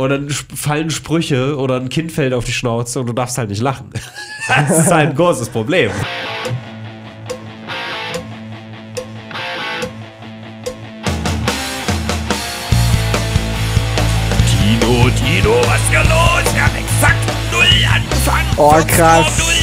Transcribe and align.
und 0.00 0.10
dann 0.10 0.30
fallen 0.30 0.90
Sprüche 0.90 1.56
oder 1.56 1.74
ein 1.76 1.88
Kind 1.88 2.12
fällt 2.12 2.32
auf 2.32 2.44
die 2.44 2.52
Schnauze 2.52 3.00
und 3.00 3.06
du 3.06 3.12
darfst 3.12 3.36
halt 3.36 3.50
nicht 3.50 3.62
lachen. 3.62 3.90
Das 4.48 4.78
ist 4.78 4.90
halt 4.90 5.10
ein 5.10 5.14
großes 5.14 5.50
Problem. 5.50 5.90
Tino, 14.48 15.10
Tino, 15.10 15.60
was 15.66 15.82
ist 15.82 15.90
hier 15.90 16.00
los? 16.00 16.54
Wir 16.54 16.64
haben 16.64 16.76
exakt 16.76 17.18
null 17.52 17.66
angefangen. 17.94 18.48
Oh, 18.56 18.70
14 18.70 18.88
Uhr, 18.88 18.96
krass. 18.96 19.57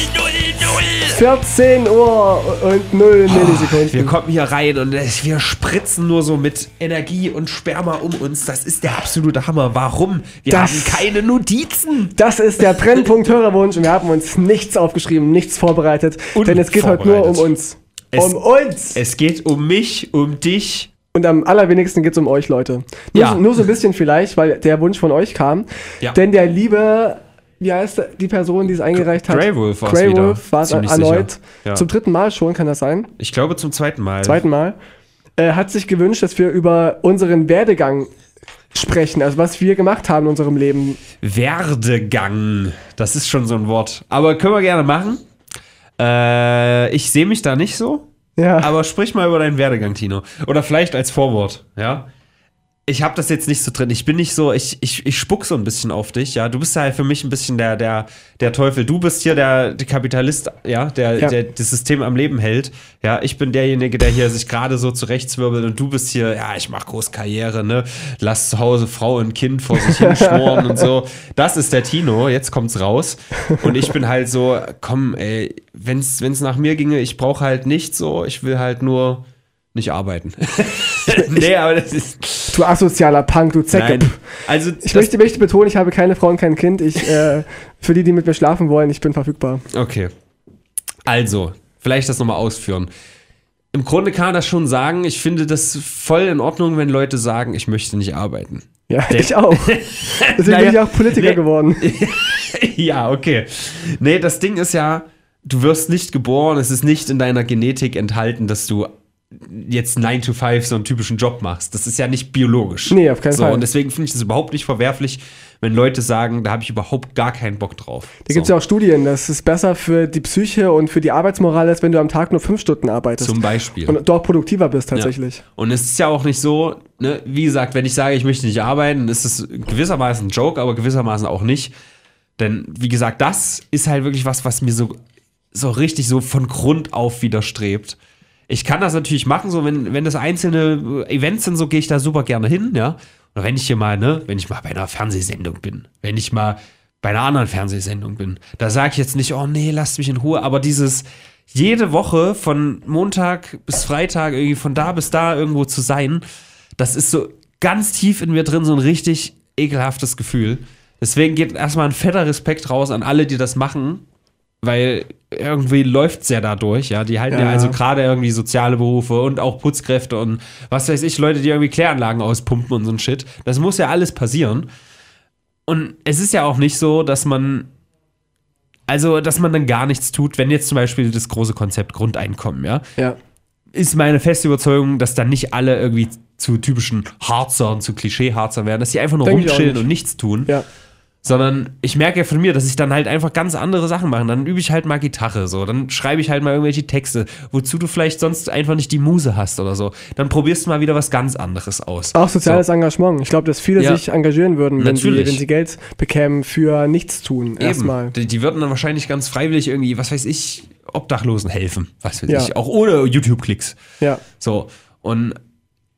Null, 1.20 1.30
null, 1.30 1.38
null. 1.38 1.42
14 1.42 1.88
Uhr 1.88 2.42
und 2.62 2.94
0 2.94 3.28
Millisekunden. 3.28 3.92
Wir 3.92 4.04
kommen 4.04 4.28
hier 4.28 4.44
rein 4.44 4.78
und 4.78 4.92
wir 4.92 5.40
spritzen 5.40 6.06
nur 6.06 6.22
so 6.22 6.36
mit 6.36 6.68
Energie 6.80 7.30
und 7.30 7.48
Sperma 7.48 7.94
um 7.96 8.14
uns. 8.16 8.44
Das 8.44 8.64
ist 8.64 8.84
der 8.84 8.96
absolute 8.98 9.46
Hammer. 9.46 9.74
Warum? 9.74 10.20
Wir 10.42 10.52
Das- 10.52 10.70
haben 10.70 10.84
keine 10.84 11.22
Notizen. 11.22 12.10
Das 12.16 12.38
ist 12.40 12.60
der 12.60 12.74
Brennpunkt 12.74 13.28
Hörerwunsch 13.28 13.76
und 13.76 13.82
wir 13.84 13.92
haben 13.92 14.10
uns 14.10 14.36
nichts 14.36 14.76
aufgeschrieben, 14.76 15.30
nichts 15.30 15.56
vorbereitet, 15.58 16.16
denn 16.34 16.58
es 16.58 16.70
geht 16.70 16.84
heute 16.84 17.06
nur 17.08 17.26
um 17.26 17.38
uns. 17.38 17.78
Es- 18.10 18.24
um 18.24 18.34
uns! 18.36 18.96
Es 18.96 19.16
geht 19.16 19.46
um 19.46 19.66
mich, 19.66 20.12
um 20.14 20.38
dich. 20.40 20.92
Und 21.14 21.24
am 21.24 21.44
allerwenigsten 21.44 22.02
geht 22.02 22.12
es 22.12 22.18
um 22.18 22.28
euch, 22.28 22.48
Leute. 22.48 22.84
Nur, 23.14 23.22
Ja. 23.24 23.32
so, 23.32 23.38
nur 23.38 23.54
so 23.54 23.62
ein 23.62 23.66
bisschen 23.66 23.94
vielleicht, 23.94 24.36
weil 24.36 24.58
der 24.58 24.80
Wunsch 24.80 24.98
von 24.98 25.10
euch 25.12 25.32
kam. 25.32 25.64
Ja. 26.00 26.12
Denn 26.12 26.30
der 26.30 26.44
liebe, 26.46 27.16
wie 27.58 27.72
heißt 27.72 28.02
die 28.20 28.28
Person, 28.28 28.68
die 28.68 28.74
es 28.74 28.80
eingereicht 28.80 29.28
hat? 29.28 29.38
Greywolf 29.38 29.80
war's 29.82 29.92
Greywolf 29.92 30.46
wieder. 30.46 30.52
war 30.52 30.62
es 30.62 30.72
erneut. 30.72 31.38
Ja. 31.64 31.74
Zum 31.74 31.88
dritten 31.88 32.12
Mal 32.12 32.30
schon, 32.30 32.52
kann 32.52 32.66
das 32.66 32.78
sein? 32.78 33.08
Ich 33.18 33.32
glaube 33.32 33.56
zum 33.56 33.72
zweiten 33.72 34.02
Mal. 34.02 34.24
Zweiten 34.24 34.48
Mal. 34.48 34.74
Äh, 35.36 35.52
hat 35.52 35.70
sich 35.70 35.86
gewünscht, 35.86 36.22
dass 36.22 36.38
wir 36.38 36.50
über 36.50 36.98
unseren 37.02 37.48
Werdegang 37.48 38.06
sprechen, 38.74 39.22
also 39.22 39.38
was 39.38 39.60
wir 39.60 39.74
gemacht 39.74 40.08
haben 40.08 40.26
in 40.26 40.30
unserem 40.30 40.56
Leben. 40.56 40.98
Werdegang. 41.20 42.72
Das 42.96 43.16
ist 43.16 43.28
schon 43.28 43.46
so 43.46 43.54
ein 43.54 43.68
Wort. 43.68 44.04
Aber 44.08 44.36
können 44.36 44.54
wir 44.54 44.62
gerne 44.62 44.82
machen. 44.82 45.18
Äh, 45.98 46.94
ich 46.94 47.10
sehe 47.10 47.26
mich 47.26 47.42
da 47.42 47.56
nicht 47.56 47.76
so. 47.76 48.06
Ja. 48.36 48.58
Aber 48.58 48.84
sprich 48.84 49.14
mal 49.14 49.26
über 49.26 49.38
deinen 49.38 49.56
Werdegang, 49.56 49.94
Tino. 49.94 50.22
Oder 50.46 50.62
vielleicht 50.62 50.94
als 50.94 51.10
Vorwort, 51.10 51.64
ja. 51.76 52.08
Ich 52.88 53.02
habe 53.02 53.16
das 53.16 53.28
jetzt 53.30 53.48
nicht 53.48 53.64
so 53.64 53.72
drin. 53.72 53.90
Ich 53.90 54.04
bin 54.04 54.14
nicht 54.14 54.32
so, 54.32 54.52
ich, 54.52 54.78
ich, 54.80 55.04
ich 55.04 55.18
spuck 55.18 55.44
so 55.44 55.56
ein 55.56 55.64
bisschen 55.64 55.90
auf 55.90 56.12
dich, 56.12 56.36
ja. 56.36 56.48
Du 56.48 56.60
bist 56.60 56.76
ja 56.76 56.82
halt 56.82 56.94
für 56.94 57.02
mich 57.02 57.24
ein 57.24 57.30
bisschen 57.30 57.58
der, 57.58 57.74
der, 57.74 58.06
der 58.38 58.52
Teufel. 58.52 58.84
Du 58.84 59.00
bist 59.00 59.22
hier 59.22 59.34
der, 59.34 59.74
der 59.74 59.86
Kapitalist, 59.88 60.52
ja, 60.64 60.84
der, 60.84 61.18
Ja. 61.18 61.28
der 61.28 61.42
das 61.42 61.70
System 61.70 62.00
am 62.02 62.14
Leben 62.14 62.38
hält. 62.38 62.70
Ja, 63.02 63.20
ich 63.20 63.38
bin 63.38 63.50
derjenige, 63.50 63.98
der 63.98 64.10
hier 64.10 64.30
sich 64.30 64.46
gerade 64.46 64.78
so 64.78 64.92
zurechtswirbelt 64.92 65.64
und 65.64 65.80
du 65.80 65.88
bist 65.88 66.10
hier, 66.10 66.36
ja, 66.36 66.54
ich 66.56 66.68
mach 66.68 66.86
groß 66.86 67.10
Karriere, 67.10 67.64
ne? 67.64 67.82
Lass 68.20 68.50
zu 68.50 68.60
Hause 68.60 68.86
Frau 68.86 69.16
und 69.16 69.34
Kind 69.34 69.62
vor 69.62 69.80
sich 69.80 69.98
hinschmoren 69.98 70.66
und 70.70 70.78
so. 70.78 71.08
Das 71.34 71.56
ist 71.56 71.72
der 71.72 71.82
Tino, 71.82 72.28
jetzt 72.28 72.52
kommt's 72.52 72.78
raus. 72.78 73.16
Und 73.64 73.76
ich 73.76 73.90
bin 73.90 74.06
halt 74.06 74.28
so, 74.28 74.60
komm, 74.80 75.16
ey, 75.16 75.56
wenn's, 75.72 76.20
wenn's 76.20 76.40
nach 76.40 76.56
mir 76.56 76.76
ginge, 76.76 77.00
ich 77.00 77.16
brauche 77.16 77.44
halt 77.44 77.66
nichts 77.66 77.98
so, 77.98 78.24
ich 78.24 78.44
will 78.44 78.60
halt 78.60 78.82
nur 78.82 79.24
nicht 79.74 79.90
arbeiten. 79.92 80.32
nee, 81.28 81.54
aber 81.56 81.74
das 81.74 81.92
ist. 81.92 82.45
Du 82.56 82.64
asozialer 82.64 83.22
Punk, 83.22 83.52
du 83.52 83.60
Zecke. 83.60 83.98
Nein. 83.98 84.10
Also, 84.46 84.72
Ich 84.82 84.94
möchte, 84.94 85.18
möchte 85.18 85.38
betonen, 85.38 85.68
ich 85.68 85.76
habe 85.76 85.90
keine 85.90 86.16
Frau 86.16 86.28
und 86.28 86.38
kein 86.38 86.54
Kind. 86.54 86.80
Ich, 86.80 87.06
äh, 87.06 87.44
für 87.80 87.92
die, 87.92 88.02
die 88.02 88.12
mit 88.12 88.26
mir 88.26 88.32
schlafen 88.32 88.70
wollen, 88.70 88.88
ich 88.88 89.02
bin 89.02 89.12
verfügbar. 89.12 89.60
Okay. 89.74 90.08
Also, 91.04 91.52
vielleicht 91.78 92.08
das 92.08 92.18
nochmal 92.18 92.36
ausführen. 92.36 92.90
Im 93.72 93.84
Grunde 93.84 94.10
kann 94.10 94.26
man 94.26 94.34
das 94.34 94.46
schon 94.46 94.66
sagen, 94.66 95.04
ich 95.04 95.20
finde 95.20 95.44
das 95.44 95.76
voll 95.76 96.22
in 96.22 96.40
Ordnung, 96.40 96.78
wenn 96.78 96.88
Leute 96.88 97.18
sagen, 97.18 97.52
ich 97.52 97.68
möchte 97.68 97.98
nicht 97.98 98.14
arbeiten. 98.14 98.62
Ja, 98.88 99.06
ich 99.10 99.34
auch. 99.34 99.52
Deswegen 100.38 100.50
Naja, 100.52 100.58
bin 100.58 100.68
ich 100.70 100.78
auch 100.78 100.92
Politiker 100.92 101.28
nee. 101.28 101.34
geworden. 101.34 101.76
ja, 102.76 103.10
okay. 103.10 103.44
Nee, 104.00 104.18
das 104.18 104.38
Ding 104.38 104.56
ist 104.56 104.72
ja, 104.72 105.04
du 105.44 105.60
wirst 105.60 105.90
nicht 105.90 106.10
geboren, 106.10 106.56
es 106.56 106.70
ist 106.70 106.84
nicht 106.84 107.10
in 107.10 107.18
deiner 107.18 107.44
Genetik 107.44 107.96
enthalten, 107.96 108.46
dass 108.46 108.66
du 108.66 108.86
jetzt 109.68 109.98
9 109.98 110.22
to 110.22 110.32
5 110.32 110.64
so 110.64 110.76
einen 110.76 110.84
typischen 110.84 111.16
Job 111.16 111.42
machst. 111.42 111.74
Das 111.74 111.86
ist 111.86 111.98
ja 111.98 112.06
nicht 112.06 112.32
biologisch. 112.32 112.92
Nee, 112.92 113.10
auf 113.10 113.20
keinen 113.20 113.32
so, 113.32 113.42
Fall. 113.42 113.52
Und 113.52 113.60
deswegen 113.60 113.90
finde 113.90 114.04
ich 114.04 114.12
das 114.12 114.22
überhaupt 114.22 114.52
nicht 114.52 114.64
verwerflich, 114.64 115.18
wenn 115.60 115.74
Leute 115.74 116.00
sagen, 116.00 116.44
da 116.44 116.52
habe 116.52 116.62
ich 116.62 116.70
überhaupt 116.70 117.14
gar 117.16 117.32
keinen 117.32 117.58
Bock 117.58 117.76
drauf. 117.76 118.06
Da 118.26 118.34
gibt 118.34 118.44
es 118.44 118.48
ja 118.50 118.56
auch 118.56 118.62
Studien, 118.62 119.04
dass 119.04 119.28
es 119.28 119.42
besser 119.42 119.74
für 119.74 120.06
die 120.06 120.20
Psyche 120.20 120.70
und 120.70 120.88
für 120.88 121.00
die 121.00 121.10
Arbeitsmoral 121.10 121.68
ist, 121.68 121.82
wenn 121.82 121.90
du 121.92 121.98
am 121.98 122.08
Tag 122.08 122.30
nur 122.30 122.40
fünf 122.40 122.60
Stunden 122.60 122.88
arbeitest. 122.88 123.28
Zum 123.28 123.40
Beispiel. 123.40 123.88
Und 123.88 124.08
dort 124.08 124.24
produktiver 124.24 124.68
bist 124.68 124.90
tatsächlich. 124.90 125.38
Ja. 125.38 125.42
Und 125.56 125.72
es 125.72 125.82
ist 125.82 125.98
ja 125.98 126.06
auch 126.06 126.24
nicht 126.24 126.40
so, 126.40 126.76
ne, 127.00 127.20
wie 127.24 127.44
gesagt, 127.44 127.74
wenn 127.74 127.84
ich 127.84 127.94
sage, 127.94 128.14
ich 128.14 128.24
möchte 128.24 128.46
nicht 128.46 128.62
arbeiten, 128.62 129.08
ist 129.08 129.24
es 129.24 129.48
gewissermaßen 129.48 130.28
ein 130.28 130.30
Joke, 130.30 130.60
aber 130.60 130.76
gewissermaßen 130.76 131.26
auch 131.26 131.42
nicht. 131.42 131.74
Denn, 132.38 132.66
wie 132.78 132.88
gesagt, 132.88 133.20
das 133.20 133.62
ist 133.70 133.88
halt 133.88 134.04
wirklich 134.04 134.24
was, 134.24 134.44
was 134.44 134.62
mir 134.62 134.72
so, 134.72 134.94
so 135.52 135.70
richtig 135.70 136.06
so 136.06 136.20
von 136.20 136.46
Grund 136.46 136.92
auf 136.92 137.22
widerstrebt. 137.22 137.96
Ich 138.48 138.64
kann 138.64 138.80
das 138.80 138.94
natürlich 138.94 139.26
machen, 139.26 139.50
so 139.50 139.64
wenn, 139.64 139.92
wenn 139.92 140.04
das 140.04 140.14
einzelne 140.14 141.04
Events 141.08 141.44
sind, 141.44 141.56
so 141.56 141.66
gehe 141.66 141.80
ich 141.80 141.88
da 141.88 141.98
super 141.98 142.22
gerne 142.22 142.48
hin, 142.48 142.72
ja. 142.74 142.96
Oder 143.34 143.44
wenn 143.44 143.56
ich 143.56 143.66
hier 143.66 143.76
mal, 143.76 143.98
ne, 143.98 144.22
wenn 144.26 144.38
ich 144.38 144.48
mal 144.48 144.60
bei 144.62 144.70
einer 144.70 144.86
Fernsehsendung 144.86 145.60
bin, 145.60 145.88
wenn 146.00 146.16
ich 146.16 146.32
mal 146.32 146.56
bei 147.02 147.10
einer 147.10 147.22
anderen 147.22 147.48
Fernsehsendung 147.48 148.16
bin, 148.16 148.38
da 148.58 148.70
sage 148.70 148.92
ich 148.92 148.98
jetzt 148.98 149.16
nicht, 149.16 149.34
oh 149.34 149.46
nee, 149.46 149.70
lasst 149.70 149.98
mich 149.98 150.08
in 150.08 150.16
Ruhe, 150.16 150.42
aber 150.42 150.60
dieses 150.60 151.04
jede 151.46 151.92
Woche 151.92 152.34
von 152.34 152.82
Montag 152.86 153.58
bis 153.66 153.84
Freitag 153.84 154.32
irgendwie 154.32 154.54
von 154.54 154.74
da 154.74 154.92
bis 154.92 155.10
da 155.10 155.36
irgendwo 155.36 155.64
zu 155.64 155.80
sein, 155.80 156.20
das 156.76 156.96
ist 156.96 157.10
so 157.10 157.28
ganz 157.60 157.92
tief 157.92 158.22
in 158.22 158.32
mir 158.32 158.44
drin 158.44 158.64
so 158.64 158.72
ein 158.72 158.78
richtig 158.78 159.36
ekelhaftes 159.56 160.16
Gefühl. 160.16 160.58
Deswegen 161.00 161.34
geht 161.34 161.52
erstmal 161.52 161.86
ein 161.86 161.92
fetter 161.92 162.26
Respekt 162.26 162.70
raus 162.70 162.90
an 162.90 163.02
alle, 163.02 163.26
die 163.26 163.36
das 163.36 163.56
machen, 163.56 164.06
weil 164.60 165.04
irgendwie 165.30 165.82
läuft 165.82 166.22
es 166.22 166.28
ja 166.28 166.40
dadurch, 166.40 166.88
ja. 166.90 167.02
Die 167.04 167.18
halten 167.20 167.38
ja, 167.38 167.44
Ja. 167.46 167.50
also 167.50 167.70
gerade 167.70 168.02
irgendwie 168.02 168.30
soziale 168.30 168.76
Berufe 168.76 169.20
und 169.20 169.40
auch 169.40 169.58
Putzkräfte 169.58 170.18
und 170.18 170.40
was 170.70 170.88
weiß 170.88 171.02
ich, 171.02 171.18
Leute, 171.18 171.40
die 171.40 171.48
irgendwie 171.48 171.68
Kläranlagen 171.68 172.22
auspumpen 172.22 172.72
und 172.76 172.84
so 172.84 172.92
ein 172.92 172.98
Shit. 172.98 173.24
Das 173.44 173.58
muss 173.58 173.78
ja 173.78 173.88
alles 173.88 174.12
passieren. 174.12 174.70
Und 175.64 175.94
es 176.04 176.20
ist 176.20 176.32
ja 176.32 176.44
auch 176.44 176.58
nicht 176.58 176.78
so, 176.78 177.02
dass 177.02 177.24
man, 177.24 177.68
also, 178.86 179.20
dass 179.20 179.40
man 179.40 179.52
dann 179.52 179.66
gar 179.66 179.86
nichts 179.86 180.12
tut, 180.12 180.38
wenn 180.38 180.50
jetzt 180.50 180.68
zum 180.68 180.76
Beispiel 180.76 181.10
das 181.10 181.28
große 181.28 181.54
Konzept 181.54 181.92
Grundeinkommen, 181.92 182.64
ja, 182.64 182.82
Ja. 182.96 183.16
ist 183.72 183.96
meine 183.96 184.20
feste 184.20 184.46
Überzeugung, 184.46 185.00
dass 185.00 185.16
dann 185.16 185.28
nicht 185.28 185.52
alle 185.52 185.76
irgendwie 185.80 186.08
zu 186.36 186.58
typischen 186.58 187.02
Harzern, 187.20 187.80
zu 187.80 187.94
Klischee-Harzern 187.94 188.64
werden, 188.66 188.78
dass 188.80 188.92
sie 188.92 189.00
einfach 189.00 189.16
nur 189.16 189.26
Denk 189.26 189.40
rumchillen 189.40 189.72
nicht. 189.72 189.80
und 189.80 189.88
nichts 189.88 190.16
tun. 190.16 190.44
Ja. 190.46 190.62
Sondern 191.26 191.70
ich 191.82 191.96
merke 191.96 192.18
ja 192.20 192.24
von 192.24 192.40
mir, 192.40 192.52
dass 192.52 192.68
ich 192.68 192.76
dann 192.76 192.92
halt 192.92 193.08
einfach 193.08 193.32
ganz 193.32 193.56
andere 193.56 193.88
Sachen 193.88 194.10
mache. 194.10 194.24
Dann 194.26 194.46
übe 194.46 194.60
ich 194.60 194.70
halt 194.70 194.86
mal 194.86 194.98
Gitarre, 195.00 195.48
so. 195.48 195.64
Dann 195.66 195.90
schreibe 195.90 196.20
ich 196.20 196.30
halt 196.30 196.44
mal 196.44 196.50
irgendwelche 196.50 196.86
Texte, 196.86 197.26
wozu 197.50 197.78
du 197.78 197.88
vielleicht 197.88 198.20
sonst 198.20 198.48
einfach 198.48 198.76
nicht 198.76 198.92
die 198.92 199.00
Muse 199.00 199.34
hast 199.34 199.58
oder 199.58 199.74
so. 199.74 199.90
Dann 200.14 200.28
probierst 200.28 200.66
du 200.66 200.70
mal 200.70 200.78
wieder 200.80 200.94
was 200.94 201.10
ganz 201.10 201.34
anderes 201.34 201.80
aus. 201.80 202.14
Auch 202.14 202.28
soziales 202.28 202.68
Engagement. 202.68 203.20
Ich 203.22 203.28
glaube, 203.28 203.48
dass 203.48 203.58
viele 203.58 203.82
Ja. 203.82 203.96
sich 203.96 204.10
engagieren 204.10 204.56
würden, 204.56 204.84
wenn 204.84 204.94
sie, 204.94 205.12
wenn 205.16 205.26
sie 205.26 205.48
Geld 205.48 205.78
bekämen 205.98 206.44
für 206.44 206.86
Nichtstun. 206.86 207.54
Eben. 207.54 207.56
Erstmal. 207.60 208.10
Die, 208.12 208.26
die 208.26 208.40
würden 208.42 208.60
dann 208.60 208.70
wahrscheinlich 208.70 209.08
ganz 209.08 209.26
freiwillig 209.28 209.66
irgendwie, 209.66 209.98
was 209.98 210.12
weiß 210.12 210.26
ich, 210.26 210.62
Obdachlosen 210.92 211.50
helfen. 211.50 211.88
Was 212.02 212.22
weiß 212.22 212.30
Ja. 212.30 212.40
ich. 212.40 212.54
Auch 212.54 212.68
ohne 212.68 213.02
YouTube-Klicks. 213.04 213.74
Ja. 213.98 214.20
So. 214.38 214.68
Und 215.02 215.34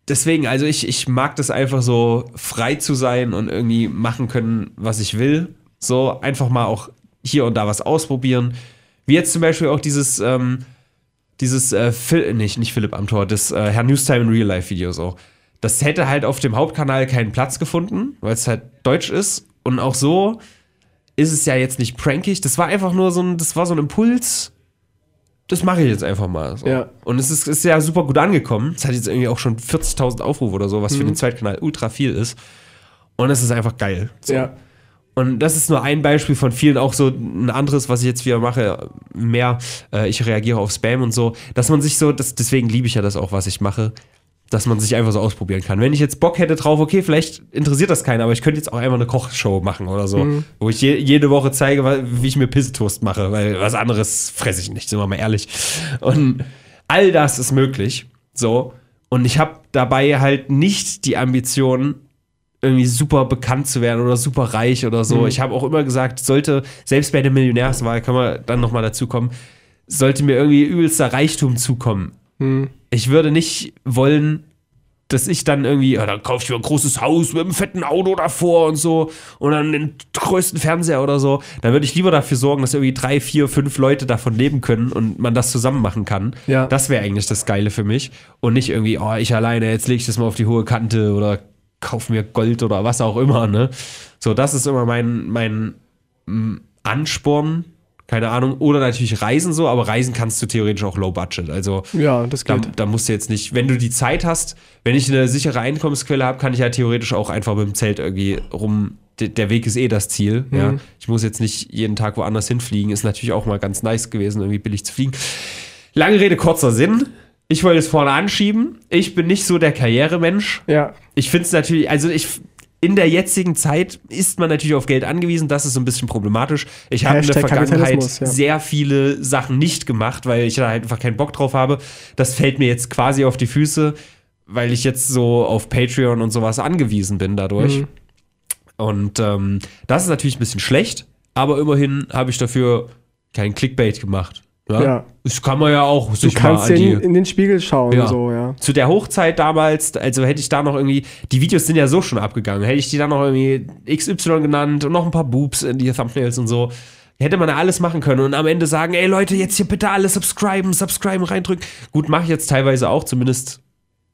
deswegen, 0.09 0.47
also 0.47 0.67
ich, 0.67 0.89
ich 0.89 1.09
mag 1.09 1.37
das 1.37 1.51
einfach 1.51 1.83
so, 1.83 2.31
frei 2.35 2.77
zu 2.77 2.95
sein 2.95 3.35
und 3.35 3.49
irgendwie 3.49 3.89
machen 3.89 4.29
können, 4.29 4.71
was 4.77 5.01
ich 5.01 5.19
will. 5.19 5.55
So, 5.79 6.21
einfach 6.21 6.49
mal 6.49 6.67
auch 6.67 6.91
hier 7.25 7.45
und 7.45 7.55
da 7.55 7.67
was 7.67 7.81
ausprobieren. 7.81 8.55
Wie 9.07 9.15
jetzt 9.15 9.33
zum 9.33 9.43
Beispiel 9.43 9.69
auch 9.69 9.81
dieses, 9.81 10.19
ähm, 10.19 10.61
dieses, 11.41 11.73
äh, 11.73 11.93
Phil, 11.93 12.35
nicht, 12.35 12.59
nicht 12.59 12.73
Philipp 12.73 12.95
Amthor, 12.95 13.27
das 13.27 13.51
äh, 13.51 13.71
Herr 13.71 13.85
Newstime 13.85 14.21
in 14.21 14.29
Real 14.29 14.47
Life 14.47 14.71
Video 14.71 14.93
so. 14.93 15.17
Das 15.61 15.83
hätte 15.83 16.09
halt 16.09 16.25
auf 16.25 16.41
dem 16.41 16.55
Hauptkanal 16.57 17.07
keinen 17.07 17.33
Platz 17.33 17.59
gefunden, 17.59 18.17
weil 18.21 18.35
es 18.35 18.47
halt 18.47 18.63
deutsch 18.85 19.11
ist. 19.11 19.47
Und 19.65 19.81
auch 19.81 19.95
so 19.95 20.41
ist 21.17 21.33
es 21.33 21.45
ja 21.47 21.57
jetzt 21.57 21.81
nicht 21.81 21.97
prankig. 21.97 22.41
Das 22.41 22.59
war 22.59 22.67
einfach 22.67 22.93
nur 22.93 23.11
so 23.11 23.23
ein, 23.23 23.39
das 23.39 23.57
war 23.57 23.67
so 23.67 23.75
ein 23.75 23.79
Impuls. 23.79 24.53
Das 25.49 25.63
mache 25.65 25.83
ich 25.83 25.89
jetzt 25.89 26.05
einfach 26.05 26.29
mal. 26.29 26.57
So. 26.59 26.67
Ja. 26.67 26.91
Und 27.05 27.19
es 27.19 27.31
ist, 27.31 27.49
ist 27.49 27.65
ja 27.65 27.81
super 27.81 28.05
gut 28.05 28.19
angekommen. 28.19 28.75
Es 28.77 28.85
hat 28.85 28.93
jetzt 28.93 29.09
irgendwie 29.09 29.29
auch 29.29 29.39
schon 29.39 29.57
40.000 29.57 30.21
Aufrufe 30.21 30.55
oder 30.55 30.69
so, 30.69 30.83
was 30.83 30.95
für 30.95 31.05
den 31.05 31.17
Zweitkanal 31.17 31.59
ultra 31.61 31.89
viel 31.89 32.15
ist. 32.15 32.39
Und 33.17 33.31
es 33.31 33.43
ist 33.43 33.51
einfach 33.51 33.77
geil. 33.79 34.11
So. 34.21 34.35
Ja. 34.35 34.53
Und 35.15 35.41
das 35.41 35.57
ist 35.57 35.69
nur 35.69 35.83
ein 35.83 36.01
Beispiel 36.01 36.37
von 36.37 36.53
vielen, 36.53 36.77
auch 36.77 36.93
so 36.93 37.09
ein 37.09 37.51
anderes, 37.51 37.89
was 37.89 38.03
ich 38.03 38.07
jetzt 38.07 38.25
wieder 38.25 38.39
mache, 38.39 38.89
mehr, 39.13 39.59
äh, 39.93 40.09
ich 40.09 40.25
reagiere 40.25 40.61
auf 40.61 40.71
Spam 40.71 41.03
und 41.03 41.13
so, 41.13 41.35
dass 41.55 41.71
man 41.71 41.83
sich 41.83 41.99
so, 41.99 42.13
das, 42.13 42.37
deswegen 42.37 42.69
liebe 42.69 42.87
ich 42.87 42.95
ja 42.95 43.03
das 43.03 43.17
auch, 43.17 43.33
was 43.33 43.49
ich 43.49 43.61
mache, 43.61 43.93
dass 44.51 44.67
man 44.67 44.81
sich 44.81 44.97
einfach 44.97 45.13
so 45.13 45.21
ausprobieren 45.21 45.63
kann. 45.63 45.81
Wenn 45.81 45.93
ich 45.93 46.01
jetzt 46.01 46.21
Bock 46.21 46.39
hätte 46.39 46.57
drauf, 46.57 46.81
okay, 46.81 47.03
vielleicht 47.03 47.43
interessiert 47.53 47.91
das 47.91 48.05
keiner, 48.05 48.25
aber 48.25 48.33
ich 48.33 48.43
könnte 48.43 48.59
jetzt 48.59 48.73
auch 48.73 48.79
einfach 48.79 48.95
eine 48.95 49.07
Kochshow 49.07 49.61
machen 49.61 49.89
oder 49.89 50.09
so, 50.09 50.27
wo 50.59 50.71
ich 50.71 50.81
je, 50.81 50.97
jede 50.97 51.31
Woche 51.31 51.53
zeige, 51.53 51.85
wie 52.05 52.29
ich 52.29 52.37
mir 52.37 52.47
Pissetoast 52.47 53.03
mache, 53.03 53.31
weil 53.31 53.61
was 53.61 53.75
anderes 53.75 54.31
fresse 54.31 54.61
ich 54.61 54.71
nicht, 54.71 54.89
sind 54.89 54.99
wir 54.99 55.07
mal 55.07 55.17
ehrlich. 55.17 55.49
Und 56.01 56.45
all 56.89 57.13
das 57.13 57.39
ist 57.39 57.53
möglich, 57.53 58.07
so. 58.33 58.73
Und 59.11 59.25
ich 59.25 59.39
habe 59.39 59.61
dabei 59.73 60.19
halt 60.21 60.51
nicht 60.51 61.05
die 61.05 61.17
Ambition, 61.17 61.97
irgendwie 62.61 62.87
super 62.87 63.25
bekannt 63.27 63.69
zu 63.69 63.81
werden 63.81 64.05
oder 64.05 64.17
super 64.17 64.43
reich 64.55 64.85
oder 64.85 65.05
so. 65.05 65.21
Mhm. 65.21 65.27
Ich 65.29 65.41
habe 65.41 65.55
auch 65.55 65.63
immer 65.63 65.85
gesagt, 65.85 66.19
sollte, 66.19 66.63
selbst 66.85 67.13
bei 67.13 67.23
der 67.23 67.31
Millionärswahl, 67.31 68.03
können 68.03 68.17
wir 68.17 68.39
dann 68.39 68.61
nochmal 68.61 68.83
dazu 68.83 69.07
kommen, 69.07 69.31
sollte 69.87 70.25
mir 70.25 70.37
irgendwie 70.37 70.65
übelster 70.65 71.13
Reichtum 71.13 71.57
zukommen. 71.57 72.13
Hm. 72.39 72.69
Ich 72.91 73.09
würde 73.09 73.31
nicht 73.31 73.75
wollen, 73.85 74.45
dass 75.09 75.27
ich 75.27 75.43
dann 75.43 75.65
irgendwie, 75.65 75.95
ja, 75.95 76.05
dann 76.05 76.23
kaufe 76.23 76.45
ich 76.45 76.51
mir 76.51 76.57
ein 76.57 76.63
großes 76.63 77.01
Haus 77.01 77.33
mit 77.33 77.43
einem 77.43 77.55
fetten 77.55 77.83
Auto 77.83 78.15
davor 78.15 78.69
und 78.69 78.77
so 78.77 79.11
und 79.39 79.53
dann 79.53 79.73
den 79.73 79.95
größten 80.13 80.61
Fernseher 80.61 81.03
oder 81.03 81.19
so. 81.19 81.43
Dann 81.63 81.73
würde 81.73 81.87
ich 81.87 81.95
lieber 81.95 82.11
dafür 82.11 82.37
sorgen, 82.37 82.61
dass 82.61 82.75
irgendwie 82.75 82.93
drei, 82.93 83.19
vier, 83.19 83.49
fünf 83.49 83.79
Leute 83.79 84.05
davon 84.05 84.35
leben 84.35 84.61
können 84.61 84.93
und 84.93 85.19
man 85.19 85.33
das 85.33 85.51
zusammen 85.51 85.81
machen 85.81 86.05
kann. 86.05 86.37
Ja. 86.47 86.67
Das 86.67 86.91
wäre 86.91 87.03
eigentlich 87.03 87.27
das 87.27 87.47
Geile 87.47 87.71
für 87.71 87.85
mich. 87.85 88.11
Und 88.41 88.53
nicht 88.53 88.69
irgendwie, 88.69 88.99
oh, 88.99 89.15
ich 89.15 89.35
alleine, 89.35 89.71
jetzt 89.71 89.89
lege 89.89 90.01
ich 90.01 90.07
das 90.07 90.19
mal 90.19 90.27
auf 90.27 90.37
die 90.37 90.47
hohe 90.47 90.65
Kante 90.65 91.15
oder 91.15 91.41
kauf 91.81 92.11
mir 92.11 92.23
Gold 92.23 92.63
oder 92.63 92.85
was 92.85 93.01
auch 93.01 93.17
immer, 93.17 93.47
ne? 93.47 93.71
So, 94.19 94.35
das 94.35 94.53
ist 94.53 94.67
immer 94.67 94.85
mein, 94.85 95.29
mein 95.29 95.75
mm, 96.27 96.57
Ansporn. 96.83 97.65
Keine 98.09 98.31
Ahnung. 98.31 98.55
Oder 98.59 98.81
natürlich 98.81 99.21
Reisen 99.23 99.53
so, 99.53 99.69
aber 99.69 99.87
Reisen 99.87 100.15
kannst 100.15 100.41
du 100.43 100.47
theoretisch 100.47 100.83
auch 100.83 100.97
low 100.97 101.13
budget. 101.13 101.51
Also 101.51 101.83
Ja, 101.93 102.27
das 102.27 102.43
da, 102.43 102.57
geht. 102.57 102.71
da 102.77 102.87
musst 102.87 103.09
du 103.09 103.13
jetzt 103.13 103.29
nicht, 103.31 103.55
wenn 103.55 103.69
du 103.69 103.77
die 103.77 103.91
Zeit 103.91 104.25
hast, 104.25 104.57
wenn 104.83 104.97
ich 104.97 105.09
eine 105.13 105.29
sichere 105.29 105.61
Einkommensquelle 105.61 106.25
habe, 106.25 106.39
kann 106.39 106.55
ich 106.55 106.59
ja 106.59 106.71
theoretisch 106.71 107.13
auch 107.13 107.29
einfach 107.29 107.55
mit 107.55 107.67
dem 107.67 107.75
Zelt 107.75 107.99
irgendwie 107.99 108.39
rum. 108.53 108.97
Der 109.21 109.51
Weg 109.51 109.67
ist 109.67 109.77
eh 109.77 109.89
das 109.89 110.09
Ziel. 110.09 110.47
Ja. 110.53 110.73
Mhm. 110.73 110.81
Ich 111.01 111.07
muss 111.09 111.23
jetzt 111.23 111.41
nicht 111.41 111.73
jeden 111.73 111.97
Tag 111.97 112.17
woanders 112.17 112.49
hinfliegen. 112.49 112.93
Ist 112.93 113.05
natürlich 113.05 113.33
auch 113.33 113.45
mal 113.47 113.59
ganz 113.59 113.83
nice 113.83 114.09
gewesen, 114.11 114.41
irgendwie 114.41 114.59
billig 114.59 114.85
zu 114.87 114.93
fliegen. 114.93 115.13
Lange 115.93 116.19
Rede, 116.19 116.37
kurzer 116.37 116.71
Sinn. 116.73 117.07
Ich 117.49 117.65
wollte 117.65 117.79
es 117.79 117.89
vorne 117.89 118.13
anschieben. 118.13 118.79
Ich 118.89 119.15
bin 119.15 119.27
nicht 119.27 119.45
so 119.45 119.59
der 119.59 119.73
Karrieremensch. 119.73 120.63
Ja, 120.67 120.95
Ich 121.15 121.31
finde 121.31 121.47
es 121.47 121.53
natürlich, 121.53 121.91
also 121.91 122.09
ich 122.09 122.29
in 122.81 122.95
der 122.95 123.09
jetzigen 123.09 123.57
Zeit 123.57 123.99
ist 124.09 124.39
man 124.39 124.49
natürlich 124.49 124.75
auf 124.75 124.87
Geld 124.87 125.05
angewiesen, 125.05 125.49
das 125.49 125.67
ist 125.67 125.75
so 125.75 125.81
ein 125.81 125.85
bisschen 125.85 126.07
problematisch. 126.07 126.67
Ich 126.91 127.07
habe 127.07 127.19
in 127.19 127.27
der 127.27 127.41
Vergangenheit 127.41 128.03
ja. 128.03 128.27
sehr 128.27 128.61
viele 128.61 129.23
Sachen 129.23 129.59
nicht 129.59 129.87
gemacht, 129.87 130.27
weil 130.27 130.45
ich 130.45 130.55
da 130.55 130.69
halt 130.69 130.85
einfach 130.85 131.01
keinen 131.01 131.17
Bock 131.17 131.33
drauf 131.33 131.55
habe. 131.55 131.79
Das 132.15 132.35
fällt 132.35 132.59
mir 132.59 132.69
jetzt 132.69 132.89
quasi 132.89 133.25
auf 133.25 133.37
die 133.37 133.49
Füße, 133.49 133.95
weil 134.47 134.73
ich 134.73 134.85
jetzt 134.85 135.09
so 135.09 135.45
auf 135.45 135.69
Patreon 135.69 136.23
und 136.23 136.31
sowas 136.31 136.61
angewiesen 136.61 137.19
bin 137.19 137.37
dadurch. 137.37 137.79
Mhm. 137.79 137.89
Und 138.77 139.19
ähm, 139.19 139.59
das 139.89 140.05
ist 140.05 140.09
natürlich 140.09 140.37
ein 140.37 140.41
bisschen 140.41 140.61
schlecht, 140.61 141.07
aber 141.35 141.59
immerhin 141.59 142.07
habe 142.13 142.31
ich 142.31 142.39
dafür 142.39 142.91
keinen 143.35 143.55
Clickbait 143.55 144.01
gemacht. 144.01 144.45
Ja. 144.71 144.83
Ja. 144.83 145.05
Das 145.25 145.43
kann 145.43 145.59
man 145.59 145.73
ja 145.73 145.83
auch 145.83 146.11
du 146.11 146.17
sich 146.17 146.35
mal 146.35 146.41
kannst 146.41 146.71
an 146.71 146.77
ja 146.77 146.95
in, 146.95 147.01
in 147.01 147.15
den 147.15 147.25
Spiegel 147.25 147.61
schauen, 147.61 147.93
Ja. 147.93 148.07
so, 148.07 148.31
ja. 148.31 148.55
zu 148.61 148.73
der 148.73 148.89
Hochzeit 148.89 149.39
damals, 149.39 149.97
also 149.97 150.25
hätte 150.25 150.41
ich 150.41 150.49
da 150.49 150.63
noch 150.63 150.75
irgendwie, 150.75 151.05
die 151.33 151.41
Videos 151.41 151.67
sind 151.67 151.77
ja 151.77 151.87
so 151.89 152.03
schon 152.03 152.19
abgegangen, 152.19 152.63
hätte 152.65 152.79
ich 152.79 152.91
die 152.91 152.99
dann 152.99 153.11
noch 153.11 153.23
irgendwie 153.23 153.67
XY 153.95 154.41
genannt 154.43 154.85
und 154.85 154.93
noch 154.93 155.05
ein 155.05 155.11
paar 155.11 155.25
Boobs 155.25 155.63
in 155.63 155.79
die 155.79 155.91
Thumbnails 155.93 156.39
und 156.39 156.49
so, 156.49 156.71
hätte 157.19 157.37
man 157.37 157.49
ja 157.49 157.57
alles 157.57 157.81
machen 157.81 158.01
können 158.01 158.21
und 158.21 158.35
am 158.35 158.47
Ende 158.47 158.67
sagen, 158.67 158.95
ey 158.95 159.07
Leute, 159.07 159.35
jetzt 159.37 159.57
hier 159.57 159.67
bitte 159.67 159.91
alle 159.91 160.09
subscriben, 160.09 160.73
subscriben, 160.73 161.25
reindrücken. 161.25 161.65
Gut, 161.93 162.09
mache 162.09 162.25
ich 162.25 162.29
jetzt 162.29 162.49
teilweise 162.49 162.89
auch, 162.91 163.05
zumindest, 163.05 163.61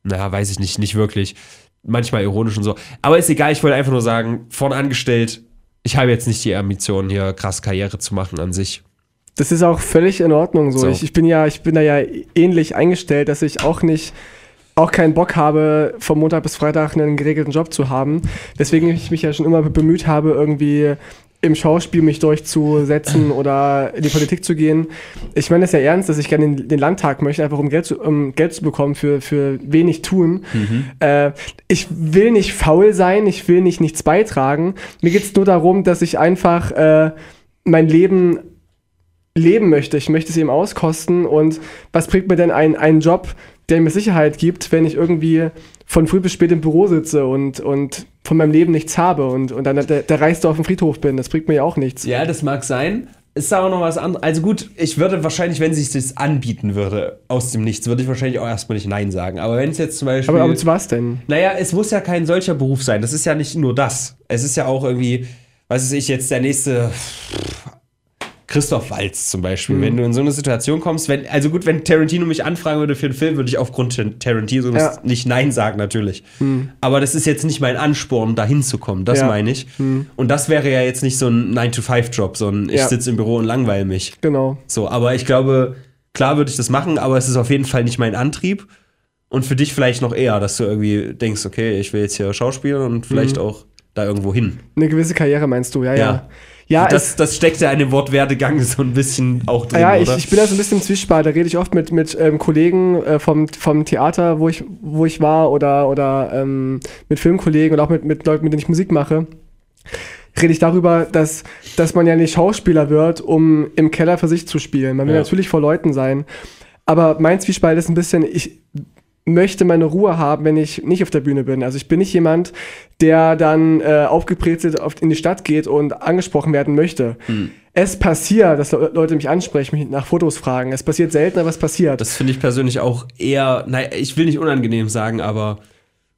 naja, 0.05 0.31
weiß 0.31 0.51
ich 0.51 0.59
nicht, 0.59 0.79
nicht 0.79 0.95
wirklich. 0.95 1.35
Manchmal 1.87 2.23
ironisch 2.23 2.57
und 2.57 2.63
so. 2.65 2.77
Aber 3.03 3.19
ist 3.19 3.29
egal, 3.29 3.53
ich 3.53 3.63
wollte 3.63 3.77
einfach 3.77 3.93
nur 3.93 4.01
sagen, 4.01 4.47
vorne 4.49 4.75
angestellt, 4.75 5.43
ich 5.83 5.99
habe 5.99 6.11
jetzt 6.11 6.27
nicht 6.27 6.43
die 6.45 6.55
Ambition, 6.55 7.11
hier 7.11 7.35
krass 7.35 7.61
Karriere 7.61 7.99
zu 7.99 8.15
machen 8.15 8.41
an 8.41 8.55
sich. 8.55 8.83
Das 9.37 9.51
ist 9.51 9.63
auch 9.63 9.81
völlig 9.81 10.21
in 10.21 10.33
Ordnung 10.33 10.73
so. 10.73 10.79
So. 10.79 10.89
Ich, 10.89 11.03
ich 11.03 11.13
bin 11.13 11.25
ja, 11.25 11.47
ich 11.47 11.63
bin 11.63 11.75
da 11.75 11.81
ja 11.81 12.01
ähnlich 12.35 12.77
eingestellt, 12.77 13.29
dass 13.29 13.43
ich 13.43 13.63
auch 13.63 13.83
nicht, 13.83 14.15
auch 14.77 14.91
keinen 14.91 15.15
Bock 15.15 15.37
habe, 15.37 15.95
vom 15.99 16.19
Montag 16.21 16.43
bis 16.43 16.57
Freitag 16.57 16.97
einen 16.97 17.17
geregelten 17.17 17.53
Job 17.53 17.73
zu 17.73 17.89
haben. 17.89 18.23
Deswegen 18.59 18.89
ich 18.89 19.11
mich 19.11 19.23
ja 19.23 19.33
schon 19.33 19.47
immer 19.47 19.63
bemüht 19.63 20.07
habe, 20.07 20.31
irgendwie 20.31 20.95
im 21.45 21.55
Schauspiel 21.55 22.01
mich 22.01 22.21
durchzusetzen 22.21 23.31
oder 23.31 23.93
in 23.95 24.03
die 24.03 24.09
Politik 24.09 24.45
zu 24.45 24.55
gehen. 24.55 24.87
Ich 25.35 25.51
meine 25.51 25.65
das 25.65 25.73
ja 25.73 25.79
ernst, 25.79 26.09
dass 26.09 26.17
ich 26.17 26.29
gerne 26.29 26.47
in 26.47 26.69
den 26.69 26.79
Landtag 26.79 27.21
möchte, 27.21 27.45
einfach 27.45 27.59
um 27.59 27.69
Geld 27.69 27.85
zu, 27.85 28.01
um 28.01 28.35
Geld 28.35 28.55
zu 28.55 28.63
bekommen 28.63 28.95
für, 28.95 29.21
für 29.21 29.59
wenig 29.63 30.01
tun. 30.01 30.45
Äh, 31.01 31.33
ich 31.69 31.87
will 31.91 32.31
nicht 32.31 32.55
faul 32.55 32.95
sein, 32.95 33.27
ich 33.27 33.47
will 33.47 33.61
nicht 33.61 33.81
nichts 33.81 34.03
beitragen. 34.03 34.75
Mir 35.03 35.11
geht 35.11 35.23
es 35.23 35.35
nur 35.35 35.45
darum, 35.45 35.85
dass 35.85 36.01
ich 36.01 36.19
einfach 36.19 36.71
äh, 36.73 37.13
mein 37.65 37.89
Leben 37.89 38.39
leben 39.37 39.69
möchte. 39.69 39.97
Ich 39.97 40.09
möchte 40.09 40.31
es 40.31 40.37
eben 40.37 40.51
auskosten. 40.51 41.27
Und 41.27 41.61
was 41.93 42.07
bringt 42.07 42.29
mir 42.29 42.37
denn 42.37 42.51
ein, 42.51 42.77
ein 42.77 43.01
Job, 43.01 43.35
der 43.69 43.81
mir 43.81 43.91
Sicherheit 43.91 44.39
gibt, 44.39 44.71
wenn 44.73 44.85
ich 44.85 44.95
irgendwie 44.95 45.49
von 45.87 46.07
früh 46.07 46.21
bis 46.21 46.33
spät 46.33 46.53
im 46.53 46.61
Büro 46.61 46.87
sitze 46.87 47.27
und, 47.27 47.61
und 47.61 48.07
von 48.25 48.37
meinem 48.37 48.53
Leben 48.53 48.73
nichts 48.73 48.97
habe 48.97 49.27
und, 49.27 49.53
und 49.53 49.65
dann 49.65 49.87
der, 49.87 50.03
der 50.03 50.21
Reichste 50.21 50.49
auf 50.49 50.57
dem 50.57 50.65
Friedhof 50.65 51.01
bin? 51.01 51.17
Das 51.17 51.29
bringt 51.29 51.49
mir 51.49 51.55
ja 51.55 51.63
auch 51.63 51.77
nichts. 51.77 52.05
Ja, 52.05 52.25
das 52.25 52.43
mag 52.43 52.65
sein. 52.65 53.09
Ist 53.37 53.53
aber 53.53 53.69
noch 53.69 53.81
was 53.81 53.99
anderes. 53.99 54.23
Also 54.23 54.43
gut, 54.43 54.71
ich 54.77 54.97
würde 54.99 55.25
wahrscheinlich, 55.25 55.59
wenn 55.59 55.75
sich 55.75 55.91
das 55.91 56.17
anbieten 56.17 56.77
würde, 56.77 57.19
aus 57.27 57.51
dem 57.51 57.65
Nichts, 57.65 57.89
würde 57.89 58.03
ich 58.03 58.09
wahrscheinlich 58.09 58.39
auch 58.39 58.47
erstmal 58.47 58.77
nicht 58.77 58.87
Nein 58.87 59.11
sagen. 59.11 59.41
Aber 59.41 59.57
wenn 59.57 59.71
es 59.71 59.79
jetzt 59.79 59.99
zum 59.99 60.07
Beispiel. 60.07 60.33
Aber, 60.33 60.45
aber 60.45 60.55
zu 60.55 60.67
was 60.67 60.87
denn? 60.87 61.19
naja, 61.27 61.55
es 61.59 61.73
muss 61.73 61.91
ja 61.91 62.01
kein 62.01 62.27
solcher 62.27 62.55
Beruf 62.55 62.85
sein. 62.85 63.03
Das 63.03 63.13
ist 63.13 63.25
ja 63.25 63.35
nicht 63.35 63.57
nur 63.57 63.75
das. 63.75 64.17
Es 64.29 64.45
ist 64.45 64.57
ja 64.57 64.67
auch 64.67 64.85
irgendwie, 64.85 65.27
was 65.67 65.83
weiß 65.83 65.93
ich, 65.93 66.07
jetzt 66.07 66.31
der 66.31 66.41
nächste. 66.41 66.93
Christoph 68.47 68.91
Walz 68.91 69.31
zum 69.31 69.41
Beispiel. 69.41 69.81
Wenn 69.81 69.97
du 69.97 70.05
in 70.05 70.13
so 70.13 70.21
eine 70.21 70.31
Situation 70.33 70.81
kommst, 70.81 71.09
wenn, 71.09 71.27
also 71.27 71.49
gut, 71.51 71.65
wenn 71.65 71.83
Tarantino 71.85 72.27
mich 72.27 72.45
anfragen 72.45 72.79
würde 72.79 72.95
für 72.95 73.07
einen 73.07 73.15
Film, 73.15 73.37
würde 73.37 73.49
ich 73.49 73.57
aufgrund 73.59 73.97
Tar- 73.97 74.19
Tarantino 74.19 74.69
Ja. 74.77 74.99
nicht 75.03 75.27
Nein 75.27 75.51
sagen, 75.51 75.79
natürlich. 75.79 76.23
Aber 76.81 77.01
das 77.01 77.15
ist 77.15 77.25
jetzt 77.27 77.45
nicht 77.45 77.61
mein 77.61 77.77
Ansporn, 77.77 78.35
da 78.35 78.45
hinzukommen. 78.45 79.05
Das 79.05 79.21
Ja. 79.21 79.27
meine 79.29 79.51
ich. 79.51 79.67
Und 79.79 80.29
das 80.29 80.49
wäre 80.49 80.71
ja 80.71 80.83
jetzt 80.83 81.03
nicht 81.03 81.17
so 81.19 81.29
ein 81.29 81.55
9-to-5-Job, 81.55 82.37
sondern 82.37 82.69
ich 82.69 82.81
Ja. 82.81 82.89
sitze 82.89 83.11
im 83.11 83.17
Büro 83.17 83.37
und 83.37 83.45
langweile 83.47 83.85
mich. 83.87 84.15
Genau. 84.21 84.59
So, 84.67 84.89
aber 84.89 85.15
ich 85.15 85.25
glaube, 85.25 85.77
klar 86.13 86.37
würde 86.37 86.51
ich 86.51 86.57
das 86.57 86.69
machen, 86.71 86.99
aber 86.99 87.17
es 87.17 87.29
ist 87.29 87.37
auf 87.37 87.49
jeden 87.51 87.65
Fall 87.65 87.85
nicht 87.85 87.99
mein 87.99 88.15
Antrieb. 88.15 88.67
Und 89.31 89.45
für 89.45 89.57
dich 89.57 89.73
vielleicht 89.75 90.01
noch 90.03 90.15
eher, 90.15 90.39
dass 90.39 90.59
du 90.59 90.65
irgendwie 90.65 91.15
denkst, 91.15 91.45
okay, 91.47 91.81
ich 91.81 91.93
will 91.93 92.03
jetzt 92.03 92.17
hier 92.17 92.33
schauspielen 92.33 92.83
und 92.83 93.07
vielleicht 93.07 93.37
auch 93.39 93.65
da 93.95 94.05
irgendwo 94.05 94.33
hin. 94.35 94.59
Eine 94.77 94.89
gewisse 94.89 95.15
Karriere 95.15 95.47
meinst 95.49 95.75
du, 95.75 95.83
ja, 95.83 95.95
ja. 95.95 96.29
Ja. 96.67 96.87
Das, 96.89 97.17
das 97.17 97.37
steckt 97.37 97.61
ja 97.61 97.71
in 97.71 97.79
dem 97.79 97.93
Wort 97.93 98.11
Werdegang 98.11 98.61
so 98.61 98.83
ein 98.83 98.95
bisschen 98.95 99.43
auch 99.47 99.67
drin, 99.67 99.81
Ja, 99.81 99.97
ich, 99.97 100.09
oder? 100.09 100.17
ich 100.17 100.29
bin 100.31 100.39
da 100.39 100.47
so 100.47 100.55
ein 100.55 100.59
bisschen 100.59 100.79
im 100.79 100.83
Zwiespalt. 100.83 101.27
Da 101.27 101.31
rede 101.31 101.47
ich 101.47 101.59
oft 101.59 101.75
mit, 101.75 101.93
mit 101.93 102.17
ähm, 102.19 102.39
Kollegen 102.39 103.03
äh, 103.03 103.19
vom, 103.19 103.49
vom 103.49 103.85
Theater, 103.85 104.41
wo 104.41 104.49
ich, 104.49 104.65
wo 104.81 105.05
ich 105.05 105.21
war, 105.21 105.51
oder, 105.51 105.89
oder 105.89 106.31
ähm, 106.33 106.81
mit 107.09 107.21
Filmkollegen 107.21 107.79
und 107.79 107.85
auch 107.85 107.91
mit, 107.91 108.05
mit 108.05 108.25
Leuten, 108.27 108.45
mit 108.45 108.53
denen 108.53 108.61
ich 108.61 108.69
Musik 108.69 108.91
mache. 108.93 109.27
Rede 110.41 110.53
ich 110.53 110.59
darüber, 110.59 111.07
dass, 111.11 111.45
dass 111.77 111.95
man 111.95 112.07
ja 112.07 112.17
nicht 112.17 112.35
Schauspieler 112.35 112.89
wird, 112.91 113.21
um 113.21 113.69
im 113.77 113.91
Keller 113.91 114.19
für 114.19 114.27
sich 114.29 114.49
zu 114.49 114.59
spielen. 114.59 114.97
Man 114.97 115.07
will 115.07 115.15
Ja. 115.15 115.21
natürlich 115.21 115.49
vor 115.49 115.61
Leuten 115.61 115.93
sein. 115.93 116.25
Aber 116.87 117.19
mein 117.21 117.41
Zwiespalt 117.41 117.79
ist 117.79 117.89
ein 117.89 117.95
bisschen, 117.95 118.25
ich 118.25 118.59
möchte 119.27 119.65
meine 119.65 119.87
Ruhe 119.87 120.19
haben, 120.19 120.45
wenn 120.45 120.57
ich 120.57 120.83
nicht 120.83 121.03
auf 121.03 121.11
der 121.11 121.21
Bühne 121.21 121.45
bin. 121.45 121.63
Also 121.63 121.77
ich 121.77 121.89
bin 121.89 121.99
nicht 121.99 122.13
jemand, 122.13 122.53
der 123.01 123.37
dann 123.37 123.81
äh, 123.81 124.07
aufgebrezelt 124.09 124.81
auf, 124.81 125.01
in 125.01 125.09
die 125.09 125.17
Stadt 125.17 125.45
geht 125.45 125.67
und 125.67 126.03
angesprochen 126.03 126.53
werden 126.53 126.75
möchte. 126.75 127.17
Hm. 127.27 127.51
Es 127.73 127.99
passiert, 127.99 128.59
dass 128.59 128.73
Le 128.73 128.91
Leute 128.95 129.17
mich 129.17 129.29
ansprechen, 129.29 129.77
mich 129.77 129.89
nach 129.89 130.07
Fotos 130.07 130.37
fragen. 130.37 130.73
Es 130.73 130.83
passiert 130.83 131.11
selten, 131.11 131.39
aber 131.39 131.49
es 131.49 131.59
passiert. 131.59 132.01
das 132.01 132.17
finde 132.17 132.33
ich 132.33 132.41
persönlich 132.41 132.81
auch 132.81 133.07
eher, 133.19 133.65
naja, 133.67 133.89
ich 133.97 134.17
will 134.17 134.27
nicht 134.27 134.39
unangenehm 134.39 134.89
sagen, 134.89 135.21
aber 135.21 135.59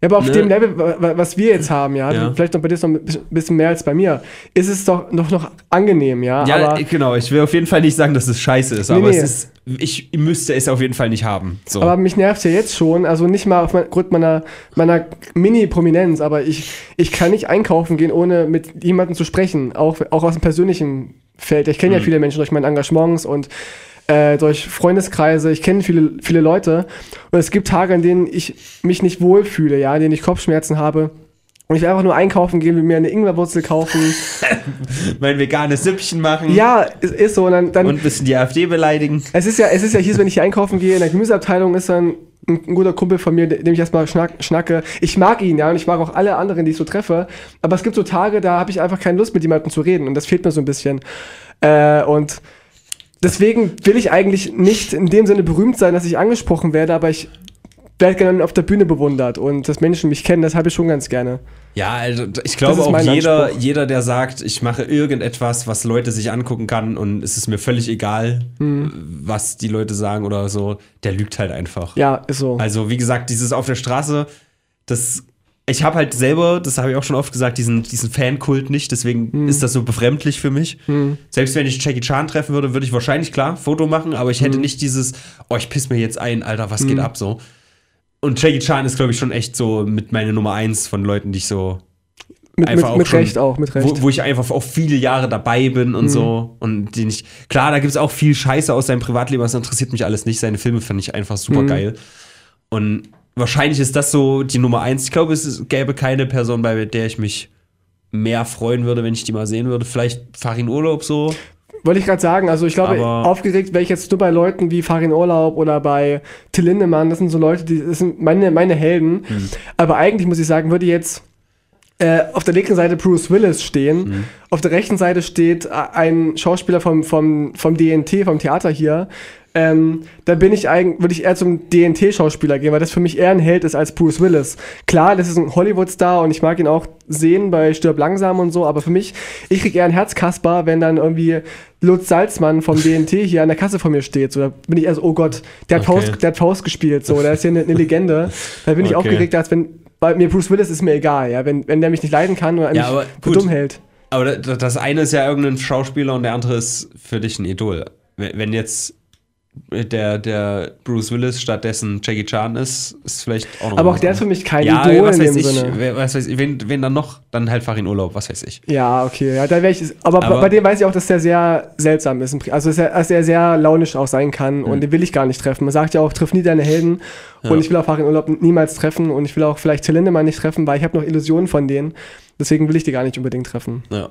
aber 0.06 0.18
auf 0.18 0.26
ne? 0.26 0.32
dem 0.32 0.48
Level, 0.48 0.78
wa- 0.78 0.96
wa- 0.98 1.12
was 1.16 1.36
wir 1.36 1.48
jetzt 1.48 1.70
haben, 1.70 1.94
ja, 1.96 2.10
Ja. 2.12 2.32
vielleicht 2.34 2.54
noch 2.54 2.60
bei 2.62 2.68
dir 2.68 2.74
ist 2.74 2.82
noch 2.82 2.90
ein 2.90 3.04
bisschen- 3.04 3.22
bisschen 3.30 3.56
mehr 3.56 3.68
als 3.68 3.82
bei 3.84 3.92
mir, 3.94 4.22
ist 4.54 4.68
es 4.68 4.84
doch 4.84 5.10
noch, 5.12 5.30
noch 5.30 5.50
angenehm, 5.70 6.22
ja. 6.22 6.44
ja, 6.46 6.56
aber, 6.68 6.82
genau, 6.82 7.14
ich 7.14 7.30
will 7.30 7.40
auf 7.40 7.52
jeden 7.52 7.66
Fall 7.66 7.80
nicht 7.82 7.96
sagen, 7.96 8.14
dass 8.14 8.26
es 8.28 8.40
scheiße 8.40 8.74
ist, 8.76 8.88
Nee, 8.90 8.96
aber 8.96 9.10
nee. 9.10 9.16
es 9.18 9.22
ist, 9.22 9.52
ich 9.78 10.10
müsste 10.16 10.54
es 10.54 10.68
auf 10.68 10.80
jeden 10.80 10.94
Fall 10.94 11.08
nicht 11.10 11.24
haben. 11.24 11.60
So. 11.66 11.82
aber 11.82 11.96
mich 11.96 12.16
nervt 12.16 12.42
ja 12.44 12.50
jetzt 12.50 12.74
schon, 12.76 13.04
also 13.04 13.26
nicht 13.26 13.46
mal 13.46 13.62
aufgrund 13.64 14.12
meiner, 14.12 14.42
meiner 14.74 15.06
Mini-Prominenz, 15.34 16.20
aber 16.20 16.42
ich, 16.42 16.70
ich 16.96 17.12
kann 17.12 17.30
nicht 17.30 17.48
einkaufen 17.48 17.96
gehen, 17.96 18.12
ohne 18.12 18.46
mit 18.46 18.82
jemandem 18.84 19.14
zu 19.16 19.24
sprechen, 19.24 19.74
auch, 19.76 19.98
auch 20.10 20.24
aus 20.24 20.34
dem 20.34 20.40
persönlichen 20.42 21.14
Feld. 21.38 21.68
Ich 21.68 21.78
kenne 21.78 21.94
Mhm. 21.94 21.98
ja 21.98 22.04
viele 22.04 22.18
Menschen 22.18 22.38
durch 22.38 22.50
meine 22.52 22.66
Engagements 22.66 23.26
und 23.26 23.48
äh, 24.08 24.38
durch 24.38 24.66
Freundeskreise, 24.66 25.50
ich 25.50 25.62
kenne 25.62 25.82
viele, 25.82 26.12
viele 26.22 26.40
Leute 26.40 26.86
und 27.30 27.38
es 27.38 27.50
gibt 27.50 27.68
Tage, 27.68 27.94
an 27.94 28.02
denen 28.02 28.26
ich 28.26 28.54
mich 28.82 29.02
nicht 29.02 29.20
wohlfühle, 29.20 29.78
ja, 29.78 29.92
an 29.92 30.00
denen 30.00 30.12
ich 30.12 30.22
Kopfschmerzen 30.22 30.78
habe 30.78 31.10
und 31.68 31.74
ich 31.74 31.82
will 31.82 31.88
einfach 31.88 32.04
nur 32.04 32.14
einkaufen 32.14 32.60
gehen, 32.60 32.76
will 32.76 32.84
mir 32.84 32.96
eine 32.96 33.08
Ingwerwurzel 33.08 33.62
kaufen. 33.62 34.00
mein 35.20 35.38
veganes 35.38 35.82
Süppchen 35.82 36.20
machen 36.20 36.54
ja, 36.54 36.86
es 37.00 37.10
ist 37.10 37.34
so 37.34 37.46
und 37.46 37.52
dann, 37.52 37.72
dann 37.72 37.86
und 37.86 37.96
ein 37.96 38.02
bisschen 38.02 38.24
die 38.24 38.36
AfD 38.36 38.66
beleidigen. 38.66 39.24
Es 39.32 39.46
ist 39.46 39.58
ja, 39.58 39.66
es 39.68 39.82
ist 39.82 39.92
ja 39.92 40.00
hier, 40.00 40.16
wenn 40.16 40.28
ich 40.28 40.34
hier 40.34 40.44
einkaufen 40.44 40.78
gehe, 40.78 40.94
in 40.94 41.00
der 41.00 41.08
Gemüseabteilung 41.08 41.74
ist 41.74 41.88
dann 41.88 42.14
ein, 42.48 42.60
ein 42.68 42.74
guter 42.76 42.92
Kumpel 42.92 43.18
von 43.18 43.34
mir, 43.34 43.48
dem 43.48 43.72
ich 43.72 43.80
erstmal 43.80 44.06
schnack, 44.06 44.34
schnacke. 44.40 44.84
Ich 45.00 45.18
mag 45.18 45.42
ihn, 45.42 45.58
ja, 45.58 45.68
und 45.68 45.76
ich 45.76 45.88
mag 45.88 45.98
auch 45.98 46.14
alle 46.14 46.36
anderen, 46.36 46.64
die 46.64 46.70
ich 46.70 46.76
so 46.76 46.84
treffe. 46.84 47.26
Aber 47.62 47.74
es 47.74 47.82
gibt 47.82 47.96
so 47.96 48.04
Tage, 48.04 48.40
da 48.40 48.60
habe 48.60 48.70
ich 48.70 48.80
einfach 48.80 49.00
keine 49.00 49.18
Lust, 49.18 49.34
mit 49.34 49.42
jemandem 49.42 49.70
zu 49.70 49.80
reden. 49.80 50.06
Und 50.06 50.14
das 50.14 50.26
fehlt 50.26 50.44
mir 50.44 50.52
so 50.52 50.60
ein 50.60 50.64
bisschen. 50.64 51.00
Äh, 51.60 52.04
und 52.04 52.40
deswegen 53.22 53.72
will 53.84 53.96
ich 53.96 54.10
eigentlich 54.12 54.52
nicht 54.52 54.92
in 54.92 55.06
dem 55.06 55.26
Sinne 55.26 55.42
berühmt 55.42 55.78
sein, 55.78 55.94
dass 55.94 56.04
ich 56.04 56.18
angesprochen 56.18 56.72
werde, 56.72 56.94
aber 56.94 57.10
ich 57.10 57.28
werde 57.98 58.16
gerne 58.16 58.44
auf 58.44 58.52
der 58.52 58.62
Bühne 58.62 58.84
bewundert 58.84 59.38
und 59.38 59.68
dass 59.68 59.80
Menschen 59.80 60.10
mich 60.10 60.22
kennen, 60.22 60.42
das 60.42 60.54
habe 60.54 60.68
ich 60.68 60.74
schon 60.74 60.88
ganz 60.88 61.08
gerne. 61.08 61.38
Ja, 61.74 61.94
also 61.94 62.26
ich 62.44 62.56
glaube 62.58 62.82
auch 62.82 63.00
jeder, 63.00 63.44
Anspruch. 63.46 63.60
jeder, 63.60 63.86
der 63.86 64.02
sagt, 64.02 64.42
ich 64.42 64.60
mache 64.62 64.82
irgendetwas, 64.82 65.66
was 65.66 65.84
Leute 65.84 66.12
sich 66.12 66.30
angucken 66.30 66.66
kann 66.66 66.96
und 66.98 67.22
es 67.22 67.36
ist 67.38 67.48
mir 67.48 67.58
völlig 67.58 67.88
egal, 67.88 68.40
Hm. 68.58 68.92
was 69.22 69.56
die 69.56 69.68
Leute 69.68 69.94
sagen 69.94 70.24
oder 70.26 70.48
so, 70.50 70.76
der 71.04 71.12
lügt 71.12 71.38
halt 71.38 71.52
einfach. 71.52 71.96
Ja, 71.96 72.16
ist 72.28 72.38
so. 72.38 72.56
Also 72.58 72.90
wie 72.90 72.96
gesagt, 72.98 73.30
dieses 73.30 73.52
auf 73.52 73.64
der 73.66 73.74
Straße, 73.76 74.26
das 74.84 75.24
ich 75.68 75.82
habe 75.82 75.96
halt 75.96 76.14
selber, 76.14 76.60
das 76.60 76.78
habe 76.78 76.90
ich 76.92 76.96
auch 76.96 77.02
schon 77.02 77.16
oft 77.16 77.32
gesagt, 77.32 77.58
diesen, 77.58 77.82
diesen 77.82 78.08
Fankult 78.10 78.70
nicht, 78.70 78.92
deswegen 78.92 79.32
Hm. 79.32 79.48
ist 79.48 79.62
das 79.62 79.72
so 79.72 79.82
befremdlich 79.82 80.40
für 80.40 80.50
mich. 80.50 80.78
Selbst 81.30 81.54
wenn 81.56 81.66
ich 81.66 81.84
Jackie 81.84 82.00
Chan 82.00 82.28
treffen 82.28 82.54
würde, 82.54 82.72
würde 82.72 82.86
ich 82.86 82.92
wahrscheinlich 82.92 83.32
klar 83.32 83.56
Foto 83.56 83.86
machen, 83.88 84.14
aber 84.14 84.30
ich 84.30 84.38
Hm. 84.38 84.46
hätte 84.46 84.58
nicht 84.58 84.80
dieses, 84.80 85.12
oh, 85.48 85.56
ich 85.56 85.68
piss 85.68 85.88
mir 85.90 85.96
jetzt 85.98 86.18
ein, 86.18 86.42
Alter, 86.44 86.70
was 86.70 86.86
geht 86.86 87.00
ab 87.00 87.16
so. 87.16 87.40
Und 88.20 88.40
Jackie 88.40 88.60
Chan 88.60 88.86
ist, 88.86 88.96
glaube 88.96 89.12
ich, 89.12 89.18
schon 89.18 89.32
echt 89.32 89.56
so 89.56 89.84
mit 89.84 90.12
meine 90.12 90.32
Nummer 90.32 90.52
eins 90.52 90.86
von 90.86 91.04
Leuten, 91.04 91.32
die 91.32 91.38
ich 91.38 91.46
so 91.46 91.78
mit 92.56 92.68
einfach 92.68 92.84
mit, 92.88 92.92
auch 92.92 92.96
mit 92.98 93.08
schon- 93.08 93.18
Recht 93.18 93.36
auch, 93.38 93.58
mit 93.58 93.74
Recht. 93.74 93.86
wo, 93.86 94.02
wo 94.02 94.08
ich 94.08 94.22
einfach 94.22 94.50
auch 94.50 94.62
viele 94.62 94.96
Jahre 94.96 95.28
dabei 95.28 95.68
bin 95.68 95.94
und 95.94 96.08
so. 96.08 96.56
Und 96.60 96.96
den 96.96 97.08
ich, 97.08 97.24
klar, 97.48 97.70
da 97.72 97.80
gibt 97.80 97.90
es 97.90 97.96
auch 97.98 98.10
viel 98.10 98.34
Scheiße 98.34 98.72
aus 98.72 98.86
seinem 98.86 99.00
Privatleben, 99.00 99.42
das 99.42 99.52
interessiert 99.52 99.92
mich 99.92 100.04
alles 100.04 100.24
nicht. 100.26 100.40
Seine 100.40 100.56
Filme 100.58 100.80
fand 100.80 100.98
ich 101.00 101.14
einfach 101.14 101.36
super 101.36 101.64
geil. 101.64 101.94
Und 102.70 103.10
wahrscheinlich 103.36 103.78
ist 103.78 103.94
das 103.94 104.10
so 104.10 104.42
die 104.42 104.58
Nummer 104.58 104.80
eins. 104.80 105.04
Ich 105.04 105.10
glaube, 105.12 105.32
es 105.32 105.68
gäbe 105.68 105.94
keine 105.94 106.26
Person, 106.26 106.62
bei 106.62 106.84
der 106.86 107.06
ich 107.06 107.18
mich 107.18 107.50
mehr 108.10 108.44
freuen 108.44 108.84
würde, 108.84 109.04
wenn 109.04 109.14
ich 109.14 109.24
die 109.24 109.32
mal 109.32 109.46
sehen 109.46 109.68
würde. 109.68 109.84
Vielleicht 109.84 110.22
Farin 110.36 110.68
Urlaub 110.68 111.04
so. 111.04 111.34
Wollte 111.84 112.00
ich 112.00 112.06
gerade 112.06 112.22
sagen, 112.22 112.48
also 112.48 112.66
ich 112.66 112.74
glaube, 112.74 112.94
Aber- 112.94 113.26
aufgeregt 113.26 113.72
wäre 113.72 113.82
ich 113.82 113.88
jetzt 113.88 114.10
nur 114.10 114.18
bei 114.18 114.30
Leuten 114.30 114.70
wie 114.70 114.82
Farin 114.82 115.12
Urlaub 115.12 115.56
oder 115.56 115.78
bei 115.80 116.20
Till 116.50 116.64
Lindemann. 116.64 117.10
Das 117.10 117.18
sind 117.18 117.28
so 117.28 117.38
Leute, 117.38 117.64
die 117.64 117.80
das 117.80 117.98
sind 117.98 118.20
meine, 118.20 118.50
meine 118.50 118.74
Helden. 118.74 119.24
Hm. 119.26 119.48
Aber 119.76 119.96
eigentlich 119.96 120.26
muss 120.26 120.38
ich 120.38 120.46
sagen, 120.46 120.70
würde 120.70 120.86
jetzt 120.86 121.22
äh, 121.98 122.22
auf 122.32 122.42
der 122.44 122.54
linken 122.54 122.74
Seite 122.74 122.96
Bruce 122.96 123.30
Willis 123.30 123.62
stehen. 123.62 124.04
Hm. 124.04 124.24
Auf 124.50 124.60
der 124.60 124.70
rechten 124.70 124.96
Seite 124.96 125.22
steht 125.22 125.66
äh, 125.66 125.70
ein 125.92 126.36
Schauspieler 126.36 126.80
vom, 126.80 127.04
vom, 127.04 127.54
vom 127.54 127.76
DNT, 127.76 128.24
vom 128.24 128.38
Theater 128.38 128.70
hier. 128.70 129.08
Ähm, 129.58 130.02
da 130.26 130.34
bin 130.34 130.52
ich 130.52 130.68
eigentlich, 130.68 131.00
würde 131.00 131.12
ich 131.14 131.24
eher 131.24 131.34
zum 131.34 131.70
DNT-Schauspieler 131.70 132.58
gehen, 132.58 132.72
weil 132.72 132.80
das 132.80 132.90
für 132.90 133.00
mich 133.00 133.16
eher 133.16 133.30
ein 133.30 133.38
Held 133.38 133.64
ist 133.64 133.74
als 133.74 133.92
Bruce 133.94 134.20
Willis. 134.20 134.58
Klar, 134.86 135.16
das 135.16 135.28
ist 135.28 135.38
ein 135.38 135.54
Hollywood-Star 135.54 136.20
und 136.22 136.30
ich 136.30 136.42
mag 136.42 136.58
ihn 136.60 136.66
auch 136.66 136.86
sehen 137.08 137.50
bei 137.50 137.72
Stirb 137.72 137.96
langsam 137.98 138.38
und 138.38 138.50
so, 138.52 138.66
aber 138.66 138.82
für 138.82 138.90
mich, 138.90 139.14
ich 139.48 139.62
krieg 139.62 139.74
eher 139.74 139.86
ein 139.86 139.92
Herzkasper, 139.92 140.66
wenn 140.66 140.80
dann 140.80 140.98
irgendwie 140.98 141.38
Lutz 141.80 142.08
Salzmann 142.08 142.60
vom 142.60 142.82
DNT 142.82 143.10
hier 143.10 143.42
an 143.42 143.48
der 143.48 143.56
Kasse 143.56 143.78
vor 143.78 143.90
mir 143.90 144.02
steht. 144.02 144.32
So, 144.32 144.40
da 144.40 144.52
bin 144.68 144.76
ich 144.76 144.84
eher 144.84 144.94
so, 144.94 145.02
oh 145.02 145.14
Gott, 145.14 145.40
der 145.70 145.78
hat, 145.78 145.88
Okay. 145.88 146.00
Faust, 146.06 146.22
der 146.22 146.28
hat 146.28 146.36
Faust 146.36 146.62
gespielt, 146.64 147.06
so, 147.06 147.22
der 147.22 147.32
ist 147.32 147.40
hier 147.42 147.50
eine, 147.50 147.60
eine 147.60 147.72
Legende. 147.74 148.30
Da 148.66 148.74
bin 148.74 148.84
ich 148.84 148.94
Okay. 148.94 149.08
aufgeregt, 149.08 149.34
als 149.34 149.50
wenn, 149.50 149.68
bei 150.00 150.14
mir 150.14 150.28
Bruce 150.28 150.50
Willis 150.50 150.68
ist 150.68 150.82
mir 150.82 150.92
egal, 150.94 151.30
ja, 151.30 151.46
wenn, 151.46 151.66
wenn 151.66 151.80
der 151.80 151.88
mich 151.88 152.02
nicht 152.02 152.12
leiden 152.12 152.36
kann 152.36 152.58
oder 152.58 152.68
mich 152.68 152.78
Ja, 152.78 152.88
aber 152.88 153.06
für 153.22 153.30
dumm 153.30 153.48
hält. 153.48 153.80
Aber 154.10 154.36
da- 154.36 154.56
das 154.56 154.76
eine 154.76 155.00
ist 155.02 155.12
ja 155.14 155.26
irgendein 155.26 155.56
Schauspieler 155.56 156.14
und 156.14 156.22
der 156.24 156.34
andere 156.34 156.56
ist 156.56 156.90
für 157.02 157.20
dich 157.20 157.38
ein 157.38 157.44
Idol. 157.46 157.86
Wenn 158.18 158.52
jetzt 158.52 158.94
der, 159.72 160.18
der 160.18 160.72
Bruce 160.84 161.10
Willis 161.10 161.40
stattdessen 161.40 162.00
Jackie 162.02 162.24
Chan 162.24 162.56
ist, 162.56 162.96
ist 163.04 163.24
vielleicht 163.24 163.48
auch 163.62 163.70
noch 163.70 163.78
Aber 163.78 163.90
auch 163.90 163.98
der 163.98 164.12
ist 164.12 164.18
für 164.18 164.26
mich 164.26 164.44
kein 164.44 164.64
ja, 164.64 164.88
Idol 164.88 165.08
was 165.08 165.18
in 165.18 165.24
dem 165.24 165.36
ich, 165.36 165.46
Sinne. 165.46 165.72
wer- 165.76 165.96
was 165.96 166.14
weiß 166.14 166.26
ich, 166.26 166.38
wen, 166.38 166.58
wen 166.68 166.82
dann 166.82 166.92
noch? 166.92 167.20
Dann 167.30 167.50
halt 167.50 167.62
Farin 167.62 167.86
Urlaub, 167.86 168.14
was 168.14 168.30
weiß 168.30 168.42
ich. 168.44 168.62
Ja, 168.66 169.04
okay. 169.04 169.34
Ja, 169.36 169.46
da 169.46 169.62
ich. 169.62 169.82
Aber, 170.02 170.22
Aber- 170.22 170.40
bei 170.40 170.48
dem 170.48 170.62
weiß 170.64 170.80
ich 170.80 170.84
auch, 170.84 170.92
dass 170.92 171.06
der 171.06 171.20
sehr 171.20 171.72
seltsam 171.78 172.22
ist. 172.22 172.34
Also, 172.52 172.70
dass 172.70 172.78
er, 172.78 172.90
dass 172.90 173.10
er 173.10 173.24
sehr 173.24 173.56
launisch 173.56 173.96
auch 173.96 174.06
sein 174.08 174.30
kann 174.30 174.62
und 174.64 174.80
den 174.80 174.92
will 174.92 175.02
ich 175.02 175.12
gar 175.12 175.26
nicht 175.26 175.40
treffen. 175.40 175.64
Man 175.64 175.72
sagt 175.72 175.94
ja 175.94 176.00
auch, 176.00 176.12
triff 176.12 176.32
nie 176.32 176.42
deine 176.42 176.62
Helden. 176.62 177.00
Ja. 177.42 177.50
Und 177.50 177.60
ich 177.60 177.68
will 177.70 177.76
auch 177.76 177.84
Farin 177.84 178.04
Urlaub 178.04 178.28
niemals 178.40 178.74
treffen 178.74 179.10
und 179.10 179.24
ich 179.24 179.36
will 179.36 179.42
auch 179.42 179.58
vielleicht 179.58 179.84
Till 179.84 179.94
Lindemann 179.94 180.24
nicht 180.24 180.38
treffen, 180.38 180.66
weil 180.66 180.78
ich 180.78 180.84
habe 180.84 180.96
noch 180.98 181.04
Illusionen 181.06 181.48
von 181.48 181.68
denen. 181.68 181.94
Deswegen 182.38 182.68
will 182.68 182.76
ich 182.76 182.84
die 182.84 182.92
gar 182.92 183.02
nicht 183.04 183.16
unbedingt 183.16 183.46
treffen. 183.46 183.82
Ja. 183.90 184.10